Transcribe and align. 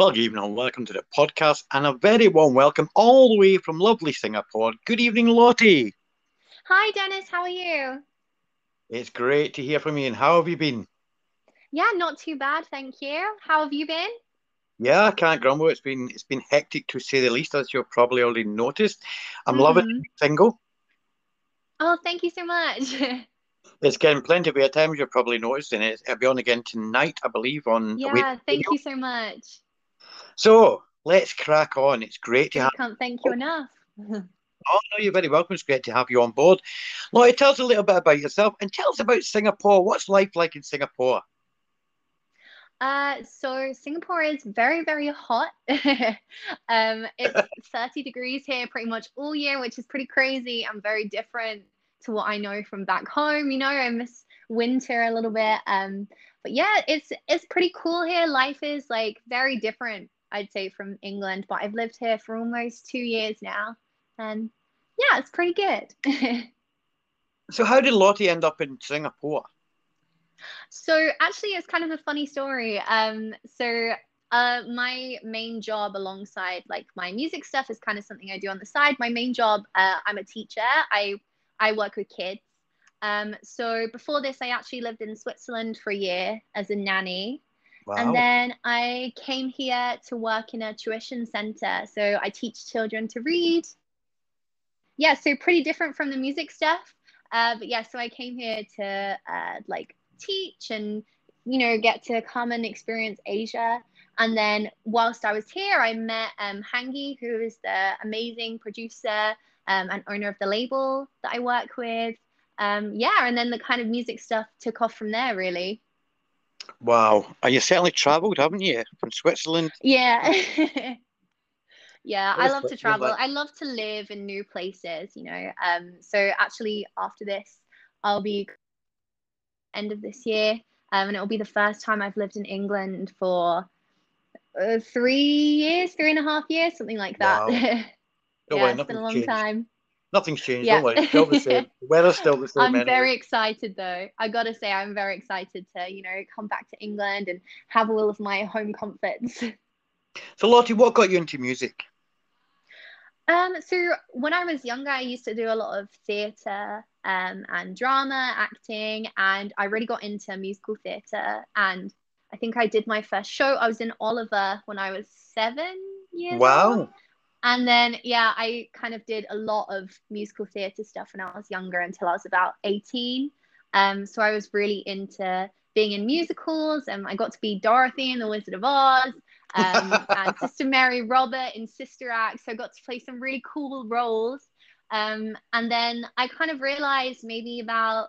Well, 0.00 0.12
good 0.12 0.20
evening 0.20 0.42
and 0.42 0.56
welcome 0.56 0.86
to 0.86 0.94
the 0.94 1.04
podcast, 1.14 1.64
and 1.74 1.84
a 1.84 1.92
very 1.92 2.26
warm 2.28 2.54
welcome 2.54 2.88
all 2.94 3.28
the 3.28 3.38
way 3.38 3.58
from 3.58 3.78
lovely 3.78 4.14
Singapore. 4.14 4.72
Good 4.86 4.98
evening, 4.98 5.26
Lottie. 5.26 5.92
Hi, 6.68 6.90
Dennis. 6.92 7.28
How 7.28 7.42
are 7.42 7.50
you? 7.50 8.02
It's 8.88 9.10
great 9.10 9.52
to 9.54 9.62
hear 9.62 9.78
from 9.78 9.98
you. 9.98 10.06
And 10.06 10.16
how 10.16 10.36
have 10.36 10.48
you 10.48 10.56
been? 10.56 10.86
Yeah, 11.70 11.90
not 11.96 12.16
too 12.18 12.36
bad, 12.36 12.64
thank 12.70 13.02
you. 13.02 13.36
How 13.42 13.62
have 13.62 13.74
you 13.74 13.86
been? 13.86 14.08
Yeah, 14.78 15.04
I 15.04 15.10
can't 15.10 15.38
grumble. 15.38 15.68
It's 15.68 15.82
been 15.82 16.08
it's 16.10 16.24
been 16.24 16.40
hectic 16.50 16.86
to 16.86 16.98
say 16.98 17.20
the 17.20 17.28
least, 17.28 17.54
as 17.54 17.74
you've 17.74 17.90
probably 17.90 18.22
already 18.22 18.44
noticed. 18.44 19.04
I'm 19.46 19.58
loving 19.58 19.84
Mhm. 19.84 19.88
being 19.88 20.04
single. 20.16 20.58
Oh, 21.78 21.98
thank 22.02 22.22
you 22.22 22.30
so 22.30 22.46
much. 22.46 22.94
It's 23.82 23.98
getting 23.98 24.22
plenty 24.22 24.48
of 24.48 24.56
airtime, 24.56 24.94
as 24.94 24.98
you've 24.98 25.10
probably 25.10 25.36
noticed, 25.36 25.74
and 25.74 25.84
it's, 25.84 26.02
it'll 26.06 26.16
be 26.16 26.26
on 26.26 26.38
again 26.38 26.62
tonight, 26.62 27.20
I 27.22 27.28
believe, 27.28 27.66
on 27.66 27.98
yeah, 27.98 28.36
thank 28.46 28.64
you 28.70 28.78
so 28.78 28.96
much. 28.96 29.60
So 30.40 30.84
let's 31.04 31.34
crack 31.34 31.76
on. 31.76 32.02
It's 32.02 32.16
great 32.16 32.52
to 32.52 32.60
have. 32.60 32.70
I 32.72 32.76
can't 32.78 32.98
thank 32.98 33.20
you 33.26 33.32
enough. 33.32 33.68
Oh 34.08 34.78
no, 34.90 34.98
you're 34.98 35.12
very 35.12 35.28
welcome. 35.28 35.52
It's 35.52 35.62
great 35.62 35.82
to 35.82 35.92
have 35.92 36.06
you 36.08 36.22
on 36.22 36.30
board. 36.30 36.62
Lottie, 37.12 37.34
tell 37.34 37.50
us 37.50 37.58
a 37.58 37.64
little 37.64 37.82
bit 37.82 37.96
about 37.96 38.20
yourself 38.20 38.54
and 38.62 38.72
tell 38.72 38.88
us 38.88 39.00
about 39.00 39.22
Singapore. 39.22 39.84
What's 39.84 40.08
life 40.08 40.30
like 40.34 40.56
in 40.56 40.62
Singapore? 40.62 41.20
Uh, 42.80 43.16
so 43.22 43.74
Singapore 43.74 44.22
is 44.22 44.42
very, 44.42 44.82
very 44.82 45.08
hot. 45.08 45.50
um, 46.70 47.06
it's 47.18 47.48
30 47.72 48.02
degrees 48.02 48.44
here 48.46 48.66
pretty 48.66 48.88
much 48.88 49.08
all 49.16 49.34
year, 49.34 49.60
which 49.60 49.78
is 49.78 49.84
pretty 49.84 50.06
crazy 50.06 50.64
and 50.64 50.82
very 50.82 51.06
different 51.06 51.64
to 52.04 52.12
what 52.12 52.26
I 52.26 52.38
know 52.38 52.62
from 52.62 52.86
back 52.86 53.06
home. 53.06 53.50
You 53.50 53.58
know, 53.58 53.66
I 53.66 53.90
miss 53.90 54.24
winter 54.48 55.02
a 55.02 55.12
little 55.12 55.32
bit. 55.32 55.60
Um, 55.66 56.08
but 56.42 56.52
yeah, 56.52 56.80
it's 56.88 57.12
it's 57.28 57.44
pretty 57.50 57.72
cool 57.76 58.04
here. 58.04 58.26
Life 58.26 58.62
is 58.62 58.88
like 58.88 59.20
very 59.28 59.58
different, 59.58 60.08
I'd 60.32 60.52
say, 60.52 60.70
from 60.70 60.98
England. 61.02 61.46
But 61.48 61.62
I've 61.62 61.74
lived 61.74 61.96
here 61.98 62.18
for 62.18 62.36
almost 62.36 62.86
two 62.86 62.98
years 62.98 63.36
now, 63.42 63.76
and 64.18 64.50
yeah, 64.98 65.18
it's 65.18 65.30
pretty 65.30 65.54
good. 65.54 66.48
So 67.50 67.64
how 67.64 67.80
did 67.80 67.92
Lottie 67.92 68.28
end 68.28 68.44
up 68.44 68.60
in 68.60 68.78
Singapore? 68.80 69.44
So 70.70 71.10
actually, 71.20 71.50
it's 71.50 71.66
kind 71.66 71.84
of 71.84 71.90
a 71.90 72.02
funny 72.02 72.26
story. 72.26 72.80
Um, 72.80 73.34
so 73.46 73.92
uh, 74.30 74.62
my 74.72 75.16
main 75.22 75.60
job 75.60 75.96
alongside 75.96 76.62
like 76.68 76.86
my 76.94 77.12
music 77.12 77.44
stuff 77.44 77.68
is 77.68 77.78
kind 77.78 77.98
of 77.98 78.04
something 78.04 78.30
I 78.30 78.38
do 78.38 78.48
on 78.48 78.58
the 78.58 78.66
side. 78.66 78.96
My 78.98 79.08
main 79.08 79.34
job, 79.34 79.62
uh, 79.74 79.96
I'm 80.06 80.18
a 80.18 80.24
teacher. 80.24 80.60
I 80.92 81.14
I 81.58 81.72
work 81.72 81.96
with 81.96 82.08
kids. 82.08 82.40
Um, 83.02 83.34
so 83.42 83.86
before 83.92 84.22
this, 84.22 84.38
I 84.40 84.50
actually 84.50 84.82
lived 84.82 85.00
in 85.00 85.16
Switzerland 85.16 85.78
for 85.82 85.90
a 85.90 85.96
year 85.96 86.40
as 86.54 86.70
a 86.70 86.76
nanny. 86.76 87.42
Wow. 87.90 87.96
And 87.96 88.14
then 88.14 88.54
I 88.62 89.12
came 89.16 89.48
here 89.48 89.96
to 90.06 90.16
work 90.16 90.54
in 90.54 90.62
a 90.62 90.72
tuition 90.72 91.26
center. 91.26 91.86
So 91.92 92.20
I 92.22 92.30
teach 92.30 92.70
children 92.70 93.08
to 93.08 93.20
read. 93.20 93.66
Yeah, 94.96 95.14
so 95.14 95.34
pretty 95.34 95.64
different 95.64 95.96
from 95.96 96.10
the 96.10 96.16
music 96.16 96.52
stuff. 96.52 96.94
Uh, 97.32 97.56
but 97.58 97.66
yeah, 97.66 97.82
so 97.82 97.98
I 97.98 98.08
came 98.08 98.36
here 98.38 98.62
to 98.76 99.18
uh, 99.28 99.54
like 99.66 99.96
teach 100.20 100.70
and 100.70 101.02
you 101.44 101.58
know 101.58 101.78
get 101.78 102.04
to 102.04 102.22
come 102.22 102.52
and 102.52 102.64
experience 102.64 103.18
Asia. 103.26 103.82
And 104.20 104.36
then 104.36 104.70
whilst 104.84 105.24
I 105.24 105.32
was 105.32 105.50
here, 105.50 105.78
I 105.80 105.92
met 105.94 106.28
um, 106.38 106.62
Hangi, 106.62 107.16
who 107.18 107.40
is 107.40 107.58
the 107.64 107.92
amazing 108.04 108.60
producer 108.60 109.34
um, 109.66 109.88
and 109.90 110.04
owner 110.06 110.28
of 110.28 110.36
the 110.40 110.46
label 110.46 111.08
that 111.24 111.32
I 111.34 111.40
work 111.40 111.76
with. 111.76 112.14
Um, 112.58 112.92
yeah, 112.94 113.26
and 113.26 113.36
then 113.36 113.50
the 113.50 113.58
kind 113.58 113.80
of 113.80 113.88
music 113.88 114.20
stuff 114.20 114.46
took 114.60 114.80
off 114.80 114.94
from 114.94 115.10
there, 115.10 115.34
really. 115.34 115.82
Wow. 116.80 117.26
And 117.42 117.52
you 117.52 117.60
certainly 117.60 117.90
travelled, 117.90 118.38
haven't 118.38 118.62
you? 118.62 118.82
From 118.98 119.10
Switzerland. 119.10 119.72
Yeah. 119.82 120.32
yeah, 122.04 122.34
I 122.36 122.48
love 122.48 122.66
to 122.66 122.76
travel. 122.76 123.14
I 123.18 123.26
love 123.26 123.48
to 123.58 123.64
live 123.64 124.10
in 124.10 124.26
new 124.26 124.44
places, 124.44 125.10
you 125.14 125.24
know. 125.24 125.50
Um, 125.64 125.92
so 126.00 126.30
actually 126.38 126.86
after 126.98 127.24
this, 127.24 127.58
I'll 128.02 128.22
be 128.22 128.48
end 129.74 129.92
of 129.92 130.00
this 130.00 130.24
year, 130.24 130.52
um, 130.92 131.08
and 131.08 131.16
it'll 131.16 131.26
be 131.26 131.36
the 131.36 131.44
first 131.44 131.84
time 131.84 132.02
I've 132.02 132.16
lived 132.16 132.36
in 132.36 132.44
England 132.44 133.12
for 133.18 133.66
uh, 134.60 134.78
three 134.92 135.22
years, 135.22 135.92
three 135.92 136.10
and 136.10 136.18
a 136.18 136.22
half 136.22 136.44
years, 136.48 136.76
something 136.76 136.98
like 136.98 137.18
that. 137.18 137.48
Wow. 137.48 137.48
yeah, 138.50 138.70
it's 138.70 138.82
been 138.84 138.96
a 138.96 139.02
long 139.02 139.12
changed. 139.12 139.28
time. 139.28 139.66
Nothing's 140.12 140.40
changed. 140.40 140.66
Yeah. 140.66 140.76
Don't 140.76 140.84
worry. 140.84 141.06
Still 141.06 141.26
the 141.26 141.40
same. 141.40 141.66
The 141.80 141.86
weather's 141.86 142.16
still 142.16 142.36
the 142.36 142.48
same 142.48 142.62
I'm 142.62 142.74
anyway. 142.74 142.90
very 142.90 143.14
excited 143.14 143.76
though. 143.76 144.08
I 144.18 144.28
gotta 144.28 144.54
say, 144.54 144.72
I'm 144.72 144.94
very 144.94 145.16
excited 145.16 145.66
to, 145.76 145.90
you 145.90 146.02
know, 146.02 146.22
come 146.34 146.46
back 146.46 146.68
to 146.70 146.76
England 146.80 147.28
and 147.28 147.40
have 147.68 147.90
all 147.90 148.08
of 148.08 148.18
my 148.20 148.44
home 148.44 148.72
comforts. 148.72 149.42
So 150.36 150.48
Lottie, 150.48 150.72
what 150.72 150.94
got 150.94 151.08
you 151.08 151.18
into 151.18 151.38
music? 151.38 151.84
Um, 153.28 153.54
so 153.64 153.90
when 154.08 154.32
I 154.32 154.44
was 154.44 154.64
younger, 154.64 154.90
I 154.90 155.02
used 155.02 155.24
to 155.26 155.34
do 155.36 155.46
a 155.46 155.54
lot 155.54 155.78
of 155.78 155.88
theatre 156.04 156.84
um, 157.04 157.46
and 157.48 157.76
drama, 157.76 158.34
acting, 158.36 159.06
and 159.16 159.52
I 159.56 159.66
really 159.66 159.86
got 159.86 160.02
into 160.02 160.36
musical 160.36 160.74
theatre. 160.82 161.46
And 161.54 161.94
I 162.32 162.36
think 162.36 162.56
I 162.56 162.66
did 162.66 162.88
my 162.88 163.02
first 163.02 163.30
show. 163.30 163.54
I 163.54 163.68
was 163.68 163.80
in 163.80 163.92
Oliver 164.00 164.60
when 164.66 164.78
I 164.78 164.90
was 164.90 165.06
seven 165.32 165.76
years 166.12 166.42
old. 166.42 166.88
And 167.42 167.66
then, 167.66 167.96
yeah, 168.04 168.32
I 168.36 168.68
kind 168.74 168.94
of 168.94 169.04
did 169.06 169.26
a 169.30 169.34
lot 169.34 169.66
of 169.70 169.90
musical 170.10 170.44
theatre 170.44 170.84
stuff 170.84 171.10
when 171.14 171.26
I 171.26 171.34
was 171.34 171.50
younger 171.50 171.78
until 171.78 172.08
I 172.08 172.12
was 172.12 172.26
about 172.26 172.54
18. 172.64 173.30
Um, 173.72 174.04
so 174.04 174.20
I 174.20 174.32
was 174.32 174.50
really 174.52 174.82
into 174.84 175.48
being 175.74 175.92
in 175.92 176.04
musicals, 176.04 176.84
and 176.88 177.06
I 177.06 177.14
got 177.14 177.32
to 177.32 177.38
be 177.40 177.60
Dorothy 177.60 178.12
in 178.12 178.18
The 178.18 178.28
Wizard 178.28 178.54
of 178.54 178.64
Oz, 178.64 179.14
um, 179.54 180.06
and 180.16 180.36
Sister 180.38 180.64
Mary 180.64 181.02
Robert 181.02 181.52
in 181.54 181.66
Sister 181.66 182.10
Act. 182.10 182.44
So 182.44 182.52
I 182.52 182.56
got 182.56 182.72
to 182.74 182.82
play 182.84 182.98
some 182.98 183.20
really 183.20 183.42
cool 183.52 183.86
roles. 183.88 184.46
Um, 184.90 185.36
and 185.52 185.70
then 185.70 186.04
I 186.16 186.28
kind 186.28 186.50
of 186.50 186.60
realized 186.60 187.20
maybe 187.22 187.60
about 187.60 188.08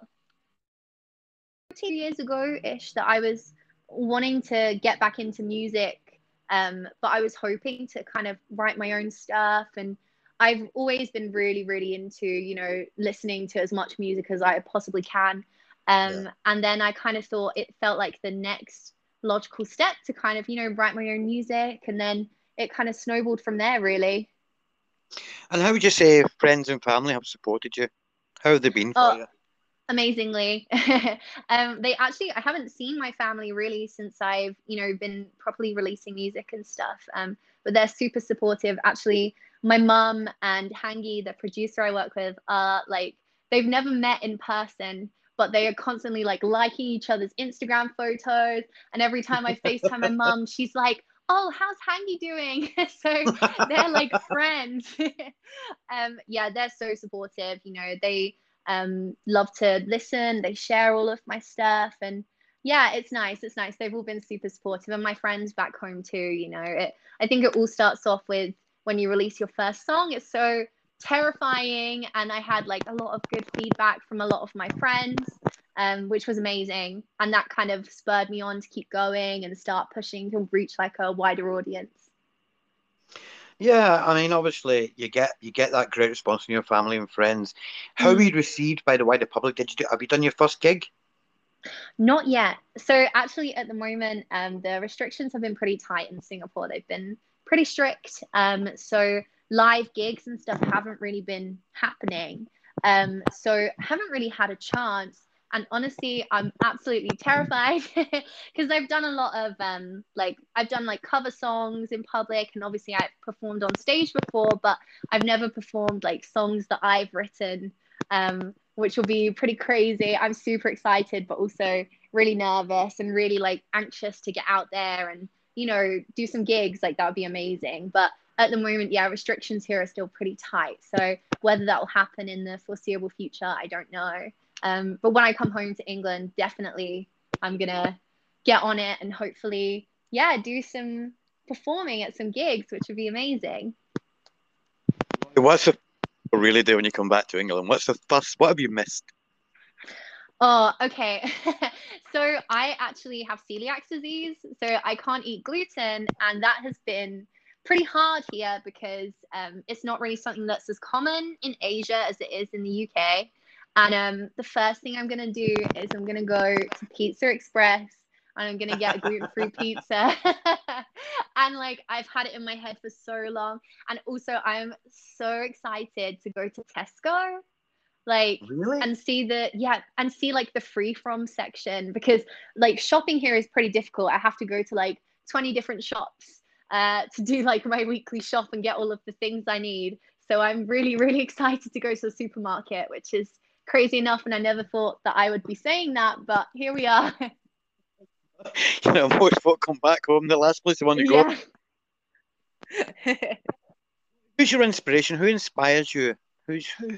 two 1.75 1.93
years 1.93 2.19
ago 2.19 2.57
ish 2.63 2.93
that 2.93 3.07
I 3.07 3.19
was 3.19 3.53
wanting 3.87 4.41
to 4.41 4.79
get 4.81 4.99
back 4.99 5.19
into 5.19 5.43
music 5.43 6.10
um, 6.51 6.88
but 7.01 7.12
I 7.12 7.22
was 7.22 7.35
hoping 7.35 7.88
to 7.94 8.03
kind 8.03 8.28
of 8.28 8.38
write 8.51 8.78
my 8.78 8.94
own 8.94 9.09
stuff. 9.12 9.67
And 9.78 9.97
I've 10.39 10.67
always 10.73 11.12
been 11.12 11.31
really, 11.31 11.63
really 11.66 11.95
into, 11.95 12.28
you 12.28 12.56
know, 12.56 12.85
listening 12.97 13.47
to 13.50 13.62
as 13.62 13.72
much 13.72 13.97
music 14.00 14.29
as 14.31 14.41
I 14.41 14.59
possibly 14.59 15.01
can. 15.01 15.45
Um, 15.88 16.25
Yeah. 16.25 16.31
And 16.45 16.63
then 16.63 16.81
I 16.81 16.91
kind 16.91 17.17
of 17.17 17.25
thought 17.25 17.53
it 17.56 17.73
felt 17.79 17.97
like 17.97 18.19
the 18.22 18.31
next 18.31 18.94
logical 19.23 19.66
step 19.66 19.95
to 20.06 20.13
kind 20.13 20.38
of, 20.38 20.50
you 20.50 20.57
know, 20.57 20.75
write 20.75 20.95
my 20.95 21.09
own 21.09 21.25
music. 21.25 21.81
And 21.88 22.00
then 22.00 22.29
it 22.57 22.73
kind 22.73 22.90
of 22.90 22.95
snowballed 22.95 23.41
from 23.41 23.57
there, 23.57 23.81
really. 23.81 24.29
And 25.51 25.61
how 25.61 25.72
would 25.73 25.84
you 25.84 25.90
say 25.90 26.23
friends 26.40 26.69
and 26.69 26.84
family 26.84 27.13
have 27.13 27.25
supported 27.25 27.78
you? 27.78 27.88
How 28.41 28.53
have 28.53 28.61
they 28.61 28.69
been 28.69 28.94
for 28.94 29.00
Oh, 29.00 29.16
you? 29.16 29.25
Amazingly. 29.91 30.68
Um 31.50 31.81
they 31.81 31.96
actually 31.96 32.31
i 32.31 32.40
haven't 32.40 32.72
seen 32.72 32.97
my 32.97 33.12
family 33.13 33.52
really 33.52 33.88
since 33.88 34.22
i've 34.22 34.56
you 34.66 34.79
know 34.81 34.97
been 35.00 35.28
properly 35.38 35.75
releasing 35.75 36.16
music 36.16 36.50
and 36.53 36.66
stuff. 36.66 37.00
Um 37.13 37.38
but 37.63 37.74
they're 37.74 37.88
super 37.88 38.19
supportive. 38.19 38.78
Actually 38.84 39.35
my 39.63 39.78
mum 39.78 40.28
and 40.41 40.72
hangi 40.74 41.24
the 41.24 41.34
producer 41.34 41.84
i 41.84 41.91
work 41.91 42.16
with 42.16 42.35
are 42.47 42.81
like 42.88 43.16
they've 43.52 43.66
never 43.66 43.91
met 43.91 44.24
in 44.24 44.38
person 44.40 45.09
but 45.38 45.52
they 45.52 45.68
are 45.68 45.74
constantly 45.74 46.23
like 46.23 46.41
liking 46.44 46.85
each 46.85 47.09
other's 47.09 47.34
instagram 47.40 47.90
photos. 47.97 48.63
And 48.94 49.02
every 49.02 49.23
time 49.23 49.46
i 49.46 49.58
facetime 49.66 50.00
my 50.00 50.09
mum 50.23 50.46
she's 50.46 50.73
like 50.75 51.03
oh 51.29 51.52
how's 51.58 51.78
hangi 51.88 52.19
doing? 52.19 52.69
So 53.02 53.12
they're 53.69 53.90
like 53.90 54.12
friends. 54.28 54.96
Um 55.94 56.18
yeah 56.28 56.50
they're 56.53 56.75
so 56.75 56.94
supportive. 56.96 57.59
You 57.63 57.73
know 57.73 57.94
they 58.02 58.35
um 58.67 59.16
love 59.27 59.51
to 59.57 59.83
listen. 59.88 60.41
They 60.41 60.53
share 60.53 60.95
all 60.95 61.09
of 61.09 61.19
my 61.25 61.39
stuff. 61.39 61.95
And 62.01 62.23
yeah 62.63 62.94
it's 62.94 63.11
nice. 63.11 63.39
It's 63.44 63.57
nice. 63.57 63.75
They've 63.77 63.94
all 63.94 64.03
been 64.03 64.22
super 64.22 64.49
supportive. 64.49 64.94
And 64.94 65.03
my 65.03 65.16
friends 65.16 65.53
back 65.53 65.77
home 65.77 66.03
too 66.03 66.17
you 66.17 66.49
know. 66.49 66.63
It 66.63 66.94
i 67.19 67.27
think 67.27 67.45
it 67.45 67.55
all 67.55 67.67
starts 67.67 68.05
off 68.08 68.22
with 68.28 68.53
when 68.84 68.99
you 68.99 69.09
release 69.09 69.40
your 69.40 69.49
first 69.55 69.85
song. 69.85 70.11
It's 70.11 70.31
so 70.31 70.66
terrifying. 71.02 72.05
And 72.13 72.31
i 72.31 72.40
had 72.40 72.67
like 72.67 72.84
a 72.87 72.93
lot 72.93 73.16
of 73.16 73.22
good 73.29 73.46
feedback 73.55 74.08
from 74.08 74.22
a 74.22 74.28
lot 74.28 74.41
of 74.41 74.53
my 74.55 74.69
friends 74.79 75.28
um, 75.78 76.09
which 76.09 76.28
was 76.28 76.37
amazing. 76.37 77.02
And 77.19 77.34
that 77.34 77.47
kind 77.49 77.72
of 77.72 77.90
spurred 77.90 78.29
me 78.29 78.41
on 78.41 78.59
to 78.61 78.67
keep 78.67 78.90
going 78.90 79.46
and 79.46 79.58
start 79.58 79.87
pushing 79.93 80.29
to 80.31 80.47
reach 80.52 80.73
like 80.78 80.96
a 80.99 81.11
wider 81.11 81.49
audience 81.53 82.11
Yeah, 83.61 84.03
I 84.03 84.16
mean, 84.19 84.34
obviously, 84.34 84.91
you 84.97 85.08
get 85.08 85.34
you 85.40 85.52
get 85.52 85.72
that 85.72 85.91
great 85.91 86.09
response 86.09 86.46
from 86.46 86.53
your 86.53 86.63
family 86.63 86.97
and 86.97 87.08
friends. 87.08 87.53
How 87.93 88.11
Mm. 88.11 88.16
were 88.16 88.22
you 88.23 88.31
received 88.31 88.84
by 88.85 88.97
the 88.97 89.05
wider 89.05 89.28
public? 89.28 89.55
Did 89.55 89.69
you 89.69 89.75
do, 89.75 89.85
have 89.91 90.02
you 90.02 90.08
done 90.08 90.23
your 90.23 90.31
first 90.31 90.61
gig? 90.61 90.87
Not 91.99 92.25
yet. 92.25 92.58
So 92.79 93.05
actually, 93.13 93.53
at 93.53 93.67
the 93.67 93.75
moment, 93.75 94.25
um, 94.31 94.61
the 94.61 94.81
restrictions 94.81 95.34
have 95.34 95.43
been 95.43 95.53
pretty 95.53 95.78
tight 95.78 96.11
in 96.11 96.19
Singapore. 96.23 96.67
They've 96.67 96.87
been 96.87 97.17
pretty 97.46 97.66
strict. 97.66 98.23
Um, 98.34 98.69
so 98.78 99.22
live 99.52 99.93
gigs 99.93 100.25
and 100.25 100.41
stuff 100.41 100.59
haven't 100.59 100.99
really 100.99 101.22
been 101.22 101.59
happening. 101.73 102.47
Um, 102.84 103.22
so 103.31 103.69
haven't 103.79 104.09
really 104.09 104.29
had 104.29 104.49
a 104.49 104.55
chance. 104.55 105.28
And 105.53 105.67
honestly, 105.71 106.25
I'm 106.31 106.51
absolutely 106.61 107.17
terrified 107.17 107.81
because 107.95 108.71
I've 108.71 108.87
done 108.87 109.03
a 109.03 109.11
lot 109.11 109.33
of 109.35 109.55
um 109.59 110.03
like 110.15 110.37
I've 110.55 110.69
done 110.69 110.85
like 110.85 111.01
cover 111.01 111.31
songs 111.31 111.91
in 111.91 112.03
public 112.03 112.51
and 112.55 112.63
obviously 112.63 112.95
I've 112.95 113.09
performed 113.21 113.63
on 113.63 113.75
stage 113.75 114.13
before, 114.13 114.59
but 114.61 114.77
I've 115.11 115.23
never 115.23 115.49
performed 115.49 116.03
like 116.03 116.25
songs 116.25 116.67
that 116.69 116.79
I've 116.81 117.13
written, 117.13 117.71
um, 118.09 118.53
which 118.75 118.97
will 118.97 119.05
be 119.05 119.31
pretty 119.31 119.55
crazy. 119.55 120.15
I'm 120.15 120.33
super 120.33 120.69
excited, 120.69 121.27
but 121.27 121.37
also 121.37 121.85
really 122.13 122.35
nervous 122.35 122.99
and 122.99 123.13
really 123.13 123.37
like 123.37 123.63
anxious 123.73 124.21
to 124.21 124.31
get 124.31 124.45
out 124.47 124.67
there 124.71 125.09
and 125.09 125.29
you 125.55 125.67
know 125.67 125.99
do 126.15 126.27
some 126.27 126.43
gigs. 126.45 126.79
Like 126.81 126.97
that 126.97 127.05
would 127.05 127.15
be 127.15 127.25
amazing. 127.25 127.89
But 127.93 128.11
at 128.37 128.49
the 128.49 128.57
moment 128.57 128.91
yeah 128.91 129.07
restrictions 129.07 129.65
here 129.65 129.81
are 129.81 129.87
still 129.87 130.07
pretty 130.07 130.35
tight. 130.35 130.77
So 130.81 131.15
whether 131.41 131.65
that 131.65 131.79
will 131.79 131.87
happen 131.87 132.29
in 132.29 132.43
the 132.43 132.57
foreseeable 132.59 133.09
future 133.09 133.45
i 133.45 133.67
don't 133.67 133.91
know 133.91 134.29
um, 134.63 134.97
but 135.02 135.11
when 135.11 135.23
i 135.23 135.34
come 135.34 135.52
home 135.52 135.75
to 135.75 135.85
england 135.90 136.31
definitely 136.37 137.09
i'm 137.41 137.58
gonna 137.58 137.97
get 138.46 138.61
on 138.63 138.79
it 138.79 138.97
and 139.02 139.13
hopefully 139.13 139.87
yeah 140.11 140.37
do 140.37 140.61
some 140.61 141.13
performing 141.47 142.03
at 142.03 142.16
some 142.16 142.31
gigs 142.31 142.67
which 142.72 142.84
would 142.87 142.97
be 142.97 143.08
amazing 143.08 143.73
what's 145.35 145.66
the 145.66 145.78
really 146.34 146.63
do 146.63 146.75
when 146.75 146.85
you 146.85 146.91
come 146.91 147.09
back 147.09 147.28
to 147.28 147.40
england 147.40 147.67
what's 147.67 147.85
the 147.85 147.96
first 148.08 148.35
what 148.37 148.47
have 148.47 148.59
you 148.59 148.69
missed 148.69 149.03
Oh, 150.43 150.73
okay. 150.81 151.31
so 152.11 152.37
I 152.49 152.75
actually 152.79 153.22
have 153.29 153.43
celiac 153.49 153.81
disease, 153.90 154.37
so 154.59 154.78
I 154.84 154.96
can't 154.96 155.23
eat 155.23 155.43
gluten, 155.43 156.08
and 156.19 156.41
that 156.41 156.61
has 156.63 156.79
been 156.84 157.28
pretty 157.63 157.84
hard 157.84 158.23
here 158.31 158.59
because 158.66 159.13
um, 159.35 159.63
it's 159.67 159.84
not 159.84 160.02
really 160.02 160.16
something 160.16 160.47
that's 160.47 160.67
as 160.67 160.79
common 160.79 161.37
in 161.43 161.55
Asia 161.61 162.08
as 162.09 162.19
it 162.19 162.31
is 162.31 162.49
in 162.53 162.63
the 162.63 162.90
UK. 162.90 163.28
And 163.76 163.94
um, 163.94 164.29
the 164.38 164.44
first 164.44 164.82
thing 164.82 164.97
I'm 164.97 165.08
gonna 165.08 165.32
do 165.32 165.56
is 165.76 165.91
I'm 165.94 166.06
gonna 166.06 166.23
go 166.23 166.56
to 166.58 166.85
Pizza 166.96 167.29
Express 167.29 167.90
and 168.38 168.47
I'm 168.47 168.58
gonna 168.58 168.78
get 168.78 168.97
a 168.97 169.00
gluten-free 169.00 169.52
pizza. 169.58 170.14
and 171.35 171.56
like 171.56 171.82
I've 171.90 172.08
had 172.08 172.28
it 172.28 172.34
in 172.34 172.44
my 172.44 172.56
head 172.56 172.78
for 172.82 172.90
so 172.90 173.26
long. 173.29 173.59
And 173.90 174.00
also 174.06 174.40
I'm 174.44 174.73
so 174.90 175.41
excited 175.41 176.22
to 176.23 176.29
go 176.32 176.50
to 176.50 176.64
Tesco 176.76 177.40
like 178.08 178.40
really? 178.50 178.79
and 178.82 178.97
see 178.97 179.26
the 179.28 179.50
yeah 179.53 179.82
and 179.97 180.12
see 180.12 180.34
like 180.34 180.52
the 180.53 180.59
free 180.59 180.94
from 180.94 181.28
section 181.28 181.94
because 181.94 182.22
like 182.56 182.79
shopping 182.79 183.20
here 183.20 183.35
is 183.35 183.47
pretty 183.53 183.70
difficult 183.70 184.12
i 184.12 184.18
have 184.18 184.35
to 184.38 184.46
go 184.46 184.64
to 184.64 184.76
like 184.76 184.97
20 185.29 185.53
different 185.53 185.84
shops 185.84 186.41
uh, 186.72 187.03
to 187.14 187.22
do 187.22 187.44
like 187.44 187.66
my 187.66 187.84
weekly 187.84 188.22
shop 188.22 188.47
and 188.53 188.64
get 188.64 188.78
all 188.78 188.91
of 188.91 189.00
the 189.06 189.12
things 189.20 189.44
i 189.47 189.59
need 189.59 190.00
so 190.28 190.40
i'm 190.41 190.66
really 190.66 190.96
really 190.96 191.20
excited 191.28 191.72
to 191.72 191.79
go 191.79 191.94
to 191.94 192.02
the 192.02 192.12
supermarket 192.12 192.88
which 192.90 193.14
is 193.14 193.29
crazy 193.72 193.97
enough 193.97 194.23
and 194.26 194.35
i 194.35 194.38
never 194.38 194.64
thought 194.64 195.00
that 195.06 195.16
i 195.16 195.29
would 195.29 195.44
be 195.44 195.56
saying 195.56 195.94
that 195.94 196.18
but 196.26 196.46
here 196.53 196.73
we 196.73 196.85
are 196.85 197.14
you 198.85 198.91
know 198.91 199.08
most 199.08 199.41
folk 199.41 199.62
come 199.62 199.79
back 199.82 200.06
home 200.06 200.28
the 200.28 200.38
last 200.38 200.64
place 200.64 200.79
they 200.79 200.85
want 200.85 201.00
to 201.00 201.06
go 201.06 201.35
yeah. 203.06 203.16
who's 204.38 204.52
your 204.52 204.62
inspiration 204.62 205.18
who 205.18 205.26
inspires 205.26 205.96
you 205.96 206.16
who's 206.47 206.68
who 206.79 206.97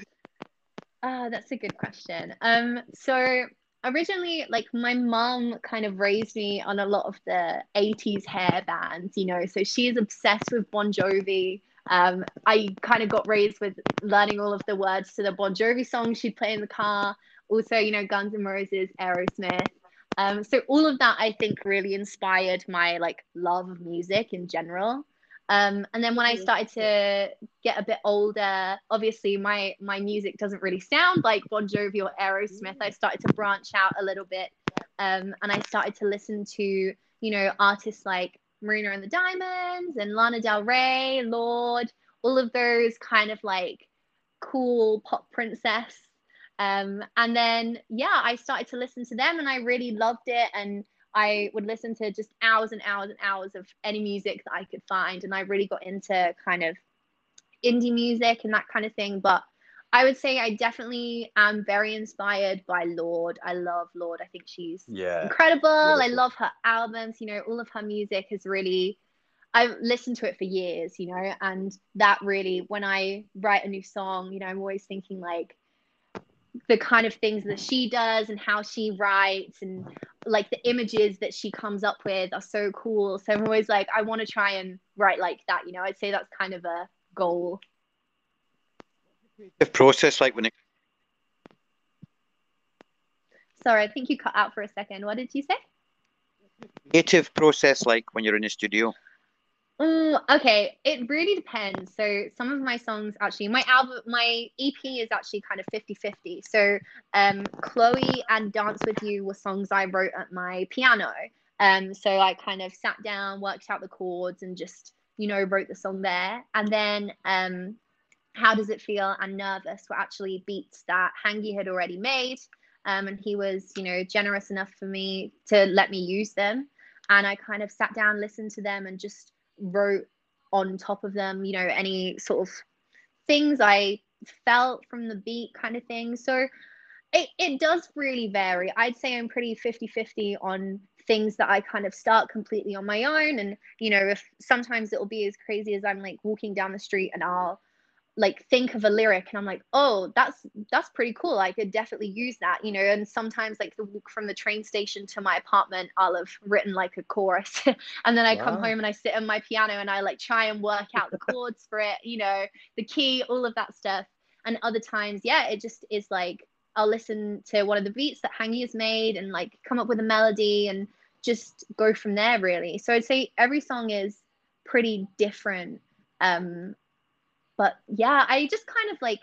Ah, 1.06 1.28
that's 1.28 1.52
a 1.52 1.56
good 1.56 1.76
question. 1.76 2.34
Um, 2.40 2.80
so 2.94 3.44
originally, 3.84 4.46
like 4.48 4.64
my 4.72 4.94
mom 4.94 5.58
kind 5.62 5.84
of 5.84 5.98
raised 5.98 6.34
me 6.34 6.62
on 6.62 6.78
a 6.78 6.86
lot 6.86 7.04
of 7.04 7.14
the 7.26 7.62
80s 7.76 8.24
hair 8.24 8.64
bands, 8.66 9.12
you 9.14 9.26
know, 9.26 9.44
so 9.44 9.64
she 9.64 9.88
is 9.88 9.98
obsessed 9.98 10.50
with 10.50 10.70
Bon 10.70 10.90
Jovi. 10.90 11.60
Um, 11.90 12.24
I 12.46 12.76
kind 12.82 13.02
of 13.02 13.10
got 13.10 13.28
raised 13.28 13.60
with 13.60 13.74
learning 14.00 14.40
all 14.40 14.52
of 14.52 14.62
the 14.66 14.76
words 14.76 15.14
to 15.14 15.22
the 15.22 15.32
Bon 15.32 15.54
Jovi 15.54 15.86
songs 15.86 16.18
she'd 16.18 16.36
play 16.36 16.54
in 16.54 16.60
the 16.60 16.66
car. 16.66 17.16
Also, 17.48 17.76
you 17.76 17.92
know, 17.92 18.06
Guns 18.06 18.34
N' 18.34 18.44
Roses, 18.44 18.88
Aerosmith. 19.00 19.68
Um, 20.16 20.44
so 20.44 20.60
all 20.68 20.86
of 20.86 20.98
that 21.00 21.16
I 21.18 21.32
think 21.32 21.64
really 21.64 21.94
inspired 21.94 22.64
my 22.68 22.98
like 22.98 23.24
love 23.34 23.68
of 23.68 23.80
music 23.80 24.32
in 24.32 24.46
general. 24.48 25.04
Um, 25.48 25.86
and 25.92 26.02
then 26.02 26.16
when 26.16 26.24
I 26.24 26.36
started 26.36 26.68
to 26.68 27.30
get 27.62 27.78
a 27.78 27.84
bit 27.84 27.98
older, 28.04 28.78
obviously 28.90 29.36
my 29.36 29.74
my 29.80 30.00
music 30.00 30.38
doesn't 30.38 30.62
really 30.62 30.80
sound 30.80 31.22
like 31.22 31.42
Bon 31.50 31.68
Jovi 31.68 32.02
or 32.02 32.12
Aerosmith. 32.18 32.76
I 32.80 32.90
started 32.90 33.20
to 33.26 33.34
branch 33.34 33.68
out 33.74 33.92
a 34.00 34.04
little 34.04 34.24
bit, 34.24 34.50
um, 34.98 35.34
and 35.42 35.52
I 35.52 35.60
started 35.60 35.96
to 35.96 36.06
listen 36.06 36.44
to 36.56 36.62
you 36.62 37.30
know 37.30 37.52
artists 37.58 38.06
like 38.06 38.40
Marina 38.64 38.90
and 38.90 39.02
the 39.02 39.08
Diamonds 39.08 39.96
and 39.96 40.14
Lana 40.14 40.40
Del 40.40 40.64
Rey, 40.64 41.22
Lorde, 41.24 41.92
all 42.22 42.38
of 42.38 42.52
those 42.52 42.96
kind 42.98 43.30
of 43.30 43.38
like 43.42 43.86
cool 44.40 45.02
pop 45.04 45.30
princess. 45.30 45.94
Um, 46.58 47.04
and 47.16 47.36
then 47.36 47.78
yeah, 47.88 48.20
I 48.22 48.36
started 48.36 48.68
to 48.68 48.76
listen 48.76 49.04
to 49.06 49.16
them, 49.16 49.38
and 49.38 49.48
I 49.48 49.56
really 49.56 49.92
loved 49.92 50.26
it 50.26 50.48
and 50.54 50.84
I 51.14 51.50
would 51.54 51.66
listen 51.66 51.94
to 51.96 52.10
just 52.10 52.30
hours 52.42 52.72
and 52.72 52.82
hours 52.84 53.10
and 53.10 53.18
hours 53.22 53.54
of 53.54 53.66
any 53.84 54.00
music 54.00 54.42
that 54.44 54.52
I 54.52 54.64
could 54.64 54.82
find. 54.88 55.22
And 55.22 55.34
I 55.34 55.40
really 55.40 55.66
got 55.66 55.86
into 55.86 56.34
kind 56.44 56.64
of 56.64 56.76
indie 57.64 57.92
music 57.92 58.40
and 58.44 58.52
that 58.52 58.66
kind 58.72 58.84
of 58.84 58.92
thing. 58.94 59.20
But 59.20 59.42
I 59.94 60.02
would 60.02 60.18
say 60.18 60.40
I 60.40 60.56
definitely 60.56 61.30
am 61.36 61.64
very 61.64 61.94
inspired 61.94 62.66
by 62.66 62.82
Lorde. 62.82 63.38
I 63.44 63.54
love 63.54 63.86
Lorde. 63.94 64.20
I 64.20 64.26
think 64.26 64.42
she's 64.46 64.84
yeah, 64.88 65.22
incredible. 65.22 65.68
I 65.68 66.08
love 66.08 66.34
her 66.34 66.50
albums. 66.64 67.20
You 67.20 67.28
know, 67.28 67.40
all 67.46 67.60
of 67.60 67.68
her 67.68 67.80
music 67.80 68.26
is 68.32 68.44
really, 68.44 68.98
I've 69.54 69.76
listened 69.80 70.16
to 70.16 70.28
it 70.28 70.36
for 70.36 70.42
years, 70.42 70.98
you 70.98 71.06
know, 71.06 71.32
and 71.40 71.72
that 71.94 72.18
really, 72.22 72.64
when 72.66 72.82
I 72.82 73.26
write 73.36 73.64
a 73.64 73.68
new 73.68 73.84
song, 73.84 74.32
you 74.32 74.40
know, 74.40 74.46
I'm 74.46 74.58
always 74.58 74.84
thinking 74.84 75.20
like, 75.20 75.56
the 76.68 76.78
kind 76.78 77.06
of 77.06 77.14
things 77.14 77.44
that 77.44 77.58
she 77.58 77.88
does 77.90 78.30
and 78.30 78.38
how 78.38 78.62
she 78.62 78.96
writes 78.98 79.58
and 79.60 79.86
like 80.24 80.48
the 80.50 80.68
images 80.68 81.18
that 81.18 81.34
she 81.34 81.50
comes 81.50 81.82
up 81.82 81.98
with 82.04 82.32
are 82.32 82.40
so 82.40 82.70
cool. 82.72 83.18
So 83.18 83.32
I'm 83.32 83.44
always 83.44 83.68
like, 83.68 83.88
I 83.94 84.02
want 84.02 84.20
to 84.20 84.26
try 84.26 84.52
and 84.52 84.78
write 84.96 85.18
like 85.18 85.40
that. 85.48 85.62
You 85.66 85.72
know, 85.72 85.82
I'd 85.82 85.98
say 85.98 86.10
that's 86.10 86.28
kind 86.36 86.54
of 86.54 86.64
a 86.64 86.88
goal. 87.14 87.60
The 89.58 89.66
process, 89.66 90.20
like 90.20 90.34
when 90.34 90.46
it. 90.46 90.52
Sorry, 93.62 93.82
I 93.82 93.88
think 93.88 94.10
you 94.10 94.18
cut 94.18 94.32
out 94.34 94.54
for 94.54 94.62
a 94.62 94.68
second. 94.68 95.04
What 95.04 95.16
did 95.16 95.30
you 95.34 95.42
say? 95.42 95.56
Creative 96.90 97.32
process, 97.34 97.86
like 97.86 98.04
when 98.12 98.24
you're 98.24 98.36
in 98.36 98.42
the 98.42 98.48
studio. 98.48 98.92
Mm, 99.80 100.20
okay, 100.30 100.78
it 100.84 101.08
really 101.08 101.34
depends. 101.34 101.94
So 101.96 102.26
some 102.36 102.52
of 102.52 102.60
my 102.60 102.76
songs 102.76 103.14
actually, 103.20 103.48
my 103.48 103.64
album, 103.66 104.00
my 104.06 104.46
EP 104.60 104.74
is 104.84 105.08
actually 105.10 105.42
kind 105.48 105.60
of 105.60 105.66
50-50. 105.74 106.42
So 106.48 106.78
um, 107.12 107.44
Chloe 107.60 108.22
and 108.28 108.52
Dance 108.52 108.80
With 108.86 109.02
You 109.02 109.24
were 109.24 109.34
songs 109.34 109.68
I 109.72 109.86
wrote 109.86 110.12
at 110.18 110.30
my 110.32 110.66
piano. 110.70 111.10
Um, 111.58 111.92
so 111.92 112.18
I 112.18 112.34
kind 112.34 112.62
of 112.62 112.72
sat 112.72 113.02
down, 113.02 113.40
worked 113.40 113.68
out 113.68 113.80
the 113.80 113.88
chords 113.88 114.42
and 114.42 114.56
just, 114.56 114.92
you 115.16 115.26
know, 115.26 115.42
wrote 115.42 115.68
the 115.68 115.74
song 115.74 116.02
there. 116.02 116.44
And 116.54 116.68
then 116.68 117.12
um, 117.24 117.76
How 118.34 118.54
Does 118.54 118.68
It 118.68 118.82
Feel 118.82 119.16
and 119.20 119.36
Nervous 119.36 119.84
were 119.88 119.96
actually 119.96 120.44
beats 120.46 120.84
that 120.88 121.12
Hangi 121.24 121.56
had 121.56 121.68
already 121.68 121.96
made. 121.96 122.38
Um, 122.84 123.08
and 123.08 123.18
he 123.18 123.36
was, 123.36 123.72
you 123.76 123.82
know, 123.82 124.04
generous 124.04 124.50
enough 124.50 124.70
for 124.78 124.86
me 124.86 125.32
to 125.48 125.64
let 125.66 125.90
me 125.90 125.98
use 125.98 126.34
them. 126.34 126.68
And 127.08 127.26
I 127.26 127.36
kind 127.36 127.62
of 127.62 127.70
sat 127.70 127.94
down, 127.94 128.20
listened 128.20 128.50
to 128.52 128.62
them 128.62 128.86
and 128.86 128.98
just 128.98 129.32
wrote 129.58 130.06
on 130.52 130.76
top 130.76 131.04
of 131.04 131.14
them, 131.14 131.44
you 131.44 131.52
know, 131.52 131.66
any 131.66 132.18
sort 132.18 132.48
of 132.48 132.54
things 133.26 133.60
I 133.60 134.00
felt 134.44 134.84
from 134.88 135.08
the 135.08 135.16
beat 135.16 135.50
kind 135.54 135.76
of 135.76 135.84
thing. 135.84 136.16
So 136.16 136.46
it, 137.12 137.28
it 137.38 137.60
does 137.60 137.88
really 137.94 138.28
vary. 138.28 138.72
I'd 138.76 138.96
say 138.96 139.16
I'm 139.16 139.28
pretty 139.28 139.54
50 139.54 139.86
50 139.86 140.36
on 140.40 140.80
things 141.06 141.36
that 141.36 141.50
I 141.50 141.60
kind 141.60 141.86
of 141.86 141.94
start 141.94 142.30
completely 142.30 142.74
on 142.74 142.86
my 142.86 143.04
own. 143.04 143.38
And, 143.38 143.56
you 143.78 143.90
know, 143.90 144.06
if 144.06 144.22
sometimes 144.40 144.92
it'll 144.92 145.06
be 145.06 145.26
as 145.26 145.36
crazy 145.44 145.74
as 145.74 145.84
I'm 145.84 146.00
like 146.00 146.18
walking 146.22 146.54
down 146.54 146.72
the 146.72 146.78
street 146.78 147.12
and 147.14 147.22
I'll 147.22 147.60
like 148.16 148.46
think 148.48 148.74
of 148.74 148.84
a 148.84 148.90
lyric 148.90 149.28
and 149.30 149.38
I'm 149.38 149.44
like, 149.44 149.62
oh, 149.72 150.12
that's 150.14 150.46
that's 150.70 150.88
pretty 150.90 151.12
cool. 151.14 151.38
I 151.38 151.52
could 151.52 151.72
definitely 151.72 152.08
use 152.08 152.36
that, 152.40 152.64
you 152.64 152.70
know. 152.70 152.80
And 152.80 153.06
sometimes 153.06 153.58
like 153.58 153.76
the 153.76 153.84
walk 153.84 154.08
from 154.08 154.26
the 154.26 154.34
train 154.34 154.62
station 154.62 155.06
to 155.08 155.20
my 155.20 155.36
apartment, 155.36 155.90
I'll 155.96 156.14
have 156.14 156.28
written 156.42 156.74
like 156.74 156.96
a 156.96 157.02
chorus, 157.02 157.62
and 158.04 158.16
then 158.16 158.24
I 158.24 158.36
wow. 158.36 158.44
come 158.44 158.54
home 158.62 158.78
and 158.78 158.86
I 158.86 158.92
sit 158.92 159.16
on 159.16 159.26
my 159.26 159.40
piano 159.40 159.74
and 159.74 159.90
I 159.90 160.00
like 160.00 160.18
try 160.18 160.46
and 160.46 160.62
work 160.62 160.88
out 160.94 161.10
the 161.10 161.18
chords 161.18 161.66
for 161.68 161.80
it, 161.80 161.96
you 162.04 162.18
know, 162.18 162.44
the 162.76 162.84
key, 162.84 163.24
all 163.28 163.44
of 163.44 163.54
that 163.56 163.74
stuff. 163.74 164.06
And 164.46 164.58
other 164.62 164.80
times, 164.80 165.22
yeah, 165.24 165.48
it 165.48 165.60
just 165.60 165.84
is 165.90 166.06
like 166.10 166.44
I'll 166.76 166.88
listen 166.88 167.42
to 167.46 167.64
one 167.64 167.78
of 167.78 167.84
the 167.84 167.90
beats 167.90 168.20
that 168.22 168.32
Hangi 168.38 168.60
has 168.60 168.74
made 168.74 169.16
and 169.16 169.32
like 169.32 169.58
come 169.66 169.78
up 169.78 169.88
with 169.88 170.00
a 170.00 170.04
melody 170.04 170.68
and 170.68 170.86
just 171.22 171.64
go 171.76 171.94
from 171.94 172.14
there 172.14 172.38
really. 172.38 172.78
So 172.78 172.92
I'd 172.92 173.04
say 173.04 173.32
every 173.38 173.60
song 173.60 173.90
is 173.90 174.18
pretty 174.64 175.08
different 175.18 175.80
um 176.20 176.74
but 177.56 177.74
yeah, 177.88 178.24
I 178.28 178.46
just 178.50 178.66
kind 178.66 178.90
of 178.90 179.00
like 179.02 179.20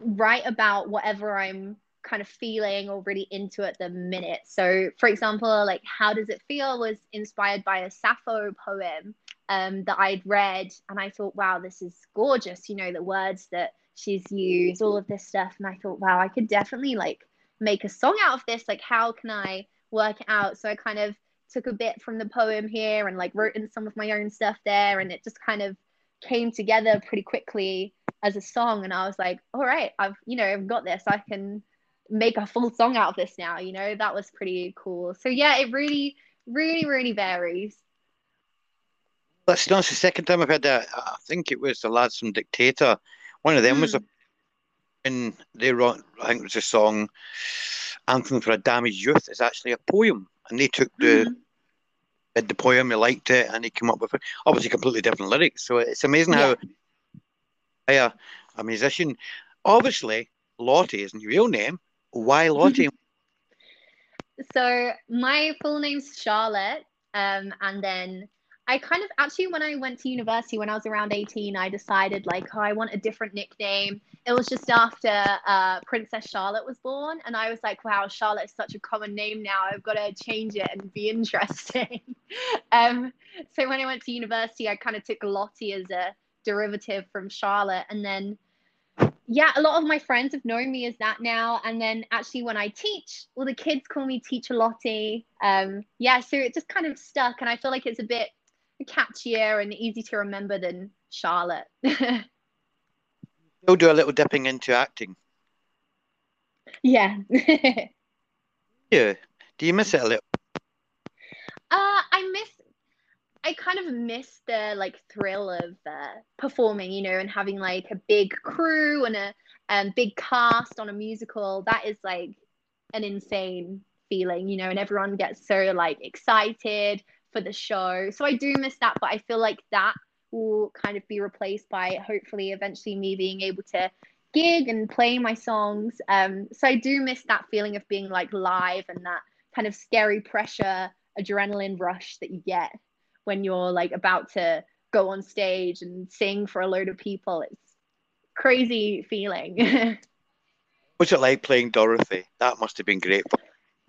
write 0.00 0.46
about 0.46 0.88
whatever 0.88 1.36
I'm 1.36 1.76
kind 2.02 2.20
of 2.20 2.28
feeling 2.28 2.88
or 2.88 3.02
really 3.02 3.26
into 3.30 3.66
at 3.66 3.78
the 3.78 3.88
minute. 3.88 4.40
So, 4.44 4.90
for 4.98 5.08
example, 5.08 5.64
like 5.64 5.82
How 5.84 6.12
Does 6.12 6.28
It 6.28 6.42
Feel 6.48 6.80
was 6.80 6.98
inspired 7.12 7.64
by 7.64 7.78
a 7.78 7.90
Sappho 7.90 8.52
poem 8.64 9.14
um, 9.48 9.84
that 9.84 9.98
I'd 9.98 10.22
read, 10.24 10.72
and 10.88 10.98
I 10.98 11.10
thought, 11.10 11.36
wow, 11.36 11.58
this 11.58 11.82
is 11.82 11.94
gorgeous. 12.14 12.68
You 12.68 12.76
know, 12.76 12.92
the 12.92 13.02
words 13.02 13.48
that 13.52 13.72
she's 13.94 14.30
used, 14.30 14.82
all 14.82 14.96
of 14.96 15.06
this 15.06 15.26
stuff. 15.26 15.54
And 15.58 15.66
I 15.66 15.78
thought, 15.82 16.00
wow, 16.00 16.18
I 16.18 16.28
could 16.28 16.48
definitely 16.48 16.94
like 16.94 17.20
make 17.60 17.84
a 17.84 17.88
song 17.88 18.16
out 18.24 18.34
of 18.34 18.44
this? 18.46 18.64
Like, 18.68 18.80
how 18.80 19.12
can 19.12 19.30
I 19.30 19.66
work 19.90 20.20
it 20.20 20.26
out? 20.28 20.58
So 20.58 20.68
I 20.68 20.76
kind 20.76 20.98
of 20.98 21.14
took 21.52 21.66
a 21.66 21.72
bit 21.72 22.00
from 22.00 22.18
the 22.18 22.28
poem 22.28 22.66
here 22.66 23.06
and 23.08 23.18
like 23.18 23.32
wrote 23.34 23.56
in 23.56 23.70
some 23.70 23.86
of 23.86 23.96
my 23.96 24.12
own 24.12 24.30
stuff 24.30 24.56
there. 24.64 25.00
And 25.00 25.12
it 25.12 25.22
just 25.24 25.38
kind 25.40 25.62
of 25.62 25.76
came 26.22 26.52
together 26.52 27.00
pretty 27.06 27.22
quickly 27.22 27.94
as 28.22 28.36
a 28.36 28.40
song. 28.40 28.84
And 28.84 28.92
I 28.92 29.06
was 29.06 29.18
like, 29.18 29.40
all 29.52 29.64
right, 29.64 29.92
I've, 29.98 30.16
you 30.26 30.36
know, 30.36 30.46
I've 30.46 30.66
got 30.66 30.84
this. 30.84 31.02
I 31.06 31.22
can 31.28 31.62
make 32.08 32.36
a 32.36 32.46
full 32.46 32.70
song 32.70 32.96
out 32.96 33.10
of 33.10 33.16
this 33.16 33.34
now. 33.38 33.58
You 33.58 33.72
know, 33.72 33.94
that 33.94 34.14
was 34.14 34.30
pretty 34.30 34.74
cool. 34.76 35.14
So 35.14 35.28
yeah, 35.28 35.58
it 35.58 35.72
really, 35.72 36.16
really, 36.46 36.86
really 36.86 37.12
varies. 37.12 37.76
That's 39.46 39.68
not 39.68 39.84
the 39.84 39.94
second 39.94 40.26
time 40.26 40.40
I've 40.40 40.48
had 40.48 40.62
that. 40.62 40.86
I 40.94 41.16
think 41.26 41.50
it 41.50 41.60
was 41.60 41.80
the 41.80 41.88
lads 41.88 42.16
from 42.16 42.32
Dictator. 42.32 42.96
One 43.42 43.56
of 43.56 43.64
them 43.64 43.78
mm. 43.78 43.80
was 43.80 43.94
a 43.94 43.98
hmm. 43.98 44.04
and 45.04 45.36
they 45.54 45.72
wrote 45.72 45.98
I 46.22 46.28
think 46.28 46.40
it 46.40 46.44
was 46.44 46.56
a 46.56 46.60
song 46.60 47.08
Anthem 48.08 48.40
for 48.40 48.52
a 48.52 48.58
Damaged 48.58 49.04
Youth 49.04 49.28
is 49.28 49.40
actually 49.40 49.72
a 49.72 49.78
poem. 49.90 50.28
And 50.50 50.58
they 50.58 50.68
took 50.68 50.90
the 50.98 51.24
mm. 51.24 51.34
Did 52.34 52.48
the 52.48 52.54
poem, 52.54 52.90
he 52.90 52.96
liked 52.96 53.30
it, 53.30 53.48
and 53.52 53.64
he 53.64 53.70
came 53.70 53.90
up 53.90 54.00
with 54.00 54.14
it. 54.14 54.22
obviously 54.46 54.70
completely 54.70 55.02
different 55.02 55.30
lyrics. 55.30 55.66
So 55.66 55.78
it's 55.78 56.04
amazing 56.04 56.34
yeah. 56.34 56.54
how 57.88 58.06
a, 58.06 58.12
a 58.56 58.64
musician 58.64 59.16
obviously 59.64 60.30
Lottie 60.58 61.02
isn't 61.02 61.20
your 61.20 61.30
real 61.30 61.48
name. 61.48 61.78
Why 62.10 62.48
Lottie? 62.48 62.88
so 64.54 64.92
my 65.08 65.52
full 65.62 65.78
name's 65.78 66.16
Charlotte. 66.16 66.84
Um, 67.14 67.52
and 67.60 67.84
then 67.84 68.28
I 68.68 68.78
kind 68.78 69.02
of 69.02 69.10
actually, 69.18 69.48
when 69.48 69.62
I 69.62 69.74
went 69.74 69.98
to 70.00 70.08
university, 70.08 70.56
when 70.56 70.68
I 70.68 70.74
was 70.74 70.86
around 70.86 71.12
18, 71.12 71.56
I 71.56 71.68
decided 71.68 72.26
like, 72.26 72.54
oh, 72.54 72.60
I 72.60 72.72
want 72.72 72.94
a 72.94 72.96
different 72.96 73.34
nickname. 73.34 74.00
It 74.24 74.32
was 74.32 74.46
just 74.46 74.70
after 74.70 75.12
uh, 75.46 75.80
Princess 75.80 76.28
Charlotte 76.28 76.64
was 76.64 76.78
born. 76.78 77.18
And 77.26 77.36
I 77.36 77.50
was 77.50 77.58
like, 77.64 77.84
wow, 77.84 78.06
Charlotte 78.06 78.44
is 78.44 78.52
such 78.52 78.76
a 78.76 78.80
common 78.80 79.16
name 79.16 79.42
now. 79.42 79.62
I've 79.70 79.82
got 79.82 79.94
to 79.94 80.12
change 80.14 80.54
it 80.54 80.68
and 80.72 80.92
be 80.94 81.08
interesting. 81.10 82.00
um, 82.70 83.12
so 83.54 83.68
when 83.68 83.80
I 83.80 83.86
went 83.86 84.02
to 84.04 84.12
university, 84.12 84.68
I 84.68 84.76
kind 84.76 84.94
of 84.94 85.02
took 85.02 85.18
Lottie 85.24 85.72
as 85.72 85.90
a 85.90 86.14
derivative 86.44 87.04
from 87.10 87.28
Charlotte. 87.28 87.86
And 87.90 88.04
then, 88.04 88.38
yeah, 89.26 89.50
a 89.56 89.60
lot 89.60 89.82
of 89.82 89.88
my 89.88 89.98
friends 89.98 90.34
have 90.34 90.44
known 90.44 90.70
me 90.70 90.86
as 90.86 90.94
that 90.98 91.20
now. 91.20 91.60
And 91.64 91.80
then 91.80 92.04
actually, 92.12 92.44
when 92.44 92.56
I 92.56 92.68
teach, 92.68 93.24
well, 93.34 93.46
the 93.46 93.54
kids 93.54 93.88
call 93.88 94.06
me 94.06 94.20
Teacher 94.20 94.54
Lottie. 94.54 95.26
Um, 95.42 95.82
yeah, 95.98 96.20
so 96.20 96.36
it 96.36 96.54
just 96.54 96.68
kind 96.68 96.86
of 96.86 96.96
stuck. 96.96 97.40
And 97.40 97.50
I 97.50 97.56
feel 97.56 97.72
like 97.72 97.86
it's 97.86 97.98
a 97.98 98.04
bit 98.04 98.28
catchier 98.84 99.62
and 99.62 99.72
easy 99.72 100.02
to 100.04 100.18
remember 100.18 100.58
than 100.58 100.90
Charlotte. 101.10 101.66
You'll 103.66 103.76
do 103.76 103.90
a 103.90 103.94
little 103.94 104.12
dipping 104.12 104.46
into 104.46 104.74
acting. 104.74 105.16
Yeah. 106.82 107.16
yeah. 108.90 109.14
Do 109.58 109.66
you 109.66 109.74
miss 109.74 109.94
it 109.94 110.00
a 110.00 110.04
little? 110.04 110.24
Uh, 111.70 112.00
I 112.12 112.30
miss. 112.32 112.48
I 113.44 113.54
kind 113.54 113.78
of 113.78 113.92
miss 113.92 114.40
the 114.46 114.74
like 114.76 114.96
thrill 115.12 115.50
of 115.50 115.76
uh, 115.86 116.14
performing, 116.38 116.92
you 116.92 117.02
know, 117.02 117.18
and 117.18 117.28
having 117.28 117.58
like 117.58 117.86
a 117.90 118.00
big 118.08 118.30
crew 118.30 119.04
and 119.04 119.16
a 119.16 119.34
um, 119.68 119.92
big 119.94 120.16
cast 120.16 120.80
on 120.80 120.88
a 120.88 120.92
musical. 120.92 121.62
That 121.66 121.84
is 121.86 121.98
like 122.02 122.30
an 122.94 123.04
insane 123.04 123.82
feeling, 124.08 124.48
you 124.48 124.56
know, 124.56 124.70
and 124.70 124.78
everyone 124.78 125.16
gets 125.16 125.46
so 125.46 125.72
like 125.74 125.98
excited 126.00 127.02
for 127.32 127.40
the 127.40 127.52
show. 127.52 128.10
So 128.10 128.24
I 128.24 128.34
do 128.34 128.54
miss 128.58 128.76
that, 128.80 128.96
but 129.00 129.10
I 129.12 129.18
feel 129.18 129.38
like 129.38 129.58
that 129.70 129.94
will 130.30 130.70
kind 130.74 130.96
of 130.96 131.06
be 131.08 131.20
replaced 131.20 131.68
by 131.68 131.98
hopefully 132.06 132.52
eventually 132.52 132.96
me 132.96 133.16
being 133.16 133.42
able 133.42 133.62
to 133.74 133.90
gig 134.32 134.68
and 134.68 134.88
play 134.88 135.18
my 135.18 135.34
songs. 135.34 136.00
Um, 136.08 136.48
so 136.52 136.66
I 136.66 136.76
do 136.76 137.00
miss 137.00 137.22
that 137.24 137.44
feeling 137.50 137.76
of 137.76 137.86
being 137.88 138.08
like 138.08 138.32
live 138.32 138.84
and 138.88 139.04
that 139.04 139.20
kind 139.54 139.68
of 139.68 139.74
scary 139.74 140.20
pressure, 140.20 140.90
adrenaline 141.18 141.78
rush 141.78 142.16
that 142.20 142.30
you 142.30 142.42
get 142.44 142.70
when 143.24 143.44
you're 143.44 143.70
like 143.70 143.92
about 143.92 144.32
to 144.32 144.64
go 144.92 145.10
on 145.10 145.22
stage 145.22 145.82
and 145.82 146.10
sing 146.10 146.46
for 146.46 146.62
a 146.62 146.66
load 146.66 146.88
of 146.88 146.96
people. 146.96 147.42
It's 147.42 147.76
crazy 148.34 149.06
feeling. 149.08 149.98
What's 150.96 151.12
it 151.12 151.20
like 151.20 151.42
playing 151.42 151.70
Dorothy? 151.70 152.24
That 152.38 152.58
must 152.58 152.78
have 152.78 152.86
been 152.86 153.00
great 153.00 153.24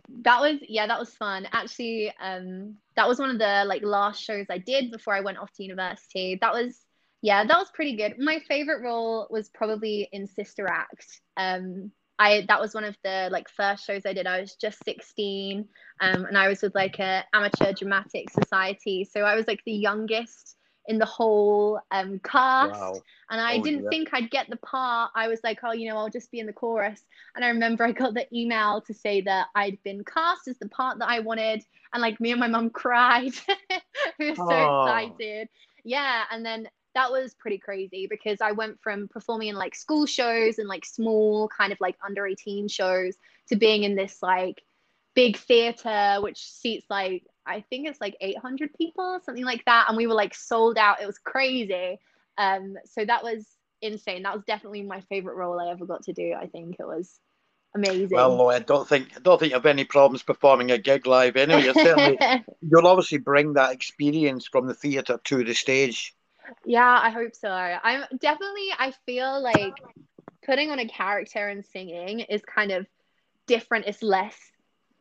that 0.09 0.39
was 0.41 0.59
yeah 0.67 0.87
that 0.87 0.99
was 0.99 1.13
fun. 1.15 1.47
Actually 1.51 2.13
um 2.21 2.75
that 2.95 3.07
was 3.07 3.19
one 3.19 3.29
of 3.29 3.39
the 3.39 3.63
like 3.67 3.81
last 3.83 4.21
shows 4.21 4.45
i 4.49 4.57
did 4.57 4.91
before 4.91 5.13
i 5.15 5.21
went 5.21 5.37
off 5.37 5.51
to 5.53 5.63
university. 5.63 6.37
That 6.41 6.53
was 6.53 6.85
yeah 7.21 7.45
that 7.45 7.57
was 7.57 7.71
pretty 7.73 7.95
good. 7.95 8.15
My 8.19 8.39
favorite 8.47 8.83
role 8.83 9.27
was 9.29 9.49
probably 9.49 10.09
in 10.11 10.27
sister 10.27 10.67
act. 10.67 11.21
Um 11.37 11.91
i 12.19 12.45
that 12.47 12.61
was 12.61 12.73
one 12.75 12.83
of 12.83 12.95
the 13.03 13.29
like 13.31 13.49
first 13.49 13.85
shows 13.85 14.05
i 14.05 14.13
did. 14.13 14.27
I 14.27 14.41
was 14.41 14.55
just 14.55 14.83
16 14.85 15.67
um 16.01 16.25
and 16.25 16.37
i 16.37 16.47
was 16.47 16.61
with 16.61 16.75
like 16.75 16.99
a 16.99 17.23
amateur 17.33 17.73
dramatic 17.73 18.29
society. 18.29 19.07
So 19.09 19.21
i 19.21 19.35
was 19.35 19.47
like 19.47 19.61
the 19.65 19.71
youngest 19.73 20.57
in 20.87 20.97
the 20.97 21.05
whole 21.05 21.79
um, 21.91 22.19
cast. 22.19 22.73
Wow. 22.73 23.01
And 23.29 23.39
I 23.39 23.57
oh, 23.57 23.63
didn't 23.63 23.83
yeah. 23.83 23.89
think 23.89 24.09
I'd 24.11 24.29
get 24.29 24.49
the 24.49 24.57
part. 24.57 25.11
I 25.15 25.27
was 25.27 25.39
like, 25.43 25.59
oh, 25.63 25.71
you 25.71 25.89
know, 25.89 25.97
I'll 25.97 26.09
just 26.09 26.31
be 26.31 26.39
in 26.39 26.45
the 26.45 26.53
chorus. 26.53 27.03
And 27.35 27.43
I 27.43 27.49
remember 27.49 27.85
I 27.85 27.91
got 27.91 28.13
the 28.13 28.27
email 28.35 28.81
to 28.81 28.93
say 28.93 29.21
that 29.21 29.47
I'd 29.55 29.81
been 29.83 30.03
cast 30.03 30.47
as 30.47 30.57
the 30.59 30.69
part 30.69 30.99
that 30.99 31.09
I 31.09 31.19
wanted. 31.19 31.63
And 31.93 32.01
like 32.01 32.19
me 32.19 32.31
and 32.31 32.39
my 32.39 32.47
mum 32.47 32.69
cried. 32.71 33.33
we 34.19 34.29
were 34.29 34.35
so 34.35 34.47
oh. 34.49 34.85
excited. 34.85 35.49
Yeah. 35.83 36.23
And 36.31 36.45
then 36.45 36.67
that 36.95 37.11
was 37.11 37.33
pretty 37.33 37.57
crazy 37.57 38.07
because 38.07 38.39
I 38.41 38.51
went 38.51 38.79
from 38.81 39.07
performing 39.07 39.49
in 39.49 39.55
like 39.55 39.75
school 39.75 40.05
shows 40.05 40.59
and 40.59 40.67
like 40.67 40.85
small 40.85 41.47
kind 41.47 41.71
of 41.71 41.81
like 41.81 41.95
under 42.05 42.27
18 42.27 42.67
shows 42.67 43.15
to 43.49 43.55
being 43.55 43.83
in 43.83 43.95
this 43.95 44.21
like 44.21 44.61
big 45.15 45.37
theater 45.37 46.17
which 46.21 46.43
seats 46.43 46.85
like 46.89 47.23
I 47.45 47.61
think 47.69 47.87
it's 47.87 48.01
like 48.01 48.15
800 48.21 48.73
people, 48.73 49.19
something 49.25 49.45
like 49.45 49.63
that. 49.65 49.85
And 49.87 49.97
we 49.97 50.07
were 50.07 50.13
like 50.13 50.33
sold 50.33 50.77
out. 50.77 51.01
It 51.01 51.07
was 51.07 51.17
crazy. 51.17 51.99
Um, 52.37 52.75
so 52.85 53.05
that 53.05 53.23
was 53.23 53.45
insane. 53.81 54.23
That 54.23 54.33
was 54.33 54.43
definitely 54.45 54.83
my 54.83 55.01
favorite 55.01 55.35
role 55.35 55.59
I 55.59 55.69
ever 55.69 55.85
got 55.85 56.03
to 56.03 56.13
do. 56.13 56.33
I 56.39 56.47
think 56.47 56.77
it 56.79 56.87
was 56.87 57.19
amazing. 57.75 58.09
Well, 58.11 58.49
I 58.49 58.59
don't 58.59 58.87
think 58.87 59.09
I 59.15 59.19
don't 59.19 59.39
think 59.39 59.51
you 59.51 59.55
have 59.55 59.65
any 59.65 59.83
problems 59.83 60.23
performing 60.23 60.71
a 60.71 60.77
gig 60.77 61.05
live 61.05 61.35
anyway. 61.35 61.63
you 61.63 61.73
certainly 61.73 62.17
you'll 62.61 62.87
obviously 62.87 63.17
bring 63.17 63.53
that 63.53 63.71
experience 63.71 64.47
from 64.47 64.67
the 64.67 64.73
theatre 64.73 65.19
to 65.23 65.43
the 65.43 65.53
stage. 65.53 66.15
Yeah, 66.65 66.99
I 67.01 67.09
hope 67.09 67.35
so. 67.35 67.49
I'm 67.49 68.03
definitely 68.19 68.69
I 68.77 68.93
feel 69.05 69.41
like 69.41 69.75
putting 70.45 70.71
on 70.71 70.79
a 70.79 70.87
character 70.87 71.47
and 71.47 71.65
singing 71.65 72.21
is 72.21 72.41
kind 72.41 72.71
of 72.71 72.87
different. 73.47 73.85
It's 73.85 74.03
less 74.03 74.37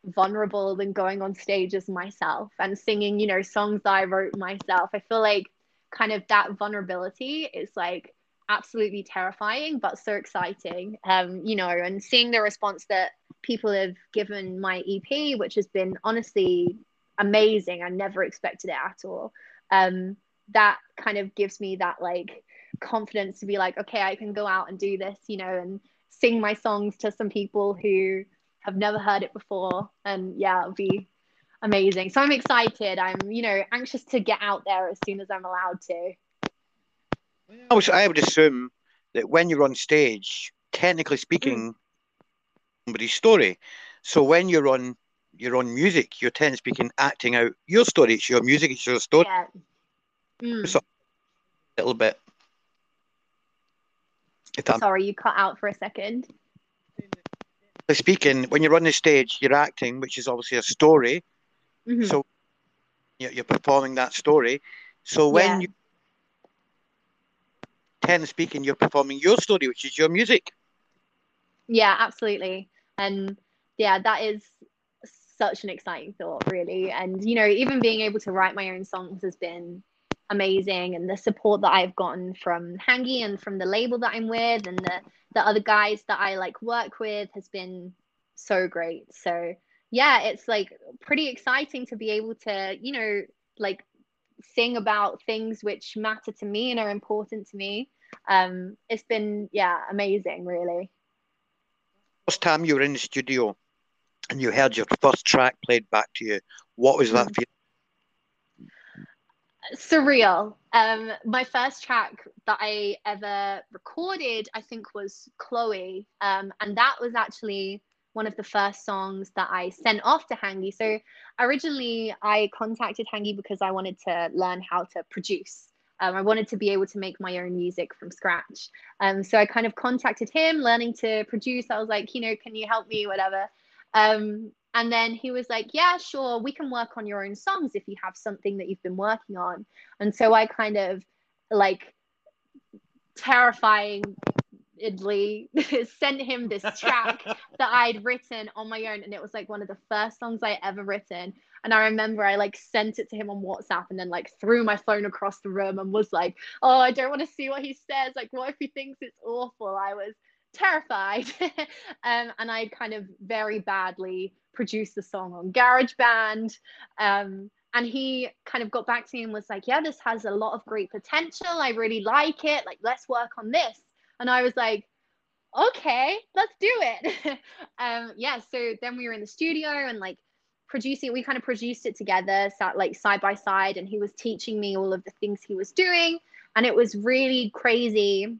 vulnerable 0.04 0.76
than 0.76 0.92
going 0.92 1.22
on 1.22 1.34
stage 1.34 1.74
as 1.74 1.88
myself 1.88 2.52
and 2.58 2.78
singing, 2.78 3.20
you 3.20 3.26
know, 3.26 3.42
songs 3.42 3.82
that 3.84 3.92
I 3.92 4.04
wrote 4.04 4.36
myself. 4.36 4.90
I 4.92 5.00
feel 5.00 5.20
like 5.20 5.46
kind 5.92 6.12
of 6.12 6.22
that 6.28 6.52
vulnerability 6.52 7.44
is 7.44 7.70
like 7.76 8.14
absolutely 8.48 9.02
terrifying 9.02 9.78
but 9.78 9.98
so 9.98 10.14
exciting 10.14 10.98
um 11.04 11.42
you 11.44 11.54
know 11.54 11.68
and 11.68 12.02
seeing 12.02 12.30
the 12.30 12.40
response 12.40 12.84
that 12.88 13.12
people 13.42 13.70
have 13.72 13.94
given 14.12 14.60
my 14.60 14.82
ep 14.86 15.38
which 15.38 15.54
has 15.54 15.66
been 15.68 15.96
honestly 16.02 16.76
amazing 17.18 17.82
i 17.82 17.88
never 17.88 18.24
expected 18.24 18.68
it 18.68 18.76
at 18.84 18.98
all 19.04 19.32
um 19.70 20.16
that 20.52 20.78
kind 20.96 21.18
of 21.18 21.34
gives 21.34 21.60
me 21.60 21.76
that 21.76 22.02
like 22.02 22.42
confidence 22.80 23.40
to 23.40 23.46
be 23.46 23.58
like 23.58 23.78
okay 23.78 24.02
i 24.02 24.16
can 24.16 24.32
go 24.32 24.46
out 24.46 24.68
and 24.68 24.78
do 24.78 24.98
this 24.98 25.18
you 25.28 25.36
know 25.36 25.58
and 25.58 25.80
sing 26.10 26.40
my 26.40 26.54
songs 26.54 26.96
to 26.96 27.12
some 27.12 27.30
people 27.30 27.74
who 27.74 28.24
have 28.62 28.76
never 28.76 28.98
heard 28.98 29.22
it 29.22 29.32
before. 29.32 29.90
And 30.04 30.40
yeah, 30.40 30.62
it'll 30.62 30.72
be 30.72 31.08
amazing. 31.62 32.10
So 32.10 32.20
I'm 32.20 32.32
excited. 32.32 32.98
I'm, 32.98 33.30
you 33.30 33.42
know, 33.42 33.62
anxious 33.72 34.04
to 34.04 34.20
get 34.20 34.38
out 34.40 34.62
there 34.66 34.88
as 34.88 34.98
soon 35.04 35.20
as 35.20 35.30
I'm 35.30 35.44
allowed 35.44 35.80
to. 35.82 36.12
I 37.70 38.08
would 38.08 38.18
assume 38.18 38.70
that 39.14 39.28
when 39.28 39.50
you're 39.50 39.62
on 39.62 39.74
stage, 39.74 40.52
technically 40.72 41.18
speaking, 41.18 41.72
mm. 41.72 41.74
somebody's 42.86 43.12
story. 43.12 43.58
So 44.02 44.22
when 44.22 44.48
you're 44.48 44.68
on 44.68 44.96
you're 45.36 45.56
on 45.56 45.74
music, 45.74 46.20
you're 46.20 46.30
technically 46.30 46.56
speaking 46.58 46.90
acting 46.98 47.34
out 47.34 47.52
your 47.66 47.84
story. 47.84 48.14
It's 48.14 48.28
your 48.28 48.42
music, 48.42 48.70
it's 48.70 48.86
your 48.86 49.00
story. 49.00 49.26
Yeah. 49.28 49.46
Mm. 50.42 50.68
So 50.68 50.80
a 51.78 51.82
little 51.82 51.94
bit. 51.94 52.18
Sorry, 54.78 55.04
you 55.04 55.14
cut 55.14 55.34
out 55.36 55.58
for 55.58 55.68
a 55.68 55.74
second 55.74 56.28
speaking, 57.90 58.44
when 58.44 58.62
you're 58.62 58.74
on 58.74 58.84
the 58.84 58.92
stage, 58.92 59.38
you're 59.40 59.54
acting, 59.54 60.00
which 60.00 60.18
is 60.18 60.28
obviously 60.28 60.58
a 60.58 60.62
story. 60.62 61.22
Mm-hmm. 61.88 62.04
So 62.04 62.24
you're 63.18 63.44
performing 63.44 63.96
that 63.96 64.14
story. 64.14 64.62
So 65.04 65.28
when 65.28 65.60
yeah. 65.60 65.66
you 65.66 65.68
ten 68.02 68.26
speaking, 68.26 68.64
you're 68.64 68.74
performing 68.74 69.18
your 69.18 69.36
story, 69.36 69.68
which 69.68 69.84
is 69.84 69.96
your 69.96 70.08
music. 70.08 70.52
Yeah, 71.68 71.94
absolutely. 71.98 72.68
And 72.98 73.36
yeah, 73.78 73.98
that 74.00 74.22
is 74.22 74.42
such 75.38 75.64
an 75.64 75.70
exciting 75.70 76.14
thought, 76.14 76.50
really. 76.50 76.90
And 76.90 77.28
you 77.28 77.34
know, 77.34 77.46
even 77.46 77.80
being 77.80 78.00
able 78.00 78.20
to 78.20 78.32
write 78.32 78.54
my 78.54 78.70
own 78.70 78.84
songs 78.84 79.22
has 79.22 79.36
been 79.36 79.82
amazing 80.30 80.94
and 80.94 81.08
the 81.08 81.16
support 81.16 81.60
that 81.62 81.72
I've 81.72 81.96
gotten 81.96 82.34
from 82.34 82.76
Hangi 82.78 83.24
and 83.24 83.40
from 83.40 83.58
the 83.58 83.66
label 83.66 83.98
that 83.98 84.14
I'm 84.14 84.28
with 84.28 84.66
and 84.66 84.78
the 84.78 85.00
the 85.34 85.46
other 85.46 85.60
guys 85.60 86.02
that 86.08 86.20
I 86.20 86.36
like 86.36 86.60
work 86.60 87.00
with 87.00 87.30
has 87.34 87.48
been 87.48 87.92
so 88.34 88.68
great. 88.68 89.14
So 89.14 89.54
yeah, 89.90 90.22
it's 90.22 90.48
like 90.48 90.72
pretty 91.00 91.28
exciting 91.28 91.86
to 91.86 91.96
be 91.96 92.10
able 92.10 92.34
to, 92.46 92.76
you 92.80 92.92
know, 92.92 93.22
like 93.58 93.84
sing 94.54 94.76
about 94.76 95.22
things 95.22 95.62
which 95.62 95.96
matter 95.96 96.32
to 96.32 96.44
me 96.44 96.70
and 96.70 96.80
are 96.80 96.90
important 96.90 97.48
to 97.48 97.56
me. 97.56 97.88
Um, 98.28 98.76
it's 98.88 99.04
been 99.04 99.48
yeah, 99.52 99.78
amazing, 99.90 100.44
really. 100.44 100.90
First 102.26 102.42
time 102.42 102.64
you 102.64 102.74
were 102.74 102.82
in 102.82 102.92
the 102.92 102.98
studio 102.98 103.56
and 104.30 104.40
you 104.40 104.50
heard 104.50 104.76
your 104.76 104.86
first 105.00 105.26
track 105.26 105.56
played 105.64 105.88
back 105.90 106.08
to 106.14 106.24
you, 106.24 106.40
what 106.76 106.98
was 106.98 107.12
that 107.12 107.28
mm. 107.28 107.36
feeling? 107.36 107.46
Surreal. 109.74 110.54
Um, 110.72 111.12
my 111.24 111.44
first 111.44 111.82
track 111.82 112.26
that 112.46 112.58
I 112.60 112.96
ever 113.06 113.62
recorded, 113.72 114.48
I 114.54 114.60
think, 114.60 114.94
was 114.94 115.28
Chloe, 115.38 116.06
um, 116.20 116.52
and 116.60 116.76
that 116.76 116.96
was 117.00 117.14
actually 117.14 117.82
one 118.12 118.26
of 118.26 118.36
the 118.36 118.44
first 118.44 118.84
songs 118.84 119.30
that 119.36 119.48
I 119.50 119.70
sent 119.70 120.00
off 120.04 120.26
to 120.26 120.34
Hangi. 120.34 120.74
So 120.74 120.98
originally, 121.38 122.14
I 122.22 122.50
contacted 122.54 123.06
Hangi 123.12 123.34
because 123.34 123.58
I 123.62 123.70
wanted 123.70 123.98
to 124.06 124.30
learn 124.34 124.62
how 124.68 124.84
to 124.84 125.02
produce. 125.10 125.68
Um, 126.00 126.16
I 126.16 126.22
wanted 126.22 126.48
to 126.48 126.56
be 126.56 126.70
able 126.70 126.86
to 126.86 126.98
make 126.98 127.20
my 127.20 127.38
own 127.38 127.56
music 127.56 127.94
from 127.94 128.10
scratch. 128.10 128.68
Um, 129.00 129.22
so 129.22 129.38
I 129.38 129.46
kind 129.46 129.66
of 129.66 129.74
contacted 129.74 130.30
him, 130.30 130.56
learning 130.56 130.94
to 130.94 131.24
produce. 131.28 131.66
I 131.70 131.78
was 131.78 131.88
like, 131.88 132.14
you 132.14 132.20
know, 132.20 132.34
can 132.42 132.56
you 132.56 132.66
help 132.68 132.88
me, 132.88 133.06
whatever. 133.06 133.48
Um, 133.94 134.50
and 134.74 134.90
then 134.90 135.14
he 135.14 135.30
was 135.30 135.48
like, 135.48 135.70
Yeah, 135.72 135.98
sure, 135.98 136.38
we 136.38 136.52
can 136.52 136.70
work 136.70 136.96
on 136.96 137.06
your 137.06 137.24
own 137.24 137.34
songs 137.34 137.72
if 137.74 137.84
you 137.86 137.96
have 138.02 138.16
something 138.16 138.58
that 138.58 138.68
you've 138.68 138.82
been 138.82 138.96
working 138.96 139.36
on. 139.36 139.66
And 140.00 140.14
so 140.14 140.32
I 140.32 140.46
kind 140.46 140.76
of 140.76 141.02
like 141.50 141.94
terrifyingly 143.16 144.14
sent 146.00 146.22
him 146.22 146.48
this 146.48 146.64
track 146.78 147.22
that 147.58 147.70
I'd 147.70 148.04
written 148.04 148.50
on 148.56 148.68
my 148.68 148.80
own. 148.86 149.02
And 149.02 149.12
it 149.12 149.20
was 149.20 149.34
like 149.34 149.48
one 149.48 149.62
of 149.62 149.68
the 149.68 149.76
first 149.90 150.18
songs 150.18 150.40
I 150.42 150.58
ever 150.62 150.82
written. 150.82 151.34
And 151.64 151.72
I 151.72 151.84
remember 151.84 152.24
I 152.24 152.36
like 152.36 152.56
sent 152.56 152.98
it 152.98 153.10
to 153.10 153.16
him 153.16 153.30
on 153.30 153.42
WhatsApp 153.42 153.86
and 153.90 153.98
then 153.98 154.08
like 154.08 154.30
threw 154.40 154.64
my 154.64 154.76
phone 154.76 155.04
across 155.04 155.40
the 155.40 155.50
room 155.50 155.78
and 155.78 155.92
was 155.92 156.12
like, 156.12 156.34
Oh, 156.62 156.78
I 156.78 156.92
don't 156.92 157.10
want 157.10 157.20
to 157.20 157.34
see 157.34 157.50
what 157.50 157.62
he 157.62 157.74
says. 157.74 158.14
Like, 158.16 158.28
what 158.30 158.48
if 158.48 158.56
he 158.58 158.68
thinks 158.68 158.98
it's 159.02 159.18
awful? 159.24 159.68
I 159.68 159.94
was 159.94 160.14
terrified. 160.52 161.26
um, 162.04 162.32
and 162.38 162.50
I 162.50 162.68
kind 162.68 162.94
of 162.94 163.06
very 163.20 163.58
badly 163.58 164.32
produced 164.52 164.94
the 164.94 165.02
song 165.02 165.32
on 165.32 165.52
GarageBand. 165.52 166.58
Um, 166.98 167.50
and 167.74 167.86
he 167.86 168.28
kind 168.44 168.62
of 168.62 168.70
got 168.70 168.86
back 168.86 169.06
to 169.06 169.16
me 169.16 169.24
and 169.24 169.32
was 169.32 169.48
like, 169.48 169.66
Yeah, 169.66 169.80
this 169.80 169.98
has 170.04 170.24
a 170.24 170.30
lot 170.30 170.54
of 170.54 170.64
great 170.64 170.90
potential. 170.90 171.46
I 171.48 171.70
really 171.70 172.02
like 172.02 172.44
it. 172.44 172.66
Like, 172.66 172.78
let's 172.82 173.08
work 173.08 173.30
on 173.38 173.50
this. 173.50 173.80
And 174.20 174.28
I 174.28 174.42
was 174.42 174.54
like, 174.56 174.86
Okay, 175.58 176.16
let's 176.34 176.52
do 176.60 176.70
it. 176.70 177.38
um, 177.78 178.12
yeah, 178.16 178.38
so 178.50 178.74
then 178.80 178.96
we 178.96 179.06
were 179.06 179.14
in 179.14 179.20
the 179.20 179.26
studio 179.26 179.68
and 179.68 179.98
like 179.98 180.18
producing, 180.68 181.12
we 181.12 181.22
kind 181.22 181.36
of 181.36 181.44
produced 181.44 181.84
it 181.84 181.96
together, 181.96 182.50
sat 182.58 182.76
like 182.76 182.96
side 182.96 183.20
by 183.20 183.34
side, 183.34 183.76
and 183.76 183.88
he 183.88 183.98
was 183.98 184.12
teaching 184.12 184.58
me 184.60 184.76
all 184.76 184.92
of 184.92 185.04
the 185.04 185.10
things 185.20 185.42
he 185.42 185.54
was 185.54 185.72
doing. 185.72 186.18
And 186.56 186.66
it 186.66 186.74
was 186.74 186.94
really 186.94 187.50
crazy 187.54 188.38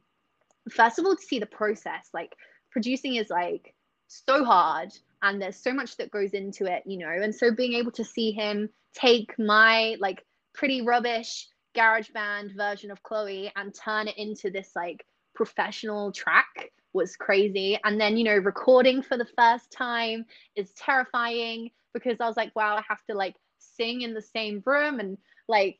first 0.69 0.99
of 0.99 1.05
all 1.05 1.15
to 1.15 1.21
see 1.21 1.39
the 1.39 1.45
process 1.45 2.09
like 2.13 2.33
producing 2.71 3.15
is 3.15 3.29
like 3.29 3.73
so 4.07 4.43
hard 4.43 4.89
and 5.21 5.41
there's 5.41 5.57
so 5.57 5.73
much 5.73 5.97
that 5.97 6.11
goes 6.11 6.31
into 6.31 6.65
it 6.65 6.83
you 6.85 6.97
know? 6.97 7.09
And 7.09 7.33
so 7.33 7.53
being 7.53 7.73
able 7.73 7.91
to 7.91 8.03
see 8.03 8.31
him 8.31 8.69
take 8.93 9.33
my 9.39 9.95
like 9.99 10.23
pretty 10.53 10.81
rubbish 10.81 11.47
GarageBand 11.75 12.55
version 12.55 12.91
of 12.91 13.01
chloe 13.01 13.51
and 13.55 13.73
turn 13.73 14.07
it 14.07 14.17
into 14.17 14.51
this 14.51 14.71
like 14.75 15.05
professional 15.33 16.11
track 16.11 16.69
was 16.93 17.15
crazy. 17.15 17.79
And 17.83 17.99
then 17.99 18.17
you 18.17 18.23
know 18.23 18.35
recording 18.37 19.01
for 19.01 19.17
the 19.17 19.27
first 19.37 19.71
time 19.71 20.25
is 20.55 20.71
terrifying 20.73 21.71
because 21.93 22.17
i 22.19 22.27
was 22.27 22.37
like 22.37 22.51
wow 22.55 22.75
i 22.75 22.83
have 22.87 23.03
to 23.09 23.15
like 23.15 23.35
sing 23.59 24.01
in 24.01 24.13
the 24.13 24.21
same 24.21 24.61
room 24.65 24.99
and 24.99 25.17
like 25.47 25.79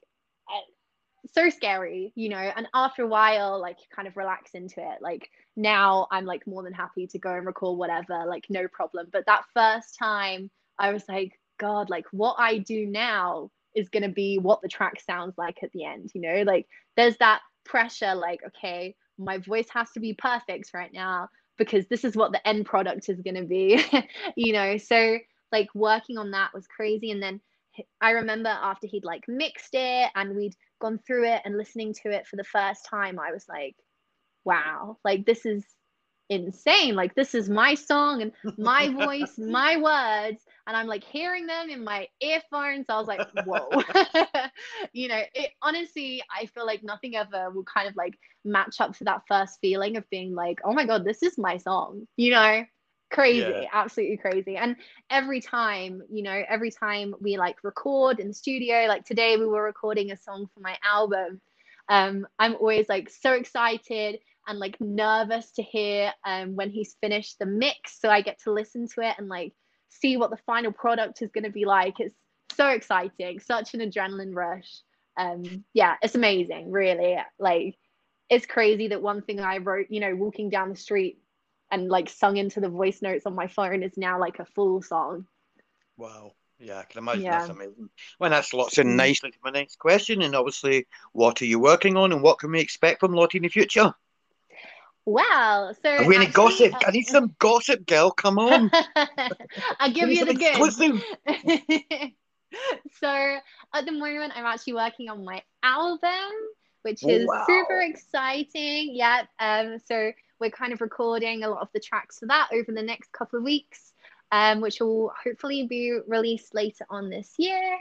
so 1.31 1.49
scary, 1.49 2.11
you 2.15 2.29
know. 2.29 2.51
And 2.55 2.67
after 2.73 3.03
a 3.03 3.07
while, 3.07 3.59
like 3.59 3.77
kind 3.95 4.07
of 4.07 4.17
relax 4.17 4.51
into 4.53 4.81
it. 4.81 5.01
Like 5.01 5.29
now 5.55 6.07
I'm 6.11 6.25
like 6.25 6.45
more 6.47 6.63
than 6.63 6.73
happy 6.73 7.07
to 7.07 7.19
go 7.19 7.33
and 7.33 7.45
record 7.45 7.77
whatever, 7.77 8.25
like 8.27 8.45
no 8.49 8.67
problem. 8.67 9.07
But 9.11 9.25
that 9.27 9.45
first 9.53 9.97
time 9.97 10.49
I 10.77 10.91
was 10.91 11.03
like, 11.07 11.39
God, 11.59 11.89
like 11.89 12.05
what 12.11 12.35
I 12.39 12.57
do 12.57 12.85
now 12.85 13.51
is 13.75 13.89
gonna 13.89 14.09
be 14.09 14.37
what 14.37 14.61
the 14.61 14.67
track 14.67 14.99
sounds 14.99 15.37
like 15.37 15.63
at 15.63 15.71
the 15.71 15.85
end, 15.85 16.11
you 16.13 16.21
know, 16.21 16.43
like 16.43 16.67
there's 16.95 17.17
that 17.17 17.41
pressure, 17.63 18.13
like, 18.15 18.41
okay, 18.47 18.95
my 19.17 19.37
voice 19.37 19.67
has 19.73 19.89
to 19.91 19.99
be 19.99 20.13
perfect 20.13 20.71
right 20.73 20.91
now 20.93 21.29
because 21.57 21.87
this 21.87 22.03
is 22.03 22.15
what 22.15 22.31
the 22.31 22.45
end 22.47 22.65
product 22.65 23.07
is 23.09 23.21
gonna 23.21 23.43
be, 23.45 23.83
you 24.35 24.53
know. 24.53 24.77
So 24.77 25.17
like 25.51 25.69
working 25.75 26.17
on 26.17 26.31
that 26.31 26.53
was 26.53 26.67
crazy. 26.67 27.11
And 27.11 27.21
then 27.21 27.39
I 28.01 28.11
remember 28.11 28.49
after 28.49 28.87
he'd 28.87 29.05
like 29.05 29.23
mixed 29.27 29.73
it 29.73 30.09
and 30.15 30.35
we'd 30.35 30.55
gone 30.79 30.99
through 31.05 31.25
it 31.25 31.41
and 31.45 31.57
listening 31.57 31.93
to 32.03 32.11
it 32.11 32.27
for 32.27 32.35
the 32.35 32.43
first 32.43 32.85
time, 32.85 33.19
I 33.19 33.31
was 33.31 33.45
like, 33.47 33.75
wow, 34.45 34.97
like 35.03 35.25
this 35.25 35.45
is 35.45 35.63
insane. 36.29 36.95
Like 36.95 37.15
this 37.15 37.35
is 37.35 37.49
my 37.49 37.75
song 37.75 38.21
and 38.21 38.31
my 38.57 38.89
voice, 38.93 39.37
my 39.37 39.77
words, 39.77 40.43
and 40.67 40.75
I'm 40.75 40.87
like 40.87 41.03
hearing 41.03 41.45
them 41.45 41.69
in 41.69 41.83
my 41.83 42.07
earphones. 42.21 42.85
I 42.89 42.97
was 42.97 43.07
like, 43.07 43.27
whoa. 43.45 43.69
you 44.93 45.07
know, 45.07 45.21
it 45.33 45.51
honestly, 45.61 46.21
I 46.35 46.45
feel 46.47 46.65
like 46.65 46.83
nothing 46.83 47.15
ever 47.15 47.51
will 47.51 47.65
kind 47.65 47.87
of 47.87 47.95
like 47.95 48.17
match 48.45 48.79
up 48.79 48.97
to 48.97 49.03
that 49.05 49.21
first 49.27 49.59
feeling 49.61 49.97
of 49.97 50.09
being 50.09 50.33
like, 50.33 50.59
oh 50.63 50.73
my 50.73 50.85
God, 50.85 51.05
this 51.05 51.23
is 51.23 51.37
my 51.37 51.57
song, 51.57 52.07
you 52.17 52.31
know? 52.31 52.63
Crazy 53.13 53.39
yeah. 53.39 53.67
absolutely 53.71 54.17
crazy. 54.17 54.57
And 54.57 54.75
every 55.09 55.41
time 55.41 56.01
you 56.11 56.23
know 56.23 56.43
every 56.49 56.71
time 56.71 57.15
we 57.21 57.37
like 57.37 57.57
record 57.63 58.19
in 58.19 58.29
the 58.29 58.33
studio 58.33 58.85
like 58.87 59.05
today 59.05 59.37
we 59.37 59.45
were 59.45 59.63
recording 59.63 60.11
a 60.11 60.17
song 60.17 60.47
for 60.53 60.59
my 60.59 60.77
album 60.83 61.39
um 61.89 62.25
i'm 62.39 62.55
always 62.55 62.87
like 62.87 63.09
so 63.09 63.33
excited 63.33 64.17
and 64.47 64.57
like 64.57 64.79
nervous 64.79 65.51
to 65.51 65.61
hear 65.61 66.13
um 66.25 66.55
when 66.55 66.69
he's 66.69 66.95
finished 67.01 67.37
the 67.39 67.45
mix 67.45 67.99
so 67.99 68.09
i 68.09 68.21
get 68.21 68.39
to 68.41 68.51
listen 68.51 68.87
to 68.87 69.01
it 69.01 69.15
and 69.17 69.27
like 69.27 69.53
see 69.93 70.17
what 70.17 70.31
the 70.31 70.37
final 70.45 70.71
product 70.71 71.21
is 71.21 71.31
going 71.31 71.43
to 71.43 71.51
be 71.51 71.65
like. 71.65 71.99
It's 71.99 72.15
so 72.55 72.69
exciting 72.69 73.39
such 73.39 73.73
an 73.73 73.79
adrenaline 73.79 74.35
rush. 74.35 74.81
Um 75.17 75.63
yeah 75.73 75.95
it's 76.01 76.15
amazing 76.15 76.71
really. 76.71 77.17
Like 77.39 77.75
it's 78.29 78.45
crazy 78.45 78.87
that 78.87 79.01
one 79.01 79.21
thing 79.21 79.39
i 79.41 79.57
wrote 79.57 79.87
you 79.89 79.99
know 79.99 80.15
walking 80.15 80.49
down 80.49 80.69
the 80.69 80.75
street 80.75 81.19
and 81.73 81.89
like 81.89 82.07
sung 82.07 82.37
into 82.37 82.59
the 82.59 82.69
voice 82.69 83.01
notes 83.01 83.25
on 83.25 83.33
my 83.33 83.47
phone 83.47 83.81
is 83.81 83.97
now 83.97 84.19
like 84.19 84.37
a 84.37 84.45
full 84.45 84.83
song. 84.83 85.25
Wow. 85.97 86.33
Yeah, 86.59 86.77
I 86.77 86.83
can 86.83 86.99
imagine 86.99 87.23
yeah. 87.23 87.39
that's 87.39 87.49
amazing. 87.49 87.89
Well, 88.19 88.29
that's 88.29 88.53
lots 88.53 88.77
in 88.77 88.89
mm. 88.89 88.95
nicely 88.95 89.31
to 89.31 89.37
my 89.43 89.49
next 89.49 89.79
question. 89.79 90.21
And 90.21 90.35
obviously, 90.35 90.85
what 91.13 91.41
are 91.41 91.45
you 91.45 91.59
working 91.59 91.97
on 91.97 92.11
and 92.11 92.21
what 92.21 92.37
can 92.37 92.51
we 92.51 92.59
expect 92.59 92.99
from 92.99 93.13
Lottie 93.13 93.39
in 93.39 93.43
the 93.43 93.49
future? 93.49 93.91
Well, 95.05 95.75
so 95.81 95.89
are 95.89 96.07
we 96.07 96.15
any 96.15 96.27
gossip? 96.27 96.75
Uh, 96.75 96.79
I 96.87 96.91
need 96.91 97.07
some 97.07 97.35
gossip, 97.39 97.87
girl. 97.87 98.11
Come 98.11 98.37
on. 98.37 98.71
I'll 99.79 99.91
give 99.91 100.09
you 100.09 100.25
the 100.25 100.35
good. 100.35 100.55
so 103.01 103.37
at 103.73 103.85
the 103.85 103.91
moment, 103.91 104.33
I'm 104.35 104.45
actually 104.45 104.73
working 104.73 105.09
on 105.09 105.25
my 105.25 105.41
album, 105.63 106.31
which 106.83 107.03
is 107.03 107.27
wow. 107.27 107.45
super 107.47 107.81
exciting. 107.81 108.95
Yeah. 108.95 109.23
Um. 109.39 109.79
So 109.85 110.13
we're 110.43 110.49
kind 110.49 110.73
of 110.73 110.81
recording 110.81 111.45
a 111.45 111.49
lot 111.49 111.61
of 111.61 111.69
the 111.73 111.79
tracks 111.79 112.19
for 112.19 112.25
that 112.25 112.49
over 112.51 112.73
the 112.73 112.83
next 112.83 113.13
couple 113.13 113.39
of 113.39 113.45
weeks, 113.45 113.93
um, 114.33 114.59
which 114.59 114.81
will 114.81 115.13
hopefully 115.23 115.65
be 115.67 115.97
released 116.05 116.53
later 116.53 116.85
on 116.89 117.09
this 117.09 117.35
year. 117.37 117.75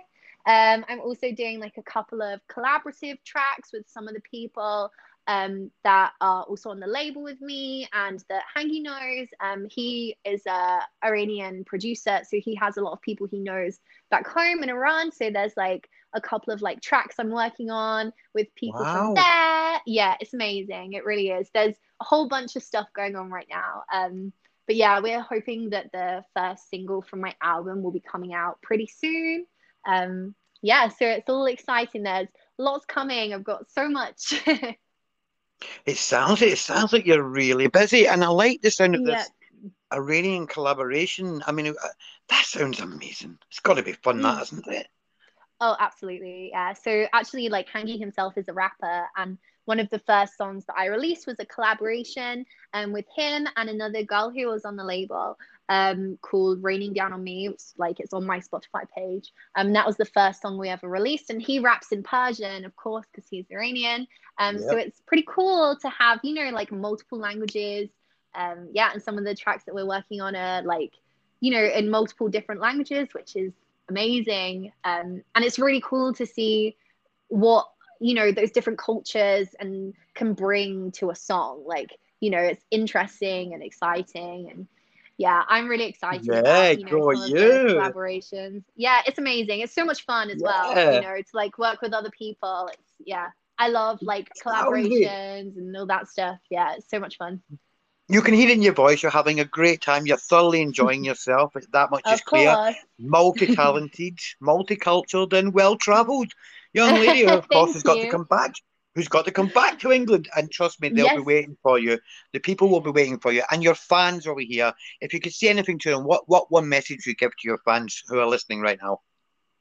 Um, 0.47 0.85
I'm 0.89 1.01
also 1.01 1.33
doing 1.33 1.59
like 1.59 1.77
a 1.77 1.83
couple 1.83 2.23
of 2.23 2.41
collaborative 2.47 3.19
tracks 3.25 3.71
with 3.73 3.83
some 3.89 4.07
of 4.07 4.15
the 4.15 4.21
people 4.21 4.93
um, 5.27 5.73
that 5.83 6.13
are 6.21 6.45
also 6.45 6.71
on 6.71 6.79
the 6.79 6.87
label 6.87 7.25
with 7.25 7.41
me 7.41 7.89
and 7.93 8.25
that 8.29 8.45
Hangi 8.57 8.81
knows. 8.81 9.27
Um, 9.41 9.67
he 9.69 10.17
is 10.25 10.47
a 10.47 10.83
Iranian 11.05 11.65
producer, 11.65 12.21
so 12.23 12.39
he 12.41 12.55
has 12.55 12.77
a 12.77 12.81
lot 12.81 12.93
of 12.93 13.03
people 13.03 13.27
he 13.27 13.41
knows 13.41 13.81
back 14.09 14.29
home 14.29 14.63
in 14.63 14.71
Iran. 14.71 15.11
So 15.11 15.31
there's 15.31 15.57
like 15.57 15.89
a 16.15 16.21
couple 16.21 16.53
of 16.53 16.63
like 16.63 16.81
tracks 16.81 17.17
I'm 17.19 17.31
working 17.31 17.71
on 17.71 18.13
with 18.35 18.55
people 18.55 18.81
wow. 18.81 19.07
from 19.07 19.15
there. 19.15 19.81
Yeah, 19.87 20.17
it's 20.21 20.35
amazing. 20.35 20.93
It 20.93 21.05
really 21.05 21.29
is. 21.29 21.49
There's 21.53 21.77
a 22.01 22.05
whole 22.05 22.29
bunch 22.29 22.57
of 22.57 22.63
stuff 22.63 22.89
going 22.95 23.17
on 23.17 23.31
right 23.31 23.49
now. 23.51 23.83
Um, 23.93 24.33
but 24.67 24.77
yeah, 24.77 25.01
we're 25.01 25.21
hoping 25.21 25.71
that 25.71 25.91
the 25.93 26.25
first 26.37 26.69
single 26.71 27.03
from 27.03 27.21
my 27.21 27.35
album 27.43 27.83
will 27.83 27.91
be 27.91 28.01
coming 28.01 28.33
out 28.33 28.61
pretty 28.63 28.87
soon. 28.87 29.47
Um, 29.87 30.35
yeah, 30.63 30.89
so 30.89 31.07
it's 31.07 31.29
all 31.29 31.47
exciting. 31.47 32.05
There's 32.05 32.29
lots 32.59 32.87
coming. 32.87 33.35
I've 33.35 33.45
got 33.45 33.71
so 33.71 33.89
much. 33.89 34.41
it 35.87 35.97
sounds 35.97 36.43
it 36.43 36.59
sounds 36.59 36.93
like 36.93 37.07
you're 37.07 37.23
really 37.23 37.67
busy, 37.67 38.07
and 38.07 38.23
I 38.23 38.29
like 38.29 38.63
the 38.63 38.71
sound 38.71 38.95
of 38.95 39.05
this 39.05 39.29
Iranian 39.93 40.47
collaboration. 40.47 41.43
I 41.47 41.53
mean, 41.53 41.69
uh, 41.69 41.89
that 42.29 42.45
sounds 42.47 42.81
amazing. 42.81 43.39
It's 43.51 43.61
got 43.61 43.75
to 43.75 43.83
be 43.83 43.93
fun, 43.93 44.23
that 44.23 44.39
mm. 44.39 44.43
isn't 44.43 44.69
it? 44.69 44.87
Oh, 45.65 45.77
absolutely. 45.79 46.51
Yeah. 46.51 46.73
So 46.73 47.07
actually, 47.13 47.49
like 47.49 47.69
Hangi 47.69 47.97
himself 47.97 48.37
is 48.37 48.49
a 48.49 48.53
rapper, 48.53 49.07
and 49.17 49.39
one 49.65 49.79
of 49.79 49.89
the 49.91 50.01
first 50.01 50.37
songs 50.37 50.67
that 50.67 50.75
I 50.77 50.87
released 50.87 51.29
was 51.29 51.39
a 51.39 51.47
collaboration 51.47 52.45
um, 52.75 52.93
with 52.93 53.05
him 53.17 53.47
and 53.57 53.71
another 53.71 54.03
girl 54.03 54.29
who 54.29 54.49
was 54.49 54.65
on 54.65 54.75
the 54.75 54.83
label 54.83 55.39
um, 55.69 56.19
called 56.21 56.65
Raining 56.65 56.95
Down 56.95 57.13
on 57.13 57.23
Me. 57.23 57.47
It's 57.47 57.75
like 57.79 58.01
it's 58.01 58.13
on 58.13 58.27
my 58.27 58.41
Spotify 58.41 58.89
page. 58.93 59.33
Um, 59.55 59.73
that 59.75 59.87
was 59.87 59.97
the 59.97 60.05
first 60.05 60.43
song 60.43 60.59
we 60.59 60.69
ever 60.69 60.89
released, 60.89 61.31
and 61.31 61.41
he 61.41 61.61
raps 61.61 61.93
in 61.93 62.03
Persian, 62.03 62.65
of 62.65 62.75
course, 62.75 63.07
because 63.13 63.29
he's 63.31 63.47
Iranian. 63.49 64.09
Um, 64.39 64.57
yep. 64.57 64.65
So 64.69 64.77
it's 64.77 65.01
pretty 65.07 65.27
cool 65.29 65.79
to 65.81 65.89
have 65.91 66.19
you 66.25 66.35
know 66.35 66.51
like 66.51 66.73
multiple 66.73 67.21
languages. 67.21 67.89
Um, 68.35 68.69
yeah, 68.73 68.91
and 68.93 69.01
some 69.01 69.17
of 69.17 69.23
the 69.23 69.37
tracks 69.37 69.63
that 69.67 69.77
we're 69.77 69.87
working 69.87 70.21
on 70.21 70.35
are 70.35 70.63
like 70.63 70.95
you 71.39 71.53
know 71.53 71.63
in 71.63 71.89
multiple 71.89 72.29
different 72.29 72.61
languages, 72.61 73.11
which 73.15 73.37
is 73.37 73.53
amazing. 73.89 74.73
Um, 74.85 75.23
and 75.35 75.45
it's 75.45 75.59
really 75.59 75.83
cool 75.85 76.13
to 76.15 76.27
see 76.27 76.77
what 77.29 77.69
you 78.01 78.15
know 78.15 78.33
those 78.33 78.51
different 78.51 78.79
cultures 78.79 79.49
and 79.61 79.95
can 80.15 80.35
bring 80.35 80.93
to 80.93 81.11
a 81.11 81.15
song. 81.15 81.65
Like 81.67 81.99
you 82.21 82.31
know, 82.31 82.39
it's 82.39 82.65
interesting 82.71 83.55
and 83.55 83.63
exciting 83.63 84.51
and 84.51 84.67
yeah, 85.19 85.45
I'm 85.49 85.69
really 85.69 85.85
excited 85.85 86.27
yeah, 86.27 86.39
about 86.39 86.79
you 86.79 86.85
know 86.87 87.13
some 87.15 87.29
you. 87.29 87.39
the 87.39 87.75
collaborations. 87.75 88.65
Yeah, 88.75 89.03
it's 89.07 89.19
amazing. 89.19 89.61
It's 89.61 89.75
so 89.75 89.85
much 89.85 90.05
fun 90.05 90.31
as 90.31 90.41
yeah. 90.43 90.47
well. 90.49 90.95
You 90.95 91.01
know, 91.01 91.17
to 91.17 91.25
like 91.33 91.59
work 91.59 91.83
with 91.83 91.93
other 91.93 92.11
people. 92.11 92.71
It's 92.73 92.93
yeah, 93.05 93.29
I 93.59 93.69
love 93.69 94.01
like 94.03 94.31
collaborations 94.45 95.57
and 95.57 95.77
all 95.77 95.87
that 95.87 96.09
stuff. 96.09 96.39
Yeah, 96.51 96.75
it's 96.77 96.91
so 96.91 96.99
much 96.99 97.19
fun. 97.19 97.43
You 98.13 98.21
can 98.21 98.35
hear 98.35 98.51
in 98.51 98.61
your 98.61 98.75
voice 98.75 99.03
you're 99.03 99.11
having 99.11 99.41
a 99.41 99.45
great 99.45 99.81
time. 99.81 100.07
You're 100.07 100.19
thoroughly 100.19 100.61
enjoying 100.61 101.03
yourself. 101.03 101.55
That 101.73 101.91
much 101.91 102.03
of 102.05 102.13
is 102.13 102.21
clear. 102.21 102.75
Multi-talented, 102.99 104.19
multicultural, 104.43 105.33
and 105.33 105.55
well-travelled 105.55 106.31
young 106.75 106.95
lady. 106.95 107.23
Who, 107.23 107.31
of 107.31 107.49
course, 107.53 107.73
has 107.73 107.83
got 107.83 107.95
to 107.95 108.11
come 108.11 108.25
back 108.25 108.53
who's 108.95 109.09
got 109.09 109.25
to 109.25 109.31
come 109.31 109.49
back 109.49 109.79
to 109.81 109.93
England. 109.93 110.29
And 110.37 110.51
trust 110.51 110.81
me, 110.81 110.89
they'll 110.89 111.07
yes. 111.07 111.17
be 111.17 111.23
waiting 111.23 111.57
for 111.63 111.79
you. 111.79 111.99
The 112.33 112.41
people 112.41 112.69
will 112.69 112.81
be 112.81 112.91
waiting 112.91 113.19
for 113.19 113.33
you. 113.33 113.43
And 113.51 113.63
your 113.63 113.75
fans 113.75 114.27
over 114.27 114.41
here, 114.41 114.73
if 115.01 115.15
you 115.15 115.21
could 115.21 115.33
say 115.33 115.49
anything 115.49 115.79
to 115.81 115.91
them, 115.91 116.05
what, 116.05 116.29
what 116.29 116.51
one 116.51 116.69
message 116.69 117.07
you 117.07 117.15
give 117.15 117.31
to 117.31 117.49
your 117.49 117.59
fans 117.65 118.03
who 118.09 118.19
are 118.19 118.27
listening 118.27 118.61
right 118.61 118.79
now? 118.83 119.01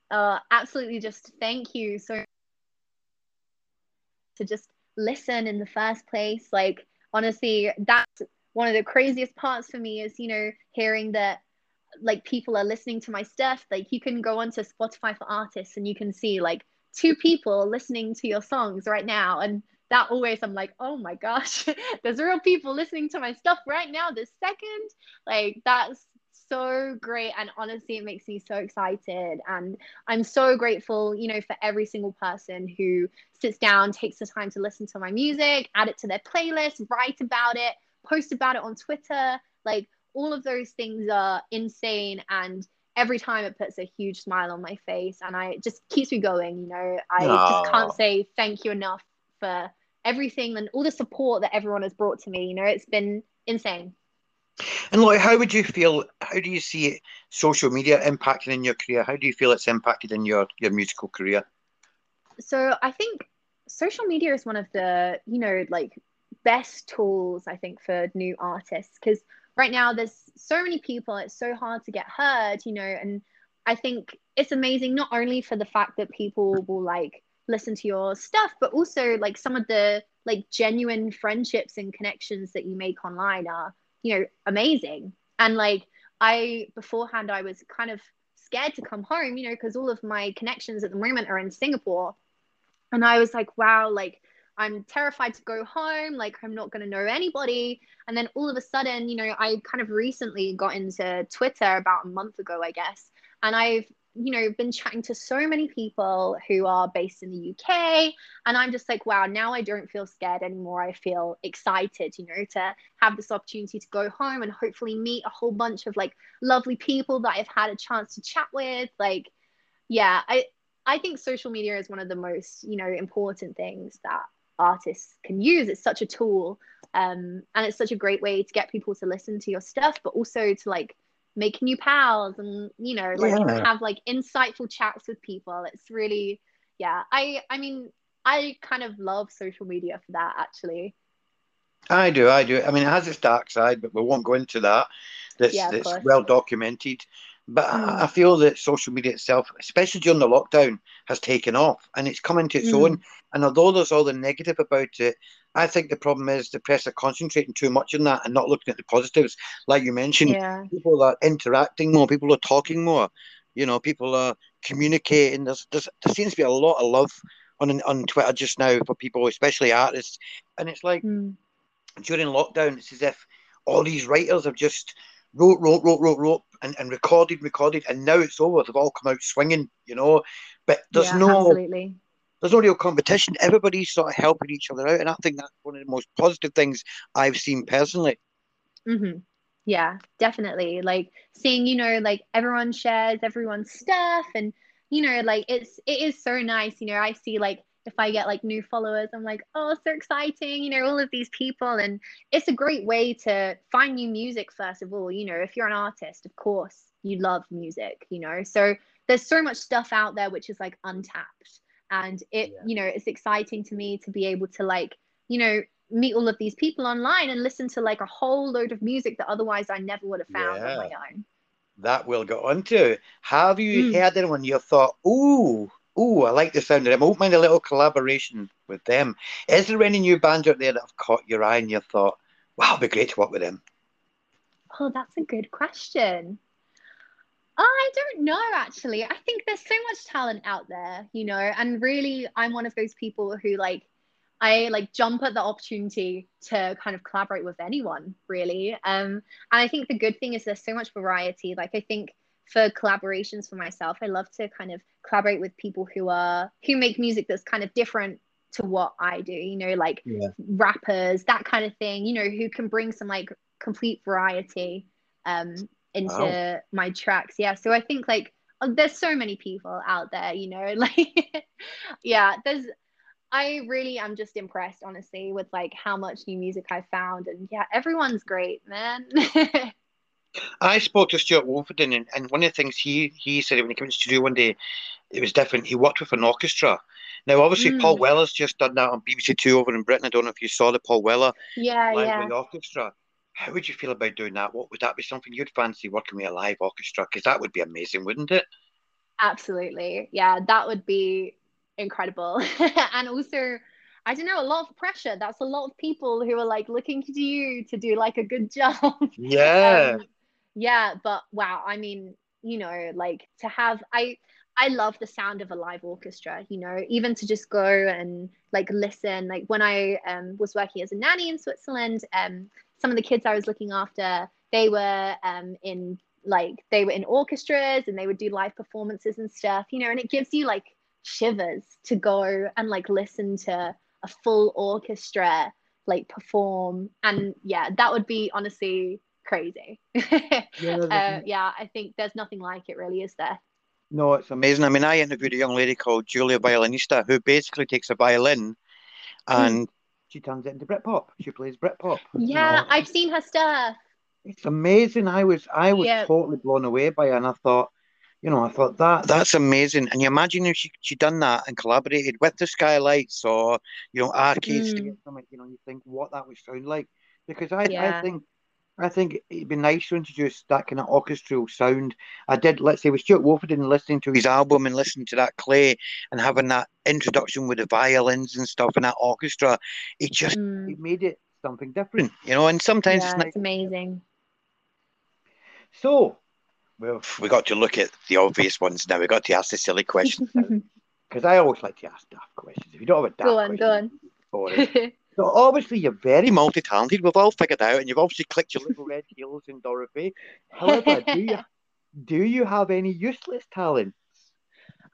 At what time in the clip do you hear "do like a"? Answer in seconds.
307.78-308.24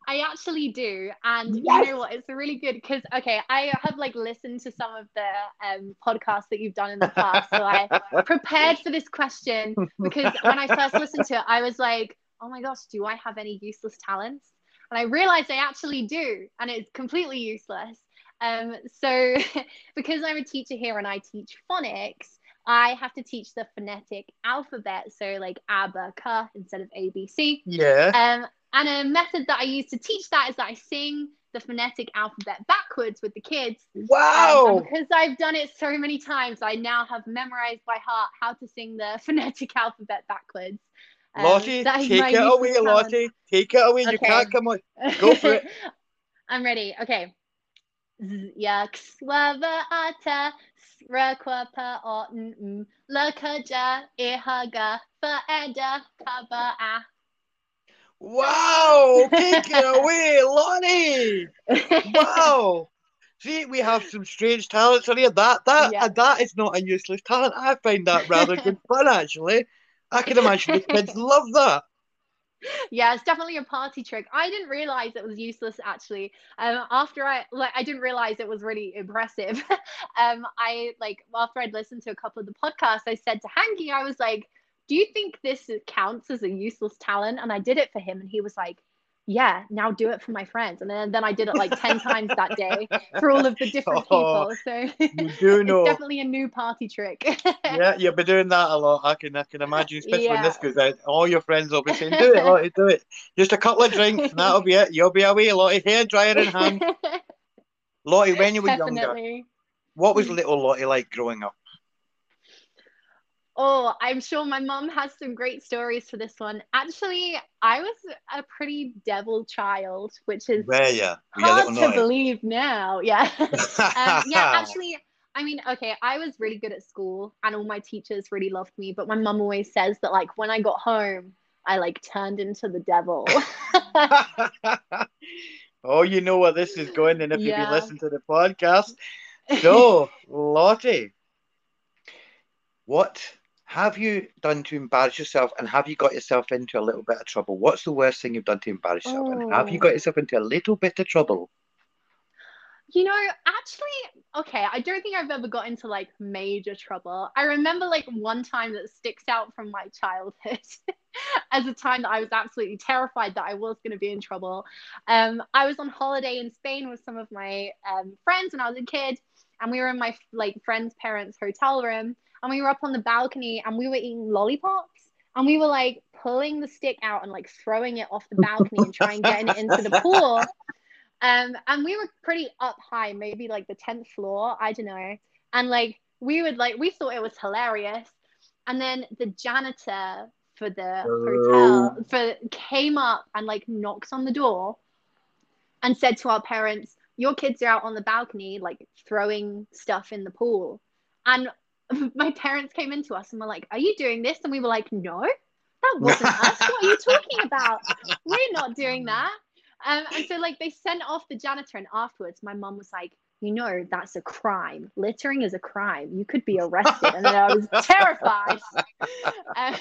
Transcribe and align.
I 0.09 0.19
actually 0.19 0.69
do, 0.69 1.11
and 1.23 1.53
yes! 1.61 1.85
you 1.85 1.91
know 1.91 1.97
what? 1.97 2.13
It's 2.13 2.29
really 2.29 2.55
good 2.55 2.75
because 2.75 3.01
okay, 3.13 3.41
I 3.49 3.73
have 3.81 3.97
like 3.97 4.15
listened 4.15 4.61
to 4.61 4.71
some 4.71 4.95
of 4.95 5.05
the 5.15 5.67
um, 5.67 5.95
podcasts 6.05 6.45
that 6.49 6.59
you've 6.59 6.73
done 6.73 6.91
in 6.91 6.99
the 6.99 7.09
past, 7.09 7.49
so 7.49 7.61
I 7.61 7.89
prepared 8.25 8.79
for 8.79 8.89
this 8.89 9.07
question 9.09 9.75
because 10.01 10.33
when 10.43 10.57
I 10.57 10.67
first 10.67 10.93
listened 10.93 11.25
to 11.25 11.35
it, 11.35 11.43
I 11.45 11.61
was 11.61 11.77
like, 11.77 12.17
oh 12.41 12.49
my 12.49 12.61
gosh, 12.61 12.85
do 12.91 13.05
I 13.05 13.15
have 13.15 13.37
any 13.37 13.59
useless 13.61 13.97
talents? 14.03 14.47
And 14.89 14.97
I 14.97 15.03
realized 15.03 15.51
I 15.51 15.57
actually 15.57 16.07
do, 16.07 16.47
and 16.59 16.71
it's 16.71 16.89
completely 16.93 17.39
useless. 17.39 17.99
Um, 18.41 18.75
so 19.01 19.35
because 19.95 20.23
I'm 20.25 20.37
a 20.37 20.43
teacher 20.43 20.75
here 20.75 20.97
and 20.97 21.07
I 21.07 21.19
teach 21.19 21.57
phonics, 21.69 22.37
I 22.65 22.95
have 22.95 23.13
to 23.13 23.23
teach 23.23 23.53
the 23.53 23.65
phonetic 23.75 24.25
alphabet, 24.43 25.13
so 25.17 25.37
like 25.39 25.59
a, 25.69 25.87
b, 25.87 25.99
c 26.21 26.29
instead 26.55 26.81
of 26.81 26.89
a, 26.93 27.09
b, 27.09 27.27
c. 27.27 27.63
Yeah. 27.65 28.11
Um, 28.13 28.47
and 28.73 28.89
a 28.89 29.09
method 29.09 29.45
that 29.47 29.59
I 29.59 29.63
use 29.63 29.87
to 29.87 29.97
teach 29.97 30.29
that 30.29 30.49
is 30.49 30.57
that 30.57 30.67
I 30.67 30.73
sing 30.73 31.29
the 31.53 31.61
phonetic 31.61 32.09
alphabet 32.13 32.65
backwards 32.67 33.21
with 33.23 33.33
the 33.33 33.41
kids. 33.41 33.83
Wow. 33.95 34.67
Um, 34.67 34.83
because 34.83 35.07
I've 35.13 35.37
done 35.37 35.55
it 35.55 35.71
so 35.77 35.97
many 35.97 36.19
times, 36.19 36.59
I 36.61 36.75
now 36.75 37.05
have 37.05 37.25
memorized 37.25 37.81
by 37.87 37.97
heart 38.05 38.29
how 38.39 38.53
to 38.53 38.67
sing 38.67 38.97
the 38.97 39.19
phonetic 39.25 39.75
alphabet 39.75 40.25
backwards. 40.27 40.79
Um, 41.35 41.45
Lottie, 41.45 41.83
take 41.83 42.33
it 42.33 42.35
away, 42.35 42.73
talent. 42.73 42.85
Lottie. 42.85 43.29
Take 43.51 43.73
it 43.73 43.77
away. 43.77 44.01
Okay. 44.01 44.11
You 44.11 44.19
can't 44.19 44.51
come 44.51 44.67
on. 44.67 44.79
Go 45.19 45.35
for 45.35 45.53
it. 45.53 45.65
I'm 46.49 46.63
ready. 46.63 46.95
Okay. 47.01 47.33
Jak 48.55 48.97
sława 48.97 49.85
ata, 49.91 50.53
srakwa 50.77 51.67
pa 51.75 52.01
o 52.03 52.25
n 52.33 52.85
lakaja 53.09 54.09
ihaga 54.17 54.99
faeda 55.21 56.01
kaba'a. 56.17 57.05
Wow, 58.19 59.29
take 59.29 59.69
it 59.69 59.85
away, 59.85 60.41
Lottie. 60.43 61.47
Wow. 62.13 62.89
See, 63.39 63.65
we 63.65 63.79
have 63.79 64.03
some 64.03 64.25
strange 64.25 64.67
talents 64.67 65.07
on 65.07 65.17
here. 65.17 65.29
That 65.29 65.63
that 65.65 65.93
yeah. 65.93 66.07
that 66.07 66.41
is 66.41 66.57
not 66.57 66.75
a 66.75 66.83
useless 66.83 67.21
talent. 67.21 67.53
I 67.55 67.75
find 67.83 68.07
that 68.07 68.29
rather 68.29 68.55
good 68.63 68.79
fun, 68.87 69.07
actually. 69.07 69.65
I 70.11 70.23
can 70.23 70.39
imagine 70.39 70.73
the 70.73 70.79
kids 70.79 71.15
love 71.15 71.51
that. 71.53 71.83
Yeah, 72.91 73.13
it's 73.13 73.23
definitely 73.23 73.57
a 73.57 73.63
party 73.63 74.03
trick. 74.03 74.27
I 74.33 74.49
didn't 74.49 74.69
realize 74.69 75.15
it 75.15 75.23
was 75.25 75.37
useless 75.39 75.79
actually. 75.83 76.31
Um, 76.57 76.83
after 76.91 77.23
I 77.23 77.45
like, 77.51 77.71
I 77.75 77.83
didn't 77.83 78.01
realize 78.01 78.39
it 78.39 78.47
was 78.47 78.63
really 78.63 78.93
impressive. 78.95 79.63
um, 80.19 80.45
I 80.57 80.93
like 80.99 81.19
after 81.35 81.59
I'd 81.59 81.73
listened 81.73 82.03
to 82.03 82.11
a 82.11 82.15
couple 82.15 82.39
of 82.41 82.45
the 82.47 82.53
podcasts, 82.53 83.01
I 83.07 83.15
said 83.15 83.41
to 83.41 83.47
Hangi, 83.47 83.91
I 83.91 84.03
was 84.03 84.19
like, 84.19 84.47
do 84.87 84.95
you 84.95 85.05
think 85.13 85.39
this 85.43 85.69
counts 85.85 86.29
as 86.29 86.43
a 86.43 86.49
useless 86.49 86.95
talent? 86.99 87.39
And 87.41 87.51
I 87.51 87.59
did 87.59 87.77
it 87.77 87.91
for 87.91 87.99
him. 87.99 88.21
And 88.21 88.29
he 88.29 88.41
was 88.41 88.55
like, 88.57 88.77
yeah, 89.29 89.63
now 89.69 89.91
do 89.91 90.09
it 90.09 90.21
for 90.21 90.31
my 90.31 90.45
friends. 90.45 90.81
And 90.81 90.89
then, 90.89 91.11
then 91.11 91.25
I 91.25 91.33
did 91.33 91.49
it 91.49 91.55
like 91.55 91.77
10 91.79 91.99
times 91.99 92.31
that 92.37 92.55
day 92.55 92.87
for 93.19 93.29
all 93.29 93.45
of 93.45 93.57
the 93.57 93.69
different 93.69 94.05
oh, 94.09 94.47
people. 94.47 94.55
So 94.63 94.89
you 94.99 95.29
do 95.39 95.63
know. 95.65 95.81
it's 95.81 95.91
definitely 95.91 96.21
a 96.21 96.23
new 96.23 96.47
party 96.47 96.87
trick. 96.87 97.23
yeah, 97.65 97.95
you'll 97.97 98.15
be 98.15 98.23
doing 98.23 98.47
that 98.47 98.69
a 98.69 98.77
lot. 98.77 99.01
I 99.03 99.15
can 99.15 99.35
I 99.35 99.43
can 99.43 99.61
imagine, 99.61 99.99
especially 99.99 100.25
yeah. 100.25 100.35
when 100.35 100.43
this 100.43 100.57
goes 100.57 100.77
out. 100.77 100.95
All 101.05 101.27
your 101.27 101.41
friends 101.41 101.71
will 101.71 101.83
be 101.83 101.93
saying, 101.93 102.13
do 102.17 102.33
it, 102.33 102.43
Lottie, 102.43 102.71
do 102.73 102.87
it. 102.87 103.03
Just 103.37 103.51
a 103.51 103.57
couple 103.57 103.83
of 103.83 103.91
drinks 103.91 104.29
and 104.29 104.39
that'll 104.39 104.61
be 104.61 104.73
it. 104.73 104.93
You'll 104.93 105.11
be 105.11 105.23
away, 105.23 105.51
Lottie, 105.51 105.83
hair 105.85 106.05
dryer 106.05 106.37
in 106.37 106.47
hand. 106.47 106.83
Lottie, 108.05 108.33
when 108.33 108.55
you 108.55 108.61
were 108.61 108.69
definitely. 108.69 109.01
younger, 109.01 109.47
what 109.95 110.15
was 110.15 110.27
mm. 110.27 110.37
little 110.37 110.61
Lottie 110.61 110.85
like 110.85 111.09
growing 111.09 111.43
up? 111.43 111.56
Oh, 113.59 113.95
I'm 113.99 114.21
sure 114.21 114.45
my 114.45 114.59
mom 114.59 114.87
has 114.89 115.17
some 115.17 115.33
great 115.33 115.63
stories 115.63 116.07
for 116.07 116.17
this 116.17 116.35
one. 116.37 116.61
Actually, 116.73 117.37
I 117.61 117.81
was 117.81 117.95
a 118.35 118.43
pretty 118.43 118.93
devil 119.03 119.45
child, 119.45 120.13
which 120.25 120.47
is 120.47 120.67
Where 120.67 120.89
yeah, 120.89 121.15
hard 121.31 121.73
to 121.73 121.91
believe 121.93 122.43
now. 122.43 122.99
Yeah. 122.99 123.31
um, 123.39 124.23
yeah, 124.27 124.53
actually, 124.55 124.95
I 125.33 125.43
mean, 125.43 125.59
okay, 125.71 125.95
I 126.03 126.19
was 126.19 126.35
really 126.39 126.59
good 126.59 126.71
at 126.71 126.83
school 126.83 127.33
and 127.43 127.55
all 127.55 127.63
my 127.63 127.79
teachers 127.79 128.27
really 128.31 128.51
loved 128.51 128.73
me, 128.77 128.93
but 128.95 129.07
my 129.07 129.15
mom 129.15 129.41
always 129.41 129.73
says 129.73 129.97
that 130.03 130.11
like 130.11 130.37
when 130.37 130.51
I 130.51 130.61
got 130.61 130.79
home, 130.79 131.33
I 131.67 131.77
like 131.77 132.01
turned 132.01 132.39
into 132.39 132.69
the 132.69 132.79
devil. 132.79 133.27
oh, 135.83 136.03
you 136.03 136.21
know 136.21 136.37
where 136.37 136.53
this 136.53 136.77
is 136.77 136.89
going, 136.91 137.21
and 137.21 137.33
if 137.33 137.41
yeah. 137.41 137.59
you've 137.59 137.67
been 137.67 137.75
listening 137.75 137.99
to 137.99 138.09
the 138.09 138.21
podcast. 138.29 138.93
So, 139.61 140.09
Lottie, 140.27 141.13
what 142.85 143.21
have 143.67 143.97
you 143.97 144.27
done 144.39 144.63
to 144.63 144.77
embarrass 144.77 145.19
yourself 145.19 145.51
and 145.59 145.67
have 145.67 145.89
you 145.89 145.95
got 145.97 146.13
yourself 146.13 146.53
into 146.53 146.79
a 146.79 146.81
little 146.81 147.03
bit 147.03 147.17
of 147.17 147.25
trouble? 147.25 147.57
What's 147.57 147.83
the 147.83 147.91
worst 147.91 148.21
thing 148.21 148.33
you've 148.33 148.45
done 148.45 148.61
to 148.61 148.69
embarrass 148.69 149.03
yourself? 149.03 149.27
Oh. 149.27 149.31
And 149.33 149.53
have 149.53 149.69
you 149.69 149.77
got 149.77 149.89
oh. 149.89 149.91
yourself 149.91 150.17
into 150.17 150.37
a 150.37 150.39
little 150.39 150.77
bit 150.77 150.97
of 150.99 151.05
trouble? 151.05 151.49
You 152.93 153.03
know, 153.03 153.27
actually, 153.45 154.21
okay, 154.37 154.65
I 154.71 154.79
don't 154.79 155.01
think 155.01 155.17
I've 155.17 155.29
ever 155.29 155.49
got 155.49 155.67
into 155.67 155.87
like 155.87 156.07
major 156.17 156.75
trouble. 156.75 157.29
I 157.35 157.43
remember 157.43 157.87
like 157.87 158.05
one 158.09 158.41
time 158.41 158.71
that 158.71 158.89
sticks 158.89 159.25
out 159.27 159.53
from 159.53 159.69
my 159.69 159.87
childhood 159.99 160.61
as 161.51 161.65
a 161.65 161.73
time 161.73 162.03
that 162.03 162.11
I 162.11 162.21
was 162.21 162.29
absolutely 162.31 162.77
terrified 162.77 163.35
that 163.35 163.43
I 163.49 163.55
was 163.55 163.75
going 163.83 163.91
to 163.91 163.99
be 163.99 164.11
in 164.11 164.21
trouble. 164.21 164.63
Um, 165.09 165.43
I 165.53 165.67
was 165.67 165.77
on 165.77 165.89
holiday 165.89 166.37
in 166.37 166.53
Spain 166.53 166.89
with 166.89 167.01
some 167.03 167.17
of 167.17 167.29
my 167.33 167.71
um, 167.85 168.17
friends 168.23 168.53
when 168.53 168.61
I 168.61 168.69
was 168.69 168.79
a 168.79 168.85
kid, 168.85 169.19
and 169.59 169.71
we 169.71 169.81
were 169.81 169.89
in 169.89 169.99
my 169.99 170.15
like 170.31 170.55
friend's 170.63 170.95
parents' 171.01 171.37
hotel 171.41 171.83
room, 171.83 172.15
and 172.41 172.49
we 172.49 172.61
were 172.61 172.69
up 172.69 172.79
on 172.83 172.91
the 172.91 172.99
balcony, 172.99 173.63
and 173.65 173.77
we 173.77 173.87
were 173.87 173.95
eating 173.95 174.29
lollipops, 174.29 175.09
and 175.35 175.45
we 175.45 175.57
were 175.57 175.67
like 175.67 176.03
pulling 176.21 176.59
the 176.59 176.67
stick 176.67 176.97
out 177.03 177.23
and 177.23 177.31
like 177.31 177.49
throwing 177.63 177.97
it 177.97 178.07
off 178.11 178.27
the 178.29 178.35
balcony 178.35 178.83
and 178.83 178.93
trying 178.93 179.21
getting 179.21 179.47
it 179.47 179.57
into 179.57 179.81
the 179.81 180.01
pool. 180.01 180.41
Um, 181.19 181.57
and 181.65 181.83
we 181.83 181.97
were 181.97 182.07
pretty 182.21 182.47
up 182.59 182.77
high, 182.79 183.13
maybe 183.13 183.47
like 183.47 183.65
the 183.65 183.75
10th 183.75 184.07
floor, 184.09 184.55
I 184.61 184.73
don't 184.73 184.85
know. 184.85 185.17
And 185.51 185.67
like 185.67 185.99
we 186.19 186.43
would 186.43 186.57
like 186.57 186.77
we 186.77 186.91
thought 186.91 187.13
it 187.13 187.21
was 187.21 187.37
hilarious. 187.39 188.07
And 188.67 188.79
then 188.79 189.05
the 189.17 189.27
janitor 189.27 190.29
for 190.55 190.69
the 190.69 191.03
oh. 191.07 191.25
hotel 191.25 192.05
for 192.07 192.33
came 192.51 192.97
up 192.97 193.25
and 193.33 193.45
like 193.45 193.67
knocked 193.67 194.09
on 194.11 194.25
the 194.25 194.31
door 194.31 194.77
and 195.83 195.97
said 195.97 196.17
to 196.17 196.29
our 196.29 196.41
parents, 196.41 196.95
Your 197.15 197.33
kids 197.33 197.61
are 197.61 197.67
out 197.67 197.83
on 197.83 197.95
the 197.95 198.01
balcony, 198.01 198.59
like 198.59 198.87
throwing 199.07 199.67
stuff 199.71 200.11
in 200.11 200.23
the 200.23 200.31
pool. 200.31 200.81
And 201.25 201.49
my 202.15 202.31
parents 202.31 202.73
came 202.73 202.91
into 202.91 203.15
us 203.15 203.31
and 203.31 203.41
were 203.41 203.47
like, 203.47 203.67
Are 203.71 203.79
you 203.79 203.95
doing 203.97 204.21
this? 204.21 204.37
And 204.43 204.51
we 204.51 204.59
were 204.59 204.67
like, 204.67 204.91
No, 204.91 205.21
that 205.21 205.95
wasn't 205.99 206.43
us. 206.43 206.59
What 206.59 206.83
are 206.83 206.87
you 206.87 206.97
talking 206.97 207.39
about? 207.43 207.81
We're 208.25 208.51
not 208.51 208.75
doing 208.75 209.05
that. 209.05 209.31
Um, 209.85 210.03
and 210.15 210.25
so 210.25 210.37
like 210.37 210.57
they 210.59 210.69
sent 210.69 211.03
off 211.07 211.23
the 211.29 211.37
janitor, 211.37 211.77
and 211.77 211.87
afterwards, 211.93 212.39
my 212.41 212.55
mom 212.55 212.77
was 212.77 212.89
like, 212.91 213.11
"You 213.41 213.53
know, 213.53 213.85
that's 213.89 214.15
a 214.15 214.21
crime. 214.21 214.91
Littering 214.95 215.43
is 215.43 215.53
a 215.53 215.59
crime. 215.59 216.13
You 216.15 216.25
could 216.25 216.43
be 216.45 216.59
arrested." 216.59 217.13
And 217.13 217.23
then 217.23 217.35
I 217.35 217.53
was 217.53 217.67
terrified. 217.83 218.59
Um, 219.55 219.75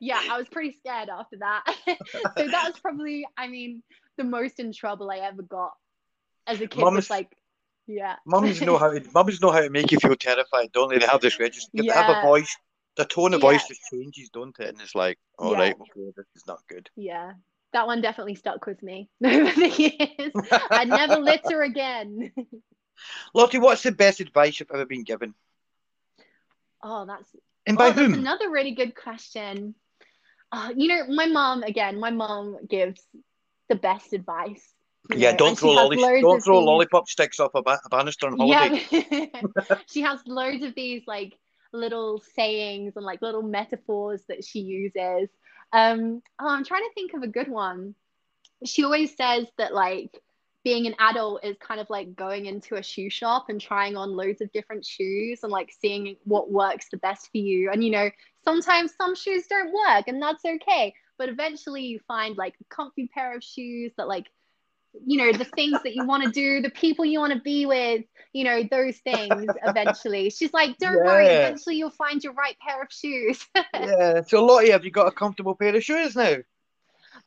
yeah, 0.00 0.20
I 0.28 0.36
was 0.36 0.48
pretty 0.48 0.72
scared 0.72 1.08
after 1.08 1.36
that. 1.38 1.62
so 1.86 2.48
that 2.48 2.64
was 2.66 2.80
probably, 2.80 3.26
I 3.36 3.46
mean, 3.46 3.84
the 4.18 4.24
most 4.24 4.58
in 4.58 4.72
trouble 4.72 5.08
I 5.10 5.18
ever 5.18 5.42
got 5.42 5.72
as 6.48 6.60
a 6.60 6.66
kid. 6.66 6.80
Mums, 6.80 6.96
was 6.96 7.10
like, 7.10 7.30
yeah. 7.90 8.16
mums 8.24 8.60
know 8.62 8.78
how 8.78 8.90
to 8.90 9.02
mums 9.14 9.40
know 9.40 9.50
how 9.50 9.60
to 9.60 9.70
make 9.70 9.90
you 9.90 9.98
feel 9.98 10.16
terrified, 10.16 10.70
don't 10.72 10.90
they? 10.90 10.98
They 10.98 11.06
have 11.06 11.20
this 11.20 11.38
register. 11.40 11.70
Yeah. 11.74 11.82
They 11.92 12.00
have 12.00 12.24
a 12.24 12.26
voice. 12.26 12.56
The 12.96 13.04
tone 13.04 13.34
of 13.34 13.40
voice 13.40 13.66
just 13.66 13.80
changes, 13.90 14.30
don't 14.30 14.58
it? 14.58 14.68
And 14.68 14.80
it's 14.80 14.94
like, 14.94 15.18
all 15.38 15.52
yeah. 15.52 15.58
right, 15.58 15.74
okay, 15.74 16.12
this 16.16 16.26
is 16.36 16.46
not 16.46 16.58
good. 16.68 16.90
Yeah, 16.96 17.32
that 17.72 17.86
one 17.86 18.00
definitely 18.00 18.34
stuck 18.34 18.66
with 18.66 18.82
me 18.82 19.08
over 19.24 19.52
the 19.52 19.68
years. 19.68 20.32
I'd 20.70 20.88
never 20.88 21.16
litter 21.16 21.62
again. 21.62 22.32
Lottie, 23.34 23.58
what's 23.58 23.82
the 23.82 23.92
best 23.92 24.20
advice 24.20 24.60
you've 24.60 24.70
ever 24.72 24.86
been 24.86 25.04
given? 25.04 25.34
Oh, 26.82 27.06
that's 27.06 27.28
and 27.66 27.76
by 27.76 27.88
oh, 27.88 27.92
whom? 27.92 28.14
another 28.14 28.50
really 28.50 28.72
good 28.72 28.94
question. 28.94 29.74
Uh, 30.52 30.70
you 30.76 30.88
know, 30.88 31.06
my 31.08 31.26
mom 31.26 31.62
again. 31.62 32.00
My 32.00 32.10
mom 32.10 32.58
gives 32.68 33.00
the 33.68 33.76
best 33.76 34.12
advice. 34.12 34.66
Yeah, 35.14 35.32
know, 35.32 35.36
don't 35.36 35.58
throw 35.58 35.72
lolly, 35.72 35.96
don't 36.20 36.40
throw 36.40 36.60
lollipop 36.60 37.08
sticks 37.08 37.40
off 37.40 37.52
a, 37.54 37.62
ba- 37.62 37.80
a 37.84 37.88
banister 37.88 38.26
on 38.26 38.38
holiday. 38.38 38.84
Yeah. 38.90 39.76
she 39.90 40.02
has 40.02 40.20
loads 40.26 40.62
of 40.62 40.74
these 40.74 41.02
like 41.06 41.34
little 41.72 42.22
sayings 42.34 42.94
and 42.96 43.04
like 43.04 43.22
little 43.22 43.42
metaphors 43.42 44.22
that 44.28 44.44
she 44.44 44.60
uses 44.60 45.28
um, 45.72 46.22
oh, 46.40 46.48
I'm 46.48 46.64
trying 46.64 46.82
to 46.82 46.94
think 46.94 47.14
of 47.14 47.22
a 47.22 47.28
good 47.28 47.48
one. 47.48 47.94
She 48.64 48.84
always 48.84 49.16
says 49.16 49.46
that 49.58 49.72
like 49.72 50.20
being 50.64 50.86
an 50.86 50.94
adult 50.98 51.44
is 51.44 51.56
kind 51.58 51.80
of 51.80 51.88
like 51.88 52.14
going 52.14 52.46
into 52.46 52.74
a 52.74 52.82
shoe 52.82 53.08
shop 53.08 53.46
and 53.48 53.60
trying 53.60 53.96
on 53.96 54.16
loads 54.16 54.42
of 54.42 54.52
different 54.52 54.84
shoes 54.84 55.40
and 55.42 55.50
like 55.50 55.72
seeing 55.80 56.16
what 56.24 56.50
works 56.50 56.88
the 56.90 56.98
best 56.98 57.30
for 57.30 57.38
you. 57.38 57.70
And 57.70 57.82
you 57.82 57.90
know, 57.90 58.10
sometimes 58.44 58.92
some 58.94 59.14
shoes 59.14 59.46
don't 59.48 59.72
work 59.72 60.08
and 60.08 60.20
that's 60.20 60.44
okay. 60.44 60.92
But 61.16 61.28
eventually 61.28 61.82
you 61.82 62.00
find 62.06 62.36
like 62.36 62.54
a 62.60 62.74
comfy 62.74 63.08
pair 63.14 63.34
of 63.36 63.44
shoes 63.44 63.92
that 63.96 64.08
like 64.08 64.26
you 65.06 65.16
know 65.18 65.32
the 65.32 65.44
things 65.44 65.80
that 65.82 65.94
you 65.94 66.04
want 66.04 66.22
to 66.22 66.30
do 66.30 66.60
the 66.60 66.70
people 66.70 67.04
you 67.04 67.20
want 67.20 67.32
to 67.32 67.40
be 67.40 67.66
with 67.66 68.04
you 68.32 68.44
know 68.44 68.62
those 68.70 68.96
things 68.98 69.46
eventually. 69.64 70.30
She's 70.30 70.52
like 70.52 70.76
don't 70.78 70.98
yeah. 70.98 71.04
worry 71.04 71.26
eventually 71.26 71.76
you'll 71.76 71.90
find 71.90 72.22
your 72.22 72.32
right 72.32 72.56
pair 72.58 72.82
of 72.82 72.88
shoes. 72.90 73.46
Yeah 73.74 74.22
so 74.22 74.44
lottie 74.44 74.70
have 74.70 74.84
you 74.84 74.90
got 74.90 75.06
a 75.06 75.12
comfortable 75.12 75.54
pair 75.54 75.74
of 75.74 75.84
shoes 75.84 76.16
now? 76.16 76.36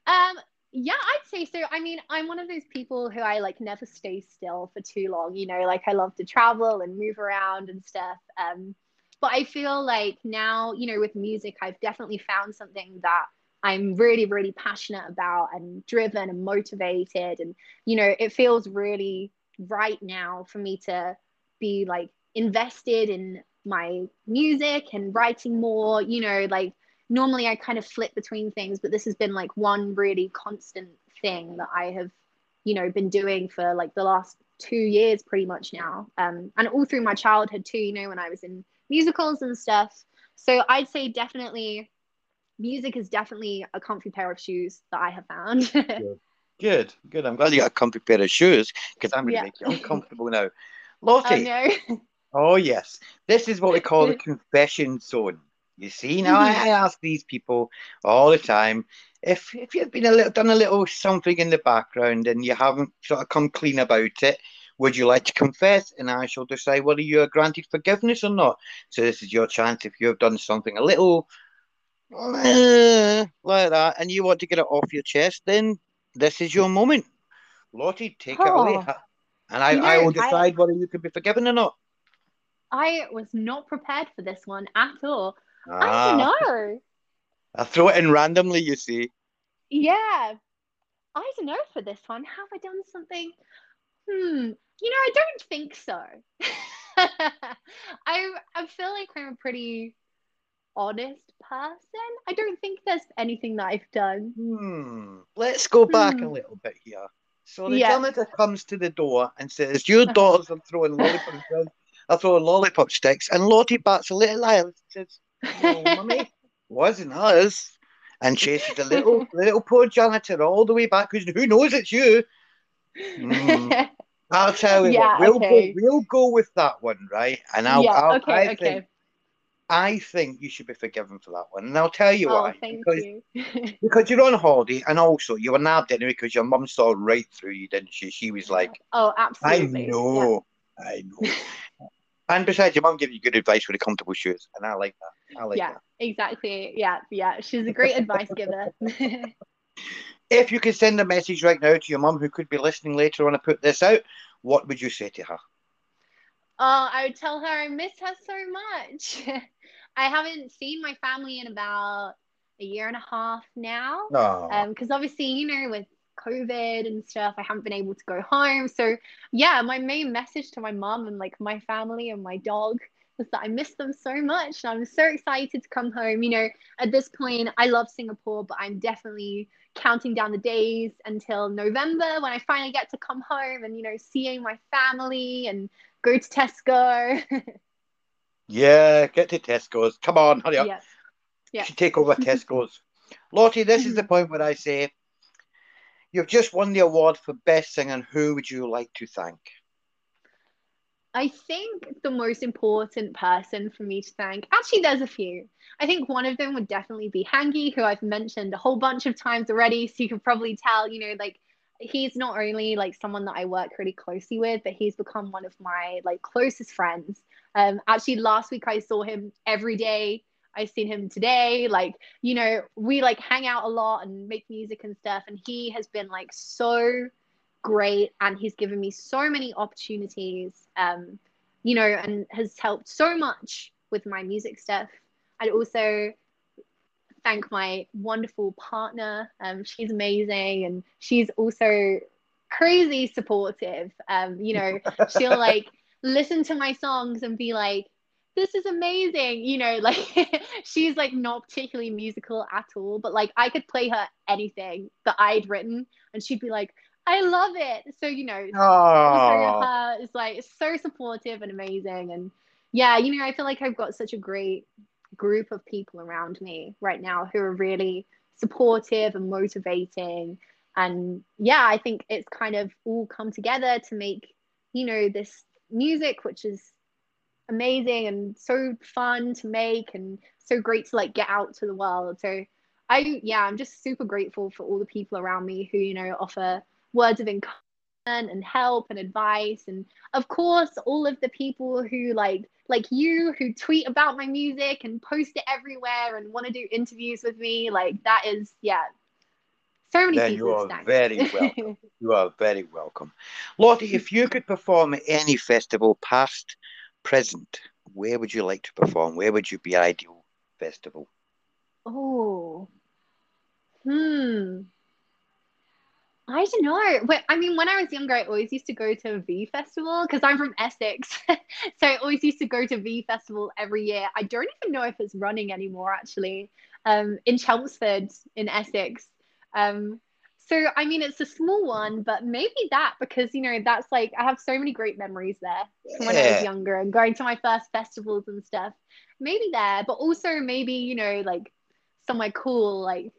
Um 0.08 0.38
yeah 0.72 0.94
i'd 0.94 1.28
say 1.30 1.46
so. 1.46 1.62
I 1.72 1.80
mean 1.80 2.00
i'm 2.10 2.28
one 2.28 2.40
of 2.40 2.48
those 2.48 2.66
people 2.70 3.10
who 3.10 3.20
i 3.20 3.40
like 3.40 3.62
never 3.62 3.86
stay 3.86 4.22
still 4.22 4.72
for 4.74 4.82
too 4.82 5.10
long 5.12 5.36
you 5.36 5.46
know 5.46 5.62
like 5.62 5.84
i 5.88 5.94
love 5.94 6.16
to 6.16 6.26
travel 6.26 6.82
and 6.82 6.98
move 6.98 7.20
around 7.20 7.70
and 7.70 7.84
stuff 7.84 8.18
um 8.40 8.74
but 9.22 9.32
i 9.32 9.44
feel 9.44 9.86
like 9.86 10.18
now 10.24 10.74
you 10.74 10.92
know 10.92 11.00
with 11.00 11.16
music 11.16 11.56
i've 11.62 11.80
definitely 11.80 12.18
found 12.18 12.56
something 12.56 13.00
that 13.04 13.26
I'm 13.64 13.96
really, 13.96 14.26
really 14.26 14.52
passionate 14.52 15.06
about 15.08 15.50
and 15.54 15.86
driven 15.86 16.30
and 16.30 16.44
motivated. 16.44 17.40
And, 17.40 17.56
you 17.86 17.96
know, 17.96 18.14
it 18.20 18.34
feels 18.34 18.68
really 18.68 19.32
right 19.58 20.02
now 20.02 20.46
for 20.50 20.58
me 20.58 20.78
to 20.86 21.16
be 21.60 21.86
like 21.88 22.10
invested 22.36 23.10
in 23.10 23.42
my 23.66 24.02
music 24.28 24.94
and 24.94 25.16
writing 25.16 25.62
more, 25.62 26.02
you 26.02 26.22
know, 26.22 26.48
like 26.50 26.74
normally 27.10 27.48
I 27.48 27.56
kind 27.56 27.78
of 27.78 27.86
flip 27.86 28.14
between 28.16 28.52
things, 28.52 28.80
but 28.80 28.92
this 28.92 29.06
has 29.06 29.16
been 29.16 29.34
like 29.34 29.56
one 29.56 29.96
really 29.96 30.30
constant 30.34 30.90
thing 31.22 31.58
that 31.58 31.70
I 31.74 31.92
have, 31.92 32.12
you 32.66 32.74
know, 32.74 32.92
been 32.92 33.10
doing 33.10 33.48
for 33.48 33.74
like 33.76 33.94
the 33.96 34.04
last 34.04 34.38
two 34.60 34.76
years 34.76 35.24
pretty 35.24 35.46
much 35.46 35.72
now. 35.72 36.08
Um, 36.18 36.52
and 36.58 36.68
all 36.68 36.86
through 36.86 37.02
my 37.04 37.14
childhood 37.14 37.66
too, 37.66 37.78
you 37.78 37.94
know, 37.94 38.10
when 38.10 38.20
I 38.20 38.30
was 38.30 38.44
in 38.44 38.66
musicals 38.90 39.42
and 39.42 39.58
stuff. 39.58 39.94
So 40.36 40.64
I'd 40.68 40.90
say 40.90 41.08
definitely 41.08 41.90
music 42.60 42.96
is 42.96 43.10
definitely 43.10 43.66
a 43.74 43.80
comfy 43.80 44.10
pair 44.10 44.32
of 44.32 44.40
shoes 44.40 44.82
that 44.92 45.02
I 45.02 45.10
have 45.10 45.26
found. 45.28 45.72
good. 46.60 46.94
good, 47.10 47.26
I'm 47.26 47.36
glad 47.36 47.54
you 47.54 47.60
got 47.60 47.68
a 47.68 47.72
comfy 47.72 48.00
pair 48.00 48.22
of 48.22 48.30
shoes 48.30 48.72
because 48.96 49.12
I'm 49.14 49.24
going 49.24 49.34
to 49.34 49.38
yeah. 49.38 49.44
make 49.44 49.60
you 49.60 49.68
uncomfortable 49.68 50.30
now. 50.30 50.50
Lottie. 51.02 51.50
Oh, 51.50 51.70
no. 51.90 52.02
oh, 52.34 52.56
yes. 52.56 53.00
This 53.28 53.48
is 53.48 53.60
what 53.60 53.74
we 53.74 53.80
call 53.80 54.08
the 54.08 54.16
confession 54.30 55.00
zone. 55.00 55.40
You 55.78 55.90
see, 55.90 56.22
now 56.22 56.40
I, 56.40 56.52
I 56.52 56.68
ask 56.68 57.00
these 57.02 57.24
people 57.24 57.72
all 58.04 58.30
the 58.30 58.38
time 58.38 58.86
if 59.24 59.56
if 59.56 59.74
you've 59.74 59.92
been 59.92 60.06
a 60.06 60.12
little 60.12 60.32
done 60.32 60.50
a 60.50 60.56
little 60.56 60.86
something 60.86 61.38
in 61.38 61.50
the 61.50 61.58
background 61.58 62.28
and 62.28 62.46
you 62.46 62.54
haven't 62.54 62.92
sort 63.02 63.22
of 63.22 63.30
come 63.30 63.50
clean 63.50 63.80
about 63.80 64.22
it, 64.22 64.40
would 64.78 64.96
you 64.96 65.08
like 65.08 65.24
to 65.26 65.34
confess? 65.34 65.94
And 65.98 66.12
I 66.12 66.26
shall 66.26 66.46
decide 66.46 66.84
whether 66.84 67.02
you 67.02 67.22
are 67.22 67.28
granted 67.28 67.66
forgiveness 67.72 68.24
or 68.24 68.30
not. 68.30 68.60
So 68.90 69.02
this 69.02 69.24
is 69.24 69.32
your 69.32 69.48
chance 69.48 69.86
if 69.86 69.94
you 70.00 70.08
have 70.08 70.20
done 70.20 70.38
something 70.38 70.78
a 70.78 70.84
little 70.84 71.28
like 72.14 73.70
that, 73.70 73.96
and 74.00 74.12
you 74.12 74.24
want 74.24 74.40
to 74.40 74.48
get 74.48 74.60
it 74.60 74.66
off 74.70 74.94
your 74.94 75.04
chest, 75.04 75.44
then 75.46 75.78
this 76.16 76.42
is 76.42 76.54
your 76.54 76.70
moment. 76.70 77.06
Lottie, 77.74 78.16
take 78.20 78.40
oh. 78.40 78.46
it 78.46 78.76
away. 78.76 78.86
And 79.50 79.64
I, 79.64 79.72
you 79.72 79.82
know, 79.82 79.86
I 79.86 79.98
will 80.00 80.12
decide 80.12 80.54
I, 80.54 80.56
whether 80.56 80.72
you 80.72 80.88
can 80.88 81.02
be 81.02 81.10
forgiven 81.10 81.48
or 81.48 81.54
not. 81.54 81.76
I 82.72 83.08
was 83.12 83.28
not 83.34 83.68
prepared 83.68 84.08
for 84.16 84.24
this 84.24 84.42
one 84.46 84.68
at 84.76 84.96
all. 85.04 85.36
Ah. 85.70 85.80
I 85.80 86.10
don't 86.10 86.18
know. 86.18 86.82
I 87.56 87.64
throw 87.64 87.90
it 87.90 87.98
in 87.98 88.10
randomly, 88.10 88.62
you 88.62 88.76
see. 88.76 89.10
Yeah. 89.70 90.34
I 91.16 91.32
don't 91.38 91.46
know 91.46 91.58
for 91.72 91.84
this 91.84 92.00
one. 92.08 92.24
Have 92.24 92.48
I 92.52 92.58
done 92.58 92.82
something? 92.92 93.32
Hmm. 94.10 94.52
You 94.82 94.90
know, 94.90 94.98
I 94.98 95.12
don't 95.14 95.42
think 95.50 95.76
so. 95.76 96.02
I 96.98 98.32
I 98.56 98.68
feel 98.68 98.92
like 98.92 99.10
I'm 99.16 99.34
a 99.34 99.36
pretty 99.36 99.96
honest 100.76 101.34
person. 101.42 101.78
I 102.28 102.34
don't 102.34 102.60
think 102.60 102.80
there's 102.86 103.02
anything 103.18 103.58
that 103.58 103.68
I've 103.68 103.92
done. 103.92 104.34
Hmm. 104.38 105.18
Let's 105.36 105.68
go 105.68 105.86
back 105.86 106.18
hmm. 106.18 106.26
a 106.26 106.32
little 106.32 106.58
bit 106.64 106.76
here. 106.84 107.08
So 107.46 107.70
the 107.70 107.78
yeah. 107.78 107.90
janitor 107.90 108.26
comes 108.26 108.64
to 108.66 108.78
the 108.78 108.90
door 108.90 109.32
and 109.38 109.52
says, 109.52 109.88
Your 109.88 110.06
daughters 110.14 110.50
are 110.50 110.60
throwing 110.70 110.98
lollipop 110.98 111.34
are 112.10 112.18
throwing 112.18 112.44
lollipop 112.44 112.92
sticks 112.92 113.30
and 113.30 113.46
Lottie 113.46 113.78
bats 113.78 114.10
a 114.10 114.16
little 114.16 114.44
eye 114.44 114.56
and 114.56 114.74
says, 114.90 115.20
No, 115.62 115.84
mummy, 115.96 116.32
wasn't 116.70 117.14
us. 117.14 117.70
And 118.22 118.38
chases 118.38 118.76
the 118.76 118.86
little 118.86 119.28
little 119.34 119.60
poor 119.60 119.88
janitor 119.88 120.42
all 120.44 120.64
the 120.64 120.74
way 120.74 120.86
back. 120.86 121.10
Who 121.12 121.48
knows 121.48 121.74
it's 121.74 121.92
you? 121.92 122.24
Mm. 122.98 123.90
I'll 124.32 124.54
tell 124.54 124.88
you 124.88 124.94
Yeah, 124.94 125.20
what, 125.20 125.20
we'll 125.20 125.36
okay. 125.36 125.74
go 125.74 125.82
we'll 125.82 126.02
go 126.10 126.30
with 126.30 126.50
that 126.56 126.82
one, 126.82 127.10
right? 127.12 127.40
And 127.56 127.68
I'll, 127.68 127.84
yeah. 127.84 127.92
I'll 127.92 128.16
okay. 128.16 128.32
I 128.32 128.48
okay. 128.48 128.56
think 128.56 128.86
I 129.70 130.00
think 130.00 130.42
you 130.42 130.50
should 130.50 130.68
be 130.68 130.74
forgiven 130.74 131.20
for 131.20 131.32
that 131.32 131.46
one. 131.52 131.66
And 131.66 131.78
I'll 131.78 131.90
tell 131.90 132.14
you 132.14 132.30
oh, 132.30 132.42
why. 132.44 132.54
thank 132.60 132.84
because 132.86 133.04
you. 133.04 133.24
because 133.82 134.10
you're 134.10 134.22
on 134.22 134.34
holiday 134.34 134.84
and 134.88 135.00
also 135.00 135.36
you 135.36 135.54
were 135.54 135.60
nabbed 135.60 135.92
anyway 135.92 136.12
because 136.12 136.36
your 136.36 136.44
mum 136.44 136.68
saw 136.68 136.94
right 136.96 137.26
through 137.34 137.54
you, 137.54 137.68
didn't 137.68 137.94
she? 137.94 138.12
She 138.12 138.32
was 138.32 138.50
like, 138.50 138.72
oh, 138.92 139.14
I 139.18 139.26
absolutely. 139.26 139.86
Yeah. 139.86 139.92
know, 139.92 140.46
I 140.78 141.04
know. 141.06 141.32
and 142.30 142.46
besides, 142.46 142.76
your 142.76 142.84
mum 142.84 142.98
gave 142.98 143.12
you 143.12 143.22
good 143.22 143.36
advice 143.36 143.68
with 143.68 143.76
the 143.76 143.84
comfortable 143.84 144.14
shoes, 144.14 144.48
and 144.56 144.66
I 144.66 144.74
like 144.74 144.96
that. 145.00 145.42
I 145.42 145.46
like 145.46 145.58
yeah, 145.58 145.74
that. 145.74 145.82
exactly. 146.00 146.74
Yeah, 146.76 147.00
yeah. 147.10 147.40
She's 147.42 147.66
a 147.66 147.74
great 147.74 147.98
advice 147.98 148.30
giver. 148.36 148.74
If 150.30 150.52
you 150.52 150.60
could 150.60 150.76
send 150.76 151.00
a 151.00 151.06
message 151.06 151.44
right 151.44 151.62
now 151.62 151.74
to 151.74 151.86
your 151.90 152.00
mum 152.00 152.18
who 152.18 152.28
could 152.28 152.50
be 152.50 152.58
listening 152.58 152.98
later 152.98 153.28
on, 153.28 153.36
I 153.36 153.38
put 153.38 153.62
this 153.62 153.84
out. 153.84 154.00
What 154.42 154.68
would 154.68 154.82
you 154.82 154.90
say 154.90 155.10
to 155.10 155.24
her? 155.24 155.38
Oh, 156.66 156.90
I 156.94 157.08
would 157.08 157.18
tell 157.18 157.42
her 157.42 157.46
I 157.46 157.68
miss 157.68 157.92
her 158.00 158.14
so 158.26 158.34
much. 158.50 159.28
I 159.98 160.08
haven't 160.08 160.50
seen 160.54 160.82
my 160.82 160.96
family 161.02 161.42
in 161.42 161.48
about 161.48 162.14
a 162.62 162.64
year 162.64 162.88
and 162.88 162.96
a 162.96 163.04
half 163.12 163.44
now. 163.58 164.04
No. 164.10 164.48
Um, 164.50 164.70
because 164.70 164.90
obviously, 164.90 165.26
you 165.26 165.46
know, 165.46 165.70
with 165.72 165.88
COVID 166.26 166.88
and 166.88 167.06
stuff, 167.06 167.36
I 167.38 167.42
haven't 167.42 167.66
been 167.66 167.74
able 167.74 167.96
to 167.96 168.04
go 168.06 168.22
home. 168.22 168.70
So 168.70 168.96
yeah, 169.34 169.62
my 169.62 169.78
main 169.78 170.14
message 170.14 170.52
to 170.52 170.62
my 170.62 170.72
mom 170.72 171.06
and 171.08 171.18
like 171.18 171.38
my 171.38 171.60
family 171.60 172.12
and 172.12 172.24
my 172.24 172.38
dog 172.38 172.78
was 173.18 173.28
that 173.32 173.42
I 173.44 173.50
miss 173.50 173.76
them 173.76 173.92
so 173.92 174.22
much. 174.22 174.64
And 174.64 174.72
I'm 174.72 174.86
so 174.86 175.04
excited 175.04 175.64
to 175.64 175.70
come 175.70 175.92
home. 175.92 176.24
You 176.24 176.30
know, 176.30 176.50
at 176.80 176.94
this 176.94 177.10
point, 177.10 177.50
I 177.58 177.66
love 177.66 177.90
Singapore, 177.90 178.46
but 178.46 178.58
I'm 178.58 178.80
definitely 178.80 179.50
counting 179.76 180.14
down 180.14 180.32
the 180.32 180.38
days 180.38 180.94
until 181.06 181.50
November 181.50 182.22
when 182.22 182.32
I 182.32 182.40
finally 182.48 182.72
get 182.72 182.90
to 182.92 182.98
come 182.98 183.22
home 183.28 183.66
and, 183.66 183.76
you 183.76 183.84
know, 183.84 183.98
seeing 183.98 184.42
my 184.42 184.58
family 184.72 185.48
and 185.48 185.70
go 186.04 186.18
to 186.18 186.30
Tesco. 186.30 187.24
yeah, 188.48 189.08
get 189.08 189.30
to 189.30 189.40
Tesco's. 189.40 189.98
Come 189.98 190.18
on, 190.18 190.42
hurry 190.42 190.58
up. 190.58 190.68
yeah. 190.68 190.80
Yeah. 191.52 191.64
Should 191.64 191.78
take 191.78 191.98
over 191.98 192.16
Tesco's. 192.16 192.82
Lottie, 193.32 193.64
this 193.64 193.86
is 193.86 193.96
the 193.96 194.02
mm-hmm. 194.02 194.08
point 194.08 194.30
where 194.30 194.42
I 194.42 194.54
say 194.54 194.92
you've 196.12 196.28
just 196.28 196.54
won 196.54 196.74
the 196.74 196.80
award 196.80 197.18
for 197.18 197.34
best 197.46 197.74
singer. 197.74 198.06
Who 198.12 198.36
would 198.36 198.50
you 198.50 198.70
like 198.70 198.92
to 198.96 199.08
thank? 199.08 199.40
I 201.16 201.28
think 201.28 201.84
the 202.02 202.10
most 202.10 202.42
important 202.42 203.16
person 203.16 203.70
for 203.70 203.84
me 203.84 204.02
to 204.02 204.12
thank, 204.18 204.48
actually, 204.52 204.82
there's 204.82 205.02
a 205.02 205.08
few. 205.08 205.48
I 205.80 205.86
think 205.86 206.10
one 206.10 206.26
of 206.26 206.38
them 206.38 206.56
would 206.56 206.68
definitely 206.68 207.10
be 207.10 207.28
Hangi, 207.32 207.74
who 207.74 207.84
I've 207.84 208.02
mentioned 208.02 208.54
a 208.54 208.58
whole 208.58 208.78
bunch 208.78 209.06
of 209.06 209.16
times 209.16 209.52
already. 209.52 209.86
So 209.88 209.96
you 209.98 210.10
can 210.10 210.20
probably 210.20 210.58
tell, 210.58 210.90
you 210.90 211.00
know, 211.00 211.14
like 211.20 211.40
he's 211.86 212.16
not 212.16 212.38
only 212.38 212.76
like 212.76 212.96
someone 213.00 213.26
that 213.26 213.36
I 213.36 213.46
work 213.46 213.72
really 213.80 213.94
closely 213.94 214.40
with, 214.40 214.62
but 214.64 214.74
he's 214.74 214.96
become 214.96 215.32
one 215.32 215.46
of 215.46 215.54
my 215.60 216.02
like 216.04 216.22
closest 216.22 216.72
friends. 216.72 217.22
Um, 217.56 217.80
actually, 217.88 218.18
last 218.18 218.52
week 218.52 218.64
I 218.68 218.80
saw 218.80 219.04
him 219.04 219.32
every 219.46 219.76
day. 219.76 220.24
I've 220.56 220.70
seen 220.70 220.88
him 220.88 221.10
today. 221.10 221.68
Like, 221.68 221.96
you 222.22 222.36
know, 222.36 222.62
we 222.76 223.02
like 223.02 223.20
hang 223.20 223.48
out 223.48 223.64
a 223.64 223.68
lot 223.68 224.06
and 224.06 224.28
make 224.28 224.46
music 224.50 224.84
and 224.84 224.96
stuff. 224.98 225.24
And 225.28 225.40
he 225.46 225.72
has 225.72 225.88
been 225.88 226.08
like 226.08 226.30
so 226.32 227.10
great 227.64 228.12
and 228.22 228.38
he's 228.38 228.54
given 228.54 228.80
me 228.80 228.92
so 228.92 229.30
many 229.30 229.54
opportunities 229.56 230.68
um 230.78 231.18
you 231.64 231.74
know 231.74 231.88
and 231.88 232.28
has 232.30 232.60
helped 232.60 232.88
so 232.88 233.18
much 233.18 233.72
with 233.90 234.06
my 234.06 234.22
music 234.22 234.60
stuff 234.60 234.90
i'd 235.40 235.50
also 235.50 236.12
thank 237.24 237.52
my 237.52 237.86
wonderful 237.94 238.54
partner 238.54 239.32
um 239.44 239.64
she's 239.64 239.92
amazing 239.92 240.66
and 240.66 240.84
she's 241.00 241.30
also 241.38 242.00
crazy 242.52 243.08
supportive 243.08 243.92
um 244.10 244.40
you 244.42 244.54
know 244.54 244.80
she'll 245.10 245.38
like 245.40 245.66
listen 246.04 246.44
to 246.44 246.56
my 246.56 246.74
songs 246.74 247.24
and 247.24 247.38
be 247.38 247.54
like 247.54 247.86
this 248.36 248.54
is 248.56 248.66
amazing 248.66 249.44
you 249.44 249.58
know 249.58 249.78
like 249.78 249.98
she's 250.64 250.96
like 250.96 251.14
not 251.14 251.44
particularly 251.48 251.90
musical 251.90 252.46
at 252.52 252.66
all 252.76 253.00
but 253.00 253.14
like 253.14 253.32
i 253.38 253.50
could 253.50 253.68
play 253.68 253.90
her 253.90 254.08
anything 254.28 254.90
that 255.06 255.16
i'd 255.20 255.50
written 255.50 255.86
and 256.14 256.24
she'd 256.24 256.40
be 256.40 256.50
like 256.50 256.74
I 257.06 257.22
love 257.22 257.52
it. 257.56 257.96
So, 258.00 258.08
you 258.08 258.26
know, 258.26 258.48
her 259.62 259.98
is 260.02 260.10
like 260.14 260.44
so 260.58 260.78
supportive 260.78 261.42
and 261.42 261.52
amazing. 261.52 262.12
And 262.14 262.32
yeah, 262.72 262.98
you 262.98 263.16
know, 263.16 263.26
I 263.26 263.34
feel 263.34 263.46
like 263.46 263.62
I've 263.62 263.76
got 263.76 263.96
such 263.96 264.14
a 264.14 264.18
great 264.18 264.66
group 265.18 265.52
of 265.52 265.66
people 265.66 266.00
around 266.00 266.40
me 266.42 266.76
right 266.82 267.02
now 267.02 267.30
who 267.32 267.40
are 267.40 267.56
really 267.56 268.06
supportive 268.36 269.16
and 269.16 269.30
motivating. 269.30 270.38
And 270.76 271.24
yeah, 271.38 271.66
I 271.66 271.78
think 271.78 272.06
it's 272.10 272.28
kind 272.30 272.56
of 272.56 272.72
all 272.84 273.06
come 273.06 273.32
together 273.32 273.80
to 273.90 273.96
make, 273.96 274.34
you 274.74 274.86
know, 274.86 275.10
this 275.10 275.44
music, 275.70 276.24
which 276.24 276.46
is 276.46 276.62
amazing 277.50 278.08
and 278.08 278.38
so 278.38 278.76
fun 278.82 279.34
to 279.36 279.48
make 279.48 279.92
and 279.94 280.18
so 280.40 280.60
great 280.60 280.90
to 280.90 280.96
like 280.96 281.14
get 281.14 281.30
out 281.30 281.54
to 281.56 281.66
the 281.66 281.76
world. 281.76 282.20
So 282.20 282.44
I, 282.90 283.20
yeah, 283.24 283.44
I'm 283.44 283.58
just 283.58 283.84
super 283.84 284.06
grateful 284.06 284.52
for 284.52 284.66
all 284.66 284.80
the 284.80 284.86
people 284.86 285.18
around 285.18 285.46
me 285.46 285.70
who, 285.72 285.78
you 285.78 285.94
know, 285.94 286.16
offer 286.20 286.64
words 286.94 287.20
of 287.20 287.28
encouragement 287.28 287.60
and 288.06 288.44
help 288.44 288.88
and 288.90 289.00
advice 289.00 289.64
and 289.68 289.86
of 290.14 290.28
course 290.28 290.72
all 290.86 291.08
of 291.08 291.20
the 291.22 291.30
people 291.30 291.84
who 291.84 292.14
like 292.14 292.50
like 292.70 292.86
you 292.92 293.34
who 293.38 293.54
tweet 293.54 293.88
about 293.88 294.18
my 294.18 294.26
music 294.26 294.84
and 294.84 295.02
post 295.02 295.32
it 295.36 295.44
everywhere 295.48 296.18
and 296.18 296.32
want 296.34 296.46
to 296.46 296.52
do 296.54 296.68
interviews 296.72 297.22
with 297.24 297.38
me 297.38 297.70
like 297.72 298.04
that 298.04 298.24
is 298.26 298.54
yeah 298.62 298.84
so 299.92 300.06
many 300.06 300.20
Then 300.20 300.34
people 300.34 300.48
you 300.48 300.52
are 300.52 300.70
very 300.86 301.22
welcome. 301.32 301.78
you 302.00 302.14
are 302.14 302.30
very 302.40 302.64
welcome. 302.64 303.14
Lottie, 303.58 303.94
if 303.94 304.12
you 304.12 304.28
could 304.28 304.46
perform 304.48 304.94
at 304.94 305.04
any 305.08 305.36
festival, 305.38 305.96
past, 305.96 306.56
present, 307.04 307.62
where 307.94 308.20
would 308.20 308.34
you 308.34 308.44
like 308.44 308.64
to 308.64 308.74
perform? 308.74 309.16
Where 309.16 309.32
would 309.32 309.52
you 309.52 309.60
be 309.60 309.76
ideal 309.76 310.24
festival? 310.60 311.08
oh 311.86 312.68
hmm 313.84 314.66
I 316.28 316.46
don't 316.46 316.64
know. 316.64 317.16
I 317.28 317.36
mean, 317.36 317.58
when 317.58 317.68
I 317.68 317.82
was 317.82 317.92
younger, 317.92 318.14
I 318.14 318.24
always 318.24 318.52
used 318.54 318.68
to 318.68 318.74
go 318.74 318.96
to 318.96 319.20
V 319.20 319.50
Festival 319.52 320.06
because 320.08 320.22
I'm 320.24 320.38
from 320.38 320.54
Essex. 320.58 321.20
so 321.28 321.36
I 321.88 321.98
always 321.98 322.24
used 322.24 322.40
to 322.40 322.46
go 322.46 322.66
to 322.66 322.78
V 322.78 323.04
Festival 323.06 323.52
every 323.58 323.84
year. 323.84 324.08
I 324.16 324.24
don't 324.24 324.48
even 324.64 324.72
know 324.72 324.84
if 324.84 324.96
it's 325.00 325.14
running 325.16 325.52
anymore, 325.52 325.94
actually, 325.94 326.50
um, 326.86 327.18
in 327.26 327.38
Chelmsford 327.38 328.10
in 328.38 328.48
Essex. 328.48 329.08
Um, 329.54 330.00
so, 330.48 330.66
I 330.76 330.86
mean, 330.86 331.02
it's 331.02 331.20
a 331.20 331.26
small 331.26 331.66
one, 331.66 332.04
but 332.04 332.24
maybe 332.26 332.70
that 332.72 332.96
because, 333.02 333.34
you 333.34 333.42
know, 333.42 333.60
that's 333.64 333.92
like, 333.92 334.14
I 334.18 334.24
have 334.24 334.40
so 334.40 334.58
many 334.58 334.72
great 334.72 334.98
memories 334.98 335.38
there 335.42 335.98
from 335.98 336.08
when 336.08 336.16
I 336.16 336.32
was 336.32 336.44
younger 336.44 336.80
and 336.80 336.92
going 336.92 337.16
to 337.16 337.24
my 337.24 337.38
first 337.42 337.72
festivals 337.72 338.28
and 338.28 338.44
stuff. 338.46 338.74
Maybe 339.20 339.50
there, 339.52 339.84
but 339.86 339.94
also 339.94 340.40
maybe, 340.40 340.74
you 340.74 340.96
know, 340.96 341.22
like 341.26 341.52
somewhere 342.08 342.32
cool 342.32 342.82
like 342.82 343.14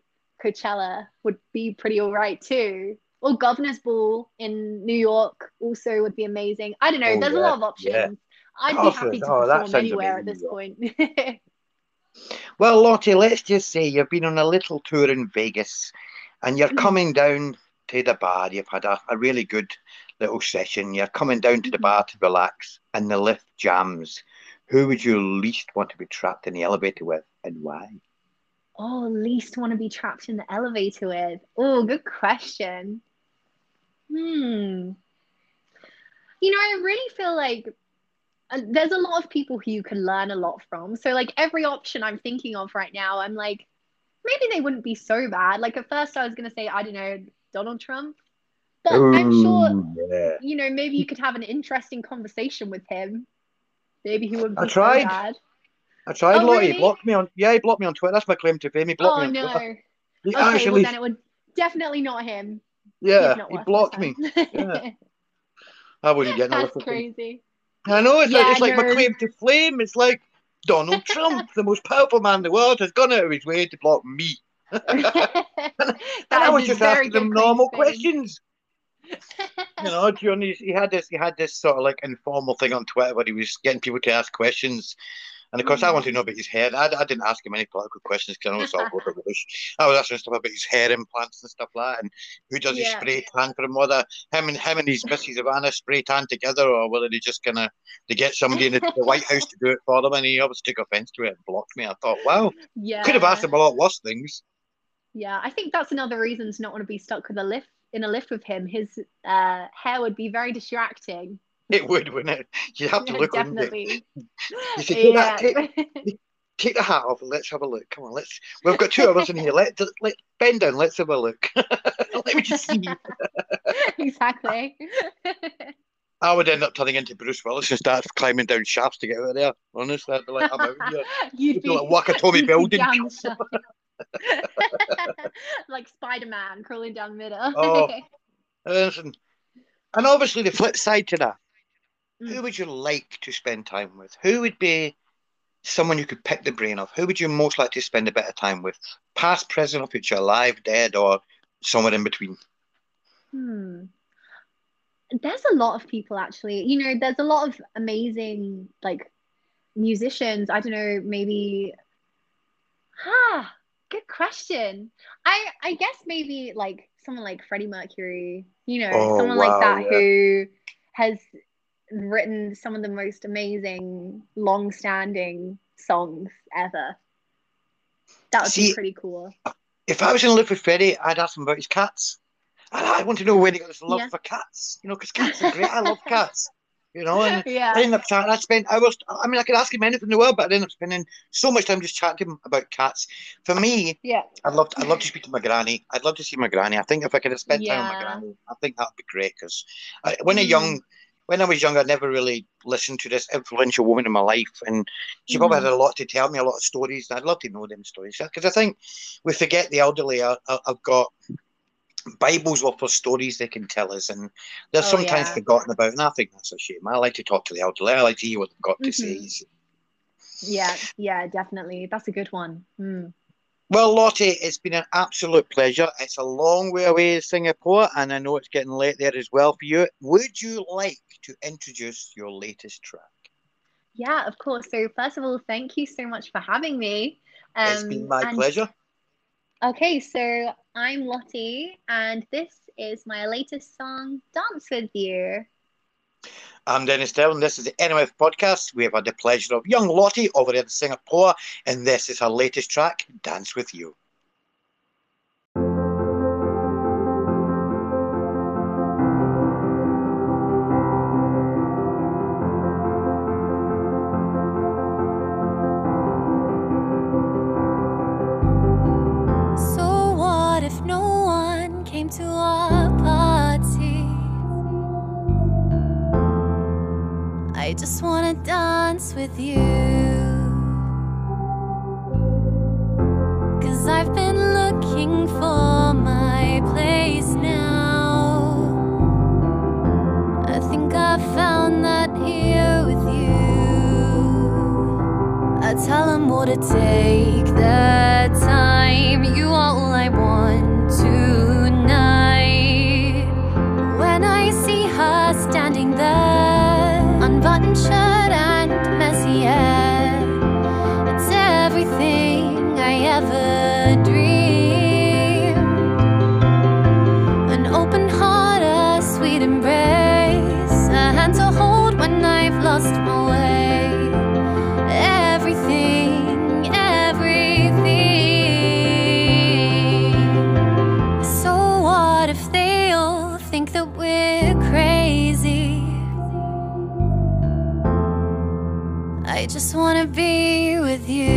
Coachella 0.45 1.07
would 1.23 1.39
be 1.53 1.75
pretty 1.75 2.01
all 2.01 2.13
right 2.13 2.41
too. 2.41 2.97
Or 3.21 3.39
Governor's 3.39 3.79
Ball 3.79 4.31
in 4.39 4.85
New 4.85 4.97
York 4.97 5.51
also 5.59 6.03
would 6.03 6.15
be 6.15 6.25
amazing. 6.25 6.75
I 6.81 6.91
don't 6.91 7.01
know. 7.01 7.13
Oh, 7.13 7.21
there's 7.21 7.35
a 7.35 7.41
lot 7.41 7.57
of 7.57 7.63
options. 7.63 7.95
yeah. 7.95 8.09
I'd 8.61 8.77
be 8.77 8.91
happy 8.91 9.21
to 9.21 9.27
perform 9.27 9.75
anywhere 9.75 10.19
at 10.19 10.27
this 10.27 10.43
point. 10.43 10.79
Well, 12.59 12.83
Lottie, 12.83 13.15
let's 13.15 13.43
just 13.43 13.71
say 13.71 13.87
you've 13.89 14.09
been 14.11 14.25
on 14.25 14.39
a 14.39 14.45
little 14.45 14.81
tour 14.81 15.11
in 15.11 15.29
Vegas 15.29 15.93
and 16.43 16.57
you're 16.57 16.69
Mhm. 16.69 16.77
coming 16.77 17.13
down 17.13 17.57
to 17.89 18.03
the 18.03 18.15
bar. 18.15 18.51
You've 18.53 18.69
had 18.69 18.85
a, 18.85 19.01
a 19.09 19.19
really 19.19 19.45
good 19.45 19.73
little 20.21 20.41
session. 20.41 20.95
You're 20.95 21.09
coming 21.09 21.41
down 21.41 21.63
to 21.63 21.71
the 21.71 21.79
Mhm. 21.79 21.83
bar 21.83 22.05
to 22.05 22.19
relax 22.21 22.79
and 22.93 23.11
the 23.11 23.19
lift 23.19 23.45
jams. 23.57 24.23
Who 24.69 24.87
would 24.87 25.05
you 25.05 25.21
least 25.41 25.75
want 25.75 25.91
to 25.91 25.97
be 25.99 26.07
trapped 26.07 26.47
in 26.47 26.55
the 26.55 26.63
elevator 26.63 27.05
with 27.05 27.25
and 27.43 27.61
why? 27.63 27.89
Oh, 28.77 29.09
least 29.09 29.57
want 29.57 29.73
to 29.73 29.79
be 29.79 29.89
trapped 29.89 30.29
in 30.29 30.37
the 30.37 30.53
elevator 30.53 31.09
with. 31.09 31.41
Oh, 31.57 31.85
good 31.85 32.05
question. 32.05 33.01
Hmm. 34.11 34.91
You 36.41 36.51
know, 36.51 36.59
I 36.59 36.81
really 36.83 37.15
feel 37.17 37.35
like 37.35 37.69
uh, 38.51 38.61
there's 38.69 38.93
a 38.93 38.99
lot 38.99 39.25
of 39.25 39.31
people 39.31 39.59
who 39.59 39.71
you 39.71 39.83
can 39.83 40.05
learn 40.05 40.31
a 40.31 40.37
lot 40.37 40.61
from. 40.69 40.97
So, 40.97 41.11
like, 41.11 41.33
every 41.37 41.65
option 41.65 42.03
I'm 42.03 42.19
thinking 42.19 42.57
of 42.57 42.75
right 42.75 42.93
now, 42.93 43.21
I'm 43.21 43.35
like, 43.35 43.67
maybe 44.25 44.53
they 44.53 44.61
wouldn't 44.61 44.85
be 44.85 44.95
so 44.95 45.29
bad. 45.31 45.61
Like, 45.61 45.77
at 45.77 45.89
first, 45.89 46.17
I 46.17 46.27
was 46.27 46.35
going 46.35 46.49
to 46.49 46.55
say, 46.55 46.69
I 46.69 46.83
don't 46.83 46.95
know, 46.95 47.19
Donald 47.53 47.81
Trump. 47.81 48.17
But 48.83 49.01
I'm 49.01 49.33
sure, 49.33 49.95
yeah. 50.11 50.33
you 50.43 50.57
know, 50.57 50.69
maybe 50.69 50.99
you 50.99 51.07
could 51.07 51.19
have 51.19 51.37
an 51.37 51.43
interesting 51.43 52.03
conversation 52.03 52.69
with 52.69 52.83
him. 52.87 53.27
Maybe 54.05 54.27
he 54.27 54.37
wouldn't 54.37 54.59
I 54.59 54.67
tried. 54.67 55.03
so 55.03 55.09
bad. 55.09 55.35
I 56.07 56.13
tried, 56.13 56.43
Oh, 56.43 56.53
really? 56.53 56.73
He 56.73 56.79
blocked 56.79 57.05
me 57.07 57.15
on. 57.15 57.29
Yeah, 57.35 57.53
he 57.53 57.59
blocked 57.61 57.81
me 57.81 57.87
on 57.87 57.95
Twitter. 57.95 58.13
That's 58.13 58.29
my 58.29 58.35
claim 58.35 58.59
to 58.61 58.71
fame. 58.71 58.89
He 58.89 58.95
blocked 58.95 59.17
Oh, 59.17 59.21
me 59.21 59.27
on 59.27 59.33
no. 59.33 59.51
Twitter. 59.51 59.83
He 60.23 60.31
Okay, 60.31 60.37
well, 60.43 60.55
actually, 60.55 60.83
then 60.83 60.95
it 60.95 61.01
would 61.01 61.17
definitely 61.57 62.03
not 62.03 62.25
him. 62.25 62.61
yeah, 63.01 63.35
not 63.39 63.51
he 63.51 63.59
blocked 63.67 63.99
me. 63.99 64.15
Yeah. 64.53 64.91
I 66.03 66.13
wouldn't 66.13 66.37
get 66.37 66.51
no 66.51 66.59
That's 66.59 66.77
lift 66.77 66.77
with 66.77 66.85
him. 66.85 67.15
crazy. 67.15 67.43
I 67.87 68.01
know 68.03 68.21
it's 68.21 68.33
like 68.33 68.43
Yeah, 68.47 68.51
it's 68.53 68.61
like 68.61 68.77
my 68.77 68.93
claim 68.93 69.15
to 69.21 69.29
fame. 69.47 69.81
It's 69.81 69.97
like 69.97 70.21
Donald 70.67 71.05
Trump, 71.07 71.49
the 71.55 71.63
most 71.63 71.85
powerful 71.85 72.21
man 72.21 72.37
in 72.37 72.43
the 72.43 72.51
world, 72.51 72.81
has 72.81 72.93
gone 72.93 73.13
out 73.13 73.25
of 73.25 73.31
his 73.31 73.45
way 73.47 73.67
to 73.67 73.79
block 73.81 74.05
me. 74.05 74.37
and 74.73 74.83
I 76.31 76.51
was 76.51 76.67
just 76.67 76.83
asking 76.83 77.13
them 77.13 77.31
normal 77.31 77.69
questions. 77.71 78.41
you 79.07 79.85
know, 79.85 80.11
Johnny, 80.11 80.53
he 80.59 80.73
had 80.73 80.91
this, 80.91 81.09
he 81.09 81.17
had 81.17 81.37
this 81.37 81.55
sort 81.57 81.77
of 81.77 81.83
like 81.83 82.01
informal 82.03 82.55
thing 82.57 82.73
on 82.73 82.85
Twitter 82.87 83.15
where 83.15 83.25
he 83.27 83.33
was 83.33 83.57
getting 83.63 83.81
people 83.81 84.01
to 84.01 84.11
ask 84.13 84.33
questions, 84.33 84.97
and 85.53 85.61
of 85.61 85.67
course, 85.67 85.81
mm. 85.81 85.85
I 85.85 85.93
wanted 85.93 86.07
to 86.07 86.13
know 86.13 86.21
about 86.21 86.37
his 86.37 86.47
hair. 86.47 86.71
I, 86.75 86.87
I 86.87 87.05
didn't 87.05 87.27
ask 87.27 87.45
him 87.45 87.55
any 87.55 87.67
political 87.67 88.01
questions 88.05 88.37
because 88.37 88.53
I 88.53 88.57
know 88.57 88.65
it's 88.65 88.75
all 88.75 88.83
over 88.93 89.15
bush. 89.27 89.75
I 89.79 89.87
was 89.87 89.99
asking 89.99 90.19
stuff 90.19 90.37
about 90.37 90.51
his 90.51 90.65
hair 90.65 90.91
implants 90.91 91.43
and 91.43 91.51
stuff 91.51 91.71
like 91.75 91.97
that, 91.97 92.03
and 92.03 92.11
who 92.51 92.59
does 92.59 92.77
yeah. 92.77 92.85
his 92.85 92.93
spray 92.95 93.25
tan 93.35 93.53
for 93.55 93.65
him, 93.65 93.75
whether 93.75 94.05
him 94.33 94.49
and 94.49 94.57
him 94.57 94.79
and 94.79 94.89
his 94.89 95.05
Mrs. 95.05 95.39
Ivana 95.39 95.73
spray 95.73 96.03
tan 96.03 96.27
together, 96.29 96.69
or 96.69 96.91
whether 96.91 97.09
they 97.09 97.19
just 97.19 97.43
kind 97.43 97.59
of 97.59 97.71
they 98.09 98.15
get 98.15 98.35
somebody 98.35 98.67
in 98.67 98.73
the, 98.75 98.81
the, 98.81 99.05
White 99.05 99.25
House 99.25 99.47
to 99.47 99.57
do 99.61 99.71
it 99.71 99.79
for 99.87 100.03
them. 100.03 100.13
And 100.13 100.25
he 100.25 100.41
obviously 100.41 100.73
took 100.73 100.87
offence 100.87 101.11
to 101.13 101.25
it 101.25 101.29
and 101.29 101.45
blocked 101.47 101.77
me. 101.77 101.87
I 101.87 101.95
thought, 102.03 102.19
wow, 102.25 102.53
yeah, 102.75 103.03
could 103.03 103.15
have 103.15 103.25
asked 103.25 103.45
him 103.45 103.53
a 103.53 103.59
lot 103.59 103.77
worse 103.77 104.01
things. 104.01 104.43
Yeah, 105.15 105.41
I 105.43 105.51
think 105.51 105.73
that's 105.73 105.93
another 105.93 106.19
reason 106.19 106.53
to 106.53 106.63
not 106.63 106.73
want 106.73 106.83
to 106.83 106.87
be 106.87 106.99
stuck 106.99 107.29
with 107.29 107.39
a 107.39 107.45
lift 107.45 107.69
in 107.93 108.03
a 108.03 108.09
lift 108.09 108.31
with 108.31 108.45
him. 108.45 108.67
His 108.67 108.99
uh, 109.25 109.67
hair 109.73 110.01
would 110.01 110.17
be 110.17 110.29
very 110.29 110.53
distracting. 110.53 111.39
It 111.71 111.89
would, 111.89 112.09
wouldn't 112.11 112.41
it? 112.41 112.47
You 112.77 112.89
have 112.89 113.05
to 113.07 113.13
Yeah, 113.13 113.19
look, 113.19 113.33
definitely. 113.33 114.05
You 114.17 114.83
say, 114.83 114.95
take, 114.95 115.15
Yeah. 115.15 115.37
that, 115.37 115.39
take, 115.39 116.19
take 116.59 116.75
the 116.75 116.83
hat 116.83 117.05
off 117.05 117.23
and 117.23 117.31
let's 117.31 117.51
have 117.51 117.63
a 117.63 117.67
look. 117.67 117.89
Come 117.91 118.05
on, 118.05 118.13
let's. 118.13 118.39
We've 118.65 118.77
got 118.77 118.91
two 118.91 119.09
of 119.09 119.17
us 119.17 119.31
in 119.31 119.37
here. 119.37 119.53
Let, 119.53 119.79
let 120.01 120.15
bend 120.39 120.61
down. 120.61 120.77
Let's 120.77 120.99
have 120.99 121.09
a 121.09 121.17
look. 121.17 121.49
let 121.57 122.35
me 122.35 122.43
just 122.43 122.69
see. 122.69 122.83
exactly. 123.99 124.77
I 126.21 126.33
would 126.33 126.49
end 126.49 126.63
up 126.63 126.75
turning 126.75 126.95
into 126.97 127.17
Bruce 127.17 127.43
Willis 127.45 127.71
and 127.71 127.79
start 127.79 128.05
climbing 128.15 128.47
down 128.47 128.65
shafts 128.65 128.99
to 128.99 129.07
get 129.07 129.19
out 129.19 129.31
of 129.31 129.35
there. 129.35 129.53
Honestly, 129.75 130.15
I'd 130.15 130.27
be 130.27 130.33
like, 130.33 130.51
I'm 130.53 130.61
out 130.61 130.77
here. 130.91 131.03
You'd 131.33 131.63
be 131.63 131.69
like 131.71 131.89
Nakatomi 131.89 132.47
building. 132.47 132.79
down 132.79 132.99
the 132.99 133.11
shaft. 133.11 133.41
like 135.69 135.89
Spider 135.89 136.27
Man 136.27 136.63
crawling 136.63 136.95
down 136.95 137.11
the 137.11 137.17
middle. 137.17 137.39
Oh. 137.41 137.91
Listen, 138.67 139.13
and 139.95 140.07
obviously 140.07 140.43
the 140.43 140.51
flip 140.51 140.77
side 140.77 141.09
to 141.09 141.17
that. 141.19 141.37
Who 142.27 142.43
would 142.43 142.59
you 142.59 142.67
like 142.67 143.19
to 143.23 143.33
spend 143.33 143.67
time 143.67 143.97
with? 143.99 144.17
Who 144.23 144.41
would 144.43 144.59
be 144.59 144.97
someone 145.63 145.99
you 145.99 146.07
could 146.07 146.25
pick 146.25 146.45
the 146.45 146.53
brain 146.53 146.79
of? 146.79 146.91
Who 146.97 147.07
would 147.07 147.21
you 147.21 147.29
most 147.29 147.59
like 147.59 147.73
to 147.73 147.81
spend 147.83 148.09
a 148.09 148.13
bit 148.13 148.27
of 148.29 148.35
time 148.37 148.63
with? 148.63 148.79
Past, 149.15 149.49
present, 149.49 149.83
or 149.83 149.89
future, 149.89 150.17
alive, 150.17 150.63
dead, 150.65 150.97
or 150.97 151.21
somewhere 151.63 151.95
in 151.95 152.05
between? 152.05 152.37
Hmm. 153.33 153.89
There's 155.23 155.45
a 155.53 155.55
lot 155.57 155.81
of 155.81 155.89
people 155.89 156.19
actually. 156.19 156.63
You 156.65 156.79
know, 156.83 156.95
there's 157.01 157.19
a 157.19 157.25
lot 157.25 157.49
of 157.49 157.61
amazing 157.77 158.69
like 158.83 159.13
musicians. 159.77 160.51
I 160.51 160.61
don't 160.61 160.73
know, 160.73 161.01
maybe 161.05 161.75
Ah, 163.07 163.55
good 163.91 164.07
question. 164.09 164.91
I 165.25 165.47
I 165.63 165.75
guess 165.75 166.03
maybe 166.07 166.53
like 166.55 166.89
someone 167.05 167.25
like 167.25 167.45
Freddie 167.49 167.67
Mercury, 167.67 168.47
you 168.67 168.81
know, 168.81 169.07
Oh, 169.07 169.15
someone 169.15 169.39
wow, 169.39 169.39
like 169.39 169.59
that 169.61 169.85
yeah. 169.85 169.89
who 169.89 170.47
has 170.95 171.19
written 171.91 172.55
some 172.55 172.75
of 172.75 172.83
the 172.83 172.89
most 172.89 173.25
amazing 173.25 174.23
long-standing 174.37 175.59
songs 175.77 176.31
ever. 176.57 176.97
That 178.33 178.43
would 178.45 178.53
See- 178.53 178.69
be 178.69 178.75
pretty 178.75 178.93
cool. 178.93 179.33
If 179.87 180.03
I 180.03 180.13
was 180.13 180.25
in 180.25 180.35
love 180.35 180.49
with 180.49 180.61
Freddie, 180.61 180.97
I'd 180.99 181.19
ask 181.19 181.37
him 181.37 181.43
about 181.43 181.57
his 181.57 181.67
cats. 181.67 182.19
And 182.73 182.85
I 182.87 183.03
want 183.03 183.19
to 183.19 183.25
know 183.25 183.37
where 183.37 183.53
he 183.53 183.59
got 183.59 183.69
this 183.69 183.83
love 183.83 184.01
Yeah. 184.01 184.09
for 184.09 184.19
cats. 184.19 184.79
You 184.83 184.89
know, 184.89 184.97
because 184.97 185.13
cats 185.13 185.43
are 185.43 185.51
great. 185.53 185.71
I 185.71 185.81
love 185.81 185.99
cats. 186.09 186.49
You 186.95 187.05
know, 187.05 187.23
and 187.23 187.43
Yeah. 187.45 187.73
I 187.75 187.83
ended 187.83 188.01
up 188.01 188.07
chatting. 188.07 188.31
I 188.31 188.37
spent 188.37 188.67
hours. 188.71 188.97
I 189.09 189.27
mean, 189.27 189.39
I 189.39 189.43
could 189.43 189.57
ask 189.57 189.75
him 189.75 189.83
anything 189.83 190.07
in 190.07 190.11
the 190.11 190.19
world, 190.19 190.37
but 190.37 190.45
I 190.51 190.55
ended 190.55 190.63
up 190.63 190.71
spending 190.71 191.05
so 191.33 191.51
much 191.51 191.67
time 191.67 191.81
just 191.81 191.97
chatting 191.97 192.19
to 192.19 192.33
him 192.33 192.41
about 192.45 192.71
cats. 192.71 193.07
For 193.45 193.55
me, 193.55 193.99
Yeah. 194.03 194.23
I'd 194.45 194.55
love 194.55 194.71
to, 194.71 194.81
I'd 194.81 194.87
love 194.87 195.01
to 195.01 195.07
speak 195.07 195.25
to 195.25 195.31
my 195.31 195.41
granny. 195.41 195.85
I'd 195.91 196.05
love 196.05 196.17
to 196.17 196.25
see 196.25 196.37
my 196.37 196.49
granny. 196.49 196.79
I 196.79 196.83
think 196.83 197.05
if 197.05 197.15
I 197.15 197.19
could 197.19 197.33
have 197.33 197.41
spent 197.41 197.67
time 197.67 197.79
with 197.81 197.93
my 197.93 198.01
granny, 198.03 198.37
I 198.49 198.55
think 198.61 198.77
that'd 198.77 198.97
be 198.97 199.05
great. 199.09 199.35
Because 199.39 199.65
when 200.23 200.39
a 200.39 200.43
Mm. 200.45 200.49
young, 200.49 200.81
when 201.27 201.41
I 201.41 201.45
was 201.47 201.63
young, 201.63 201.77
I 201.77 201.83
never 201.83 202.09
really 202.09 202.47
listened 202.65 203.01
to 203.01 203.09
this 203.09 203.29
influential 203.33 203.85
woman 203.85 204.07
in 204.07 204.13
my 204.13 204.21
life, 204.21 204.61
and 204.67 204.87
she 205.25 205.39
probably 205.39 205.59
Mhm. 205.59 205.65
had 205.65 205.73
a 205.73 205.77
lot 205.77 205.97
to 205.97 206.05
tell 206.07 206.29
me, 206.31 206.39
a 206.39 206.45
lot 206.45 206.57
of 206.57 206.63
stories. 206.63 207.09
And 207.11 207.19
I'd 207.19 207.25
love 207.25 207.39
to 207.41 207.49
know 207.51 207.67
them 207.67 207.85
stories 207.85 208.17
because 208.19 208.45
I 208.45 208.51
think 208.51 208.79
we 209.25 209.33
forget 209.33 209.71
the 209.71 209.81
elderly. 209.81 210.23
I, 210.23 210.37
I've 210.67 210.83
got 210.83 211.13
Bibles 212.19 212.63
worth 212.63 212.83
of 212.83 212.91
stories 212.91 213.39
they 213.39 213.49
can 213.49 213.67
tell 213.67 213.93
us, 213.93 214.11
and 214.11 214.31
they're 214.73 214.83
Oh, 214.83 214.91
sometimes 214.91 215.29
yeah. 215.29 215.35
forgotten 215.35 215.71
about. 215.73 215.93
And 215.93 216.03
I 216.03 216.11
think 216.11 216.33
that's 216.33 216.53
a 216.53 216.59
shame. 216.59 216.87
I 216.87 216.97
like 216.99 217.15
to 217.15 217.23
talk 217.25 217.47
to 217.47 217.55
the 217.55 217.61
elderly. 217.63 217.95
I 217.95 218.03
like 218.03 218.19
to 218.19 218.27
hear 218.27 218.39
what 218.39 218.51
they've 218.51 218.61
got 218.63 218.83
to 218.83 218.93
say. 218.93 219.19
Yeah, 220.43 220.77
yeah, 220.99 221.27
definitely. 221.27 221.89
That's 221.91 222.09
a 222.09 222.13
good 222.13 222.31
one. 222.33 222.67
Mm. 222.79 223.15
Well, 223.75 223.93
Lottie, 223.93 224.37
it's 224.41 224.59
been 224.59 224.75
an 224.75 224.85
absolute 224.93 225.51
pleasure. 225.51 225.89
It's 225.99 226.19
a 226.19 226.23
long 226.23 226.71
way 226.71 226.85
away 226.85 227.17
in 227.17 227.23
Singapore, 227.23 227.89
and 227.97 228.13
I 228.13 228.21
know 228.21 228.37
it's 228.37 228.47
getting 228.47 228.71
late 228.71 228.95
there 229.01 229.17
as 229.17 229.29
well 229.33 229.55
for 229.55 229.65
you. 229.65 229.89
Would 230.01 230.41
you 230.41 230.65
like 230.71 231.01
to 231.23 231.35
introduce 231.43 232.13
your 232.17 232.31
latest 232.31 232.85
track? 232.85 233.03
Yeah, 233.93 234.29
of 234.29 234.39
course. 234.39 234.69
So 234.71 234.89
first 234.95 235.19
of 235.19 235.25
all, 235.25 235.41
thank 235.49 235.77
you 235.77 235.87
so 235.87 236.07
much 236.07 236.31
for 236.31 236.41
having 236.41 236.79
me. 236.79 237.21
Um, 237.57 237.67
it's 237.73 237.83
been 237.83 238.07
my 238.07 238.23
and- 238.23 238.37
pleasure. 238.37 238.69
Okay, 239.61 239.99
so 239.99 240.53
I'm 240.77 241.07
Lottie, 241.07 241.77
and 241.89 242.25
this 242.31 242.55
is 242.79 243.03
my 243.07 243.27
latest 243.27 243.77
song, 243.77 244.23
Dance 244.33 244.67
With 244.71 244.91
You. 244.93 245.45
I'm 246.67 246.87
Dennis 246.87 247.13
Dillon. 247.13 247.41
This 247.41 247.59
is 247.59 247.67
the 247.67 247.73
NMF 247.73 248.13
podcast. 248.19 248.75
We 248.75 248.85
have 248.85 248.95
had 248.95 249.05
the 249.05 249.13
pleasure 249.13 249.55
of 249.55 249.67
young 249.67 249.87
Lottie 249.87 250.31
over 250.35 250.55
in 250.55 250.69
Singapore, 250.69 251.35
and 251.67 251.87
this 251.87 252.09
is 252.09 252.21
her 252.21 252.29
latest 252.29 252.71
track, 252.71 253.07
Dance 253.23 253.55
With 253.55 253.75
You. 253.75 253.95
I 277.57 277.73
just 277.73 278.03
wanna 278.03 278.35
dance 278.35 279.15
with 279.15 279.39
you. 279.39 279.63
Cause 283.63 283.87
I've 283.87 284.13
been 284.13 284.37
looking 284.37 285.29
for 285.29 285.95
my 285.95 286.61
place 286.73 287.29
now. 287.29 288.67
I 290.47 290.59
think 290.59 290.95
I 290.95 291.17
found 291.35 291.85
that 291.85 292.11
here 292.27 292.85
with 292.87 293.05
you. 293.21 293.35
I 295.63 295.75
tell 295.87 296.07
them 296.07 296.29
what 296.29 296.47
to 296.47 296.57
take 296.57 297.47
the 297.55 298.24
just 339.75 339.83
wanna 339.83 340.07
be 340.07 340.79
with 340.79 341.09
you. 341.09 341.34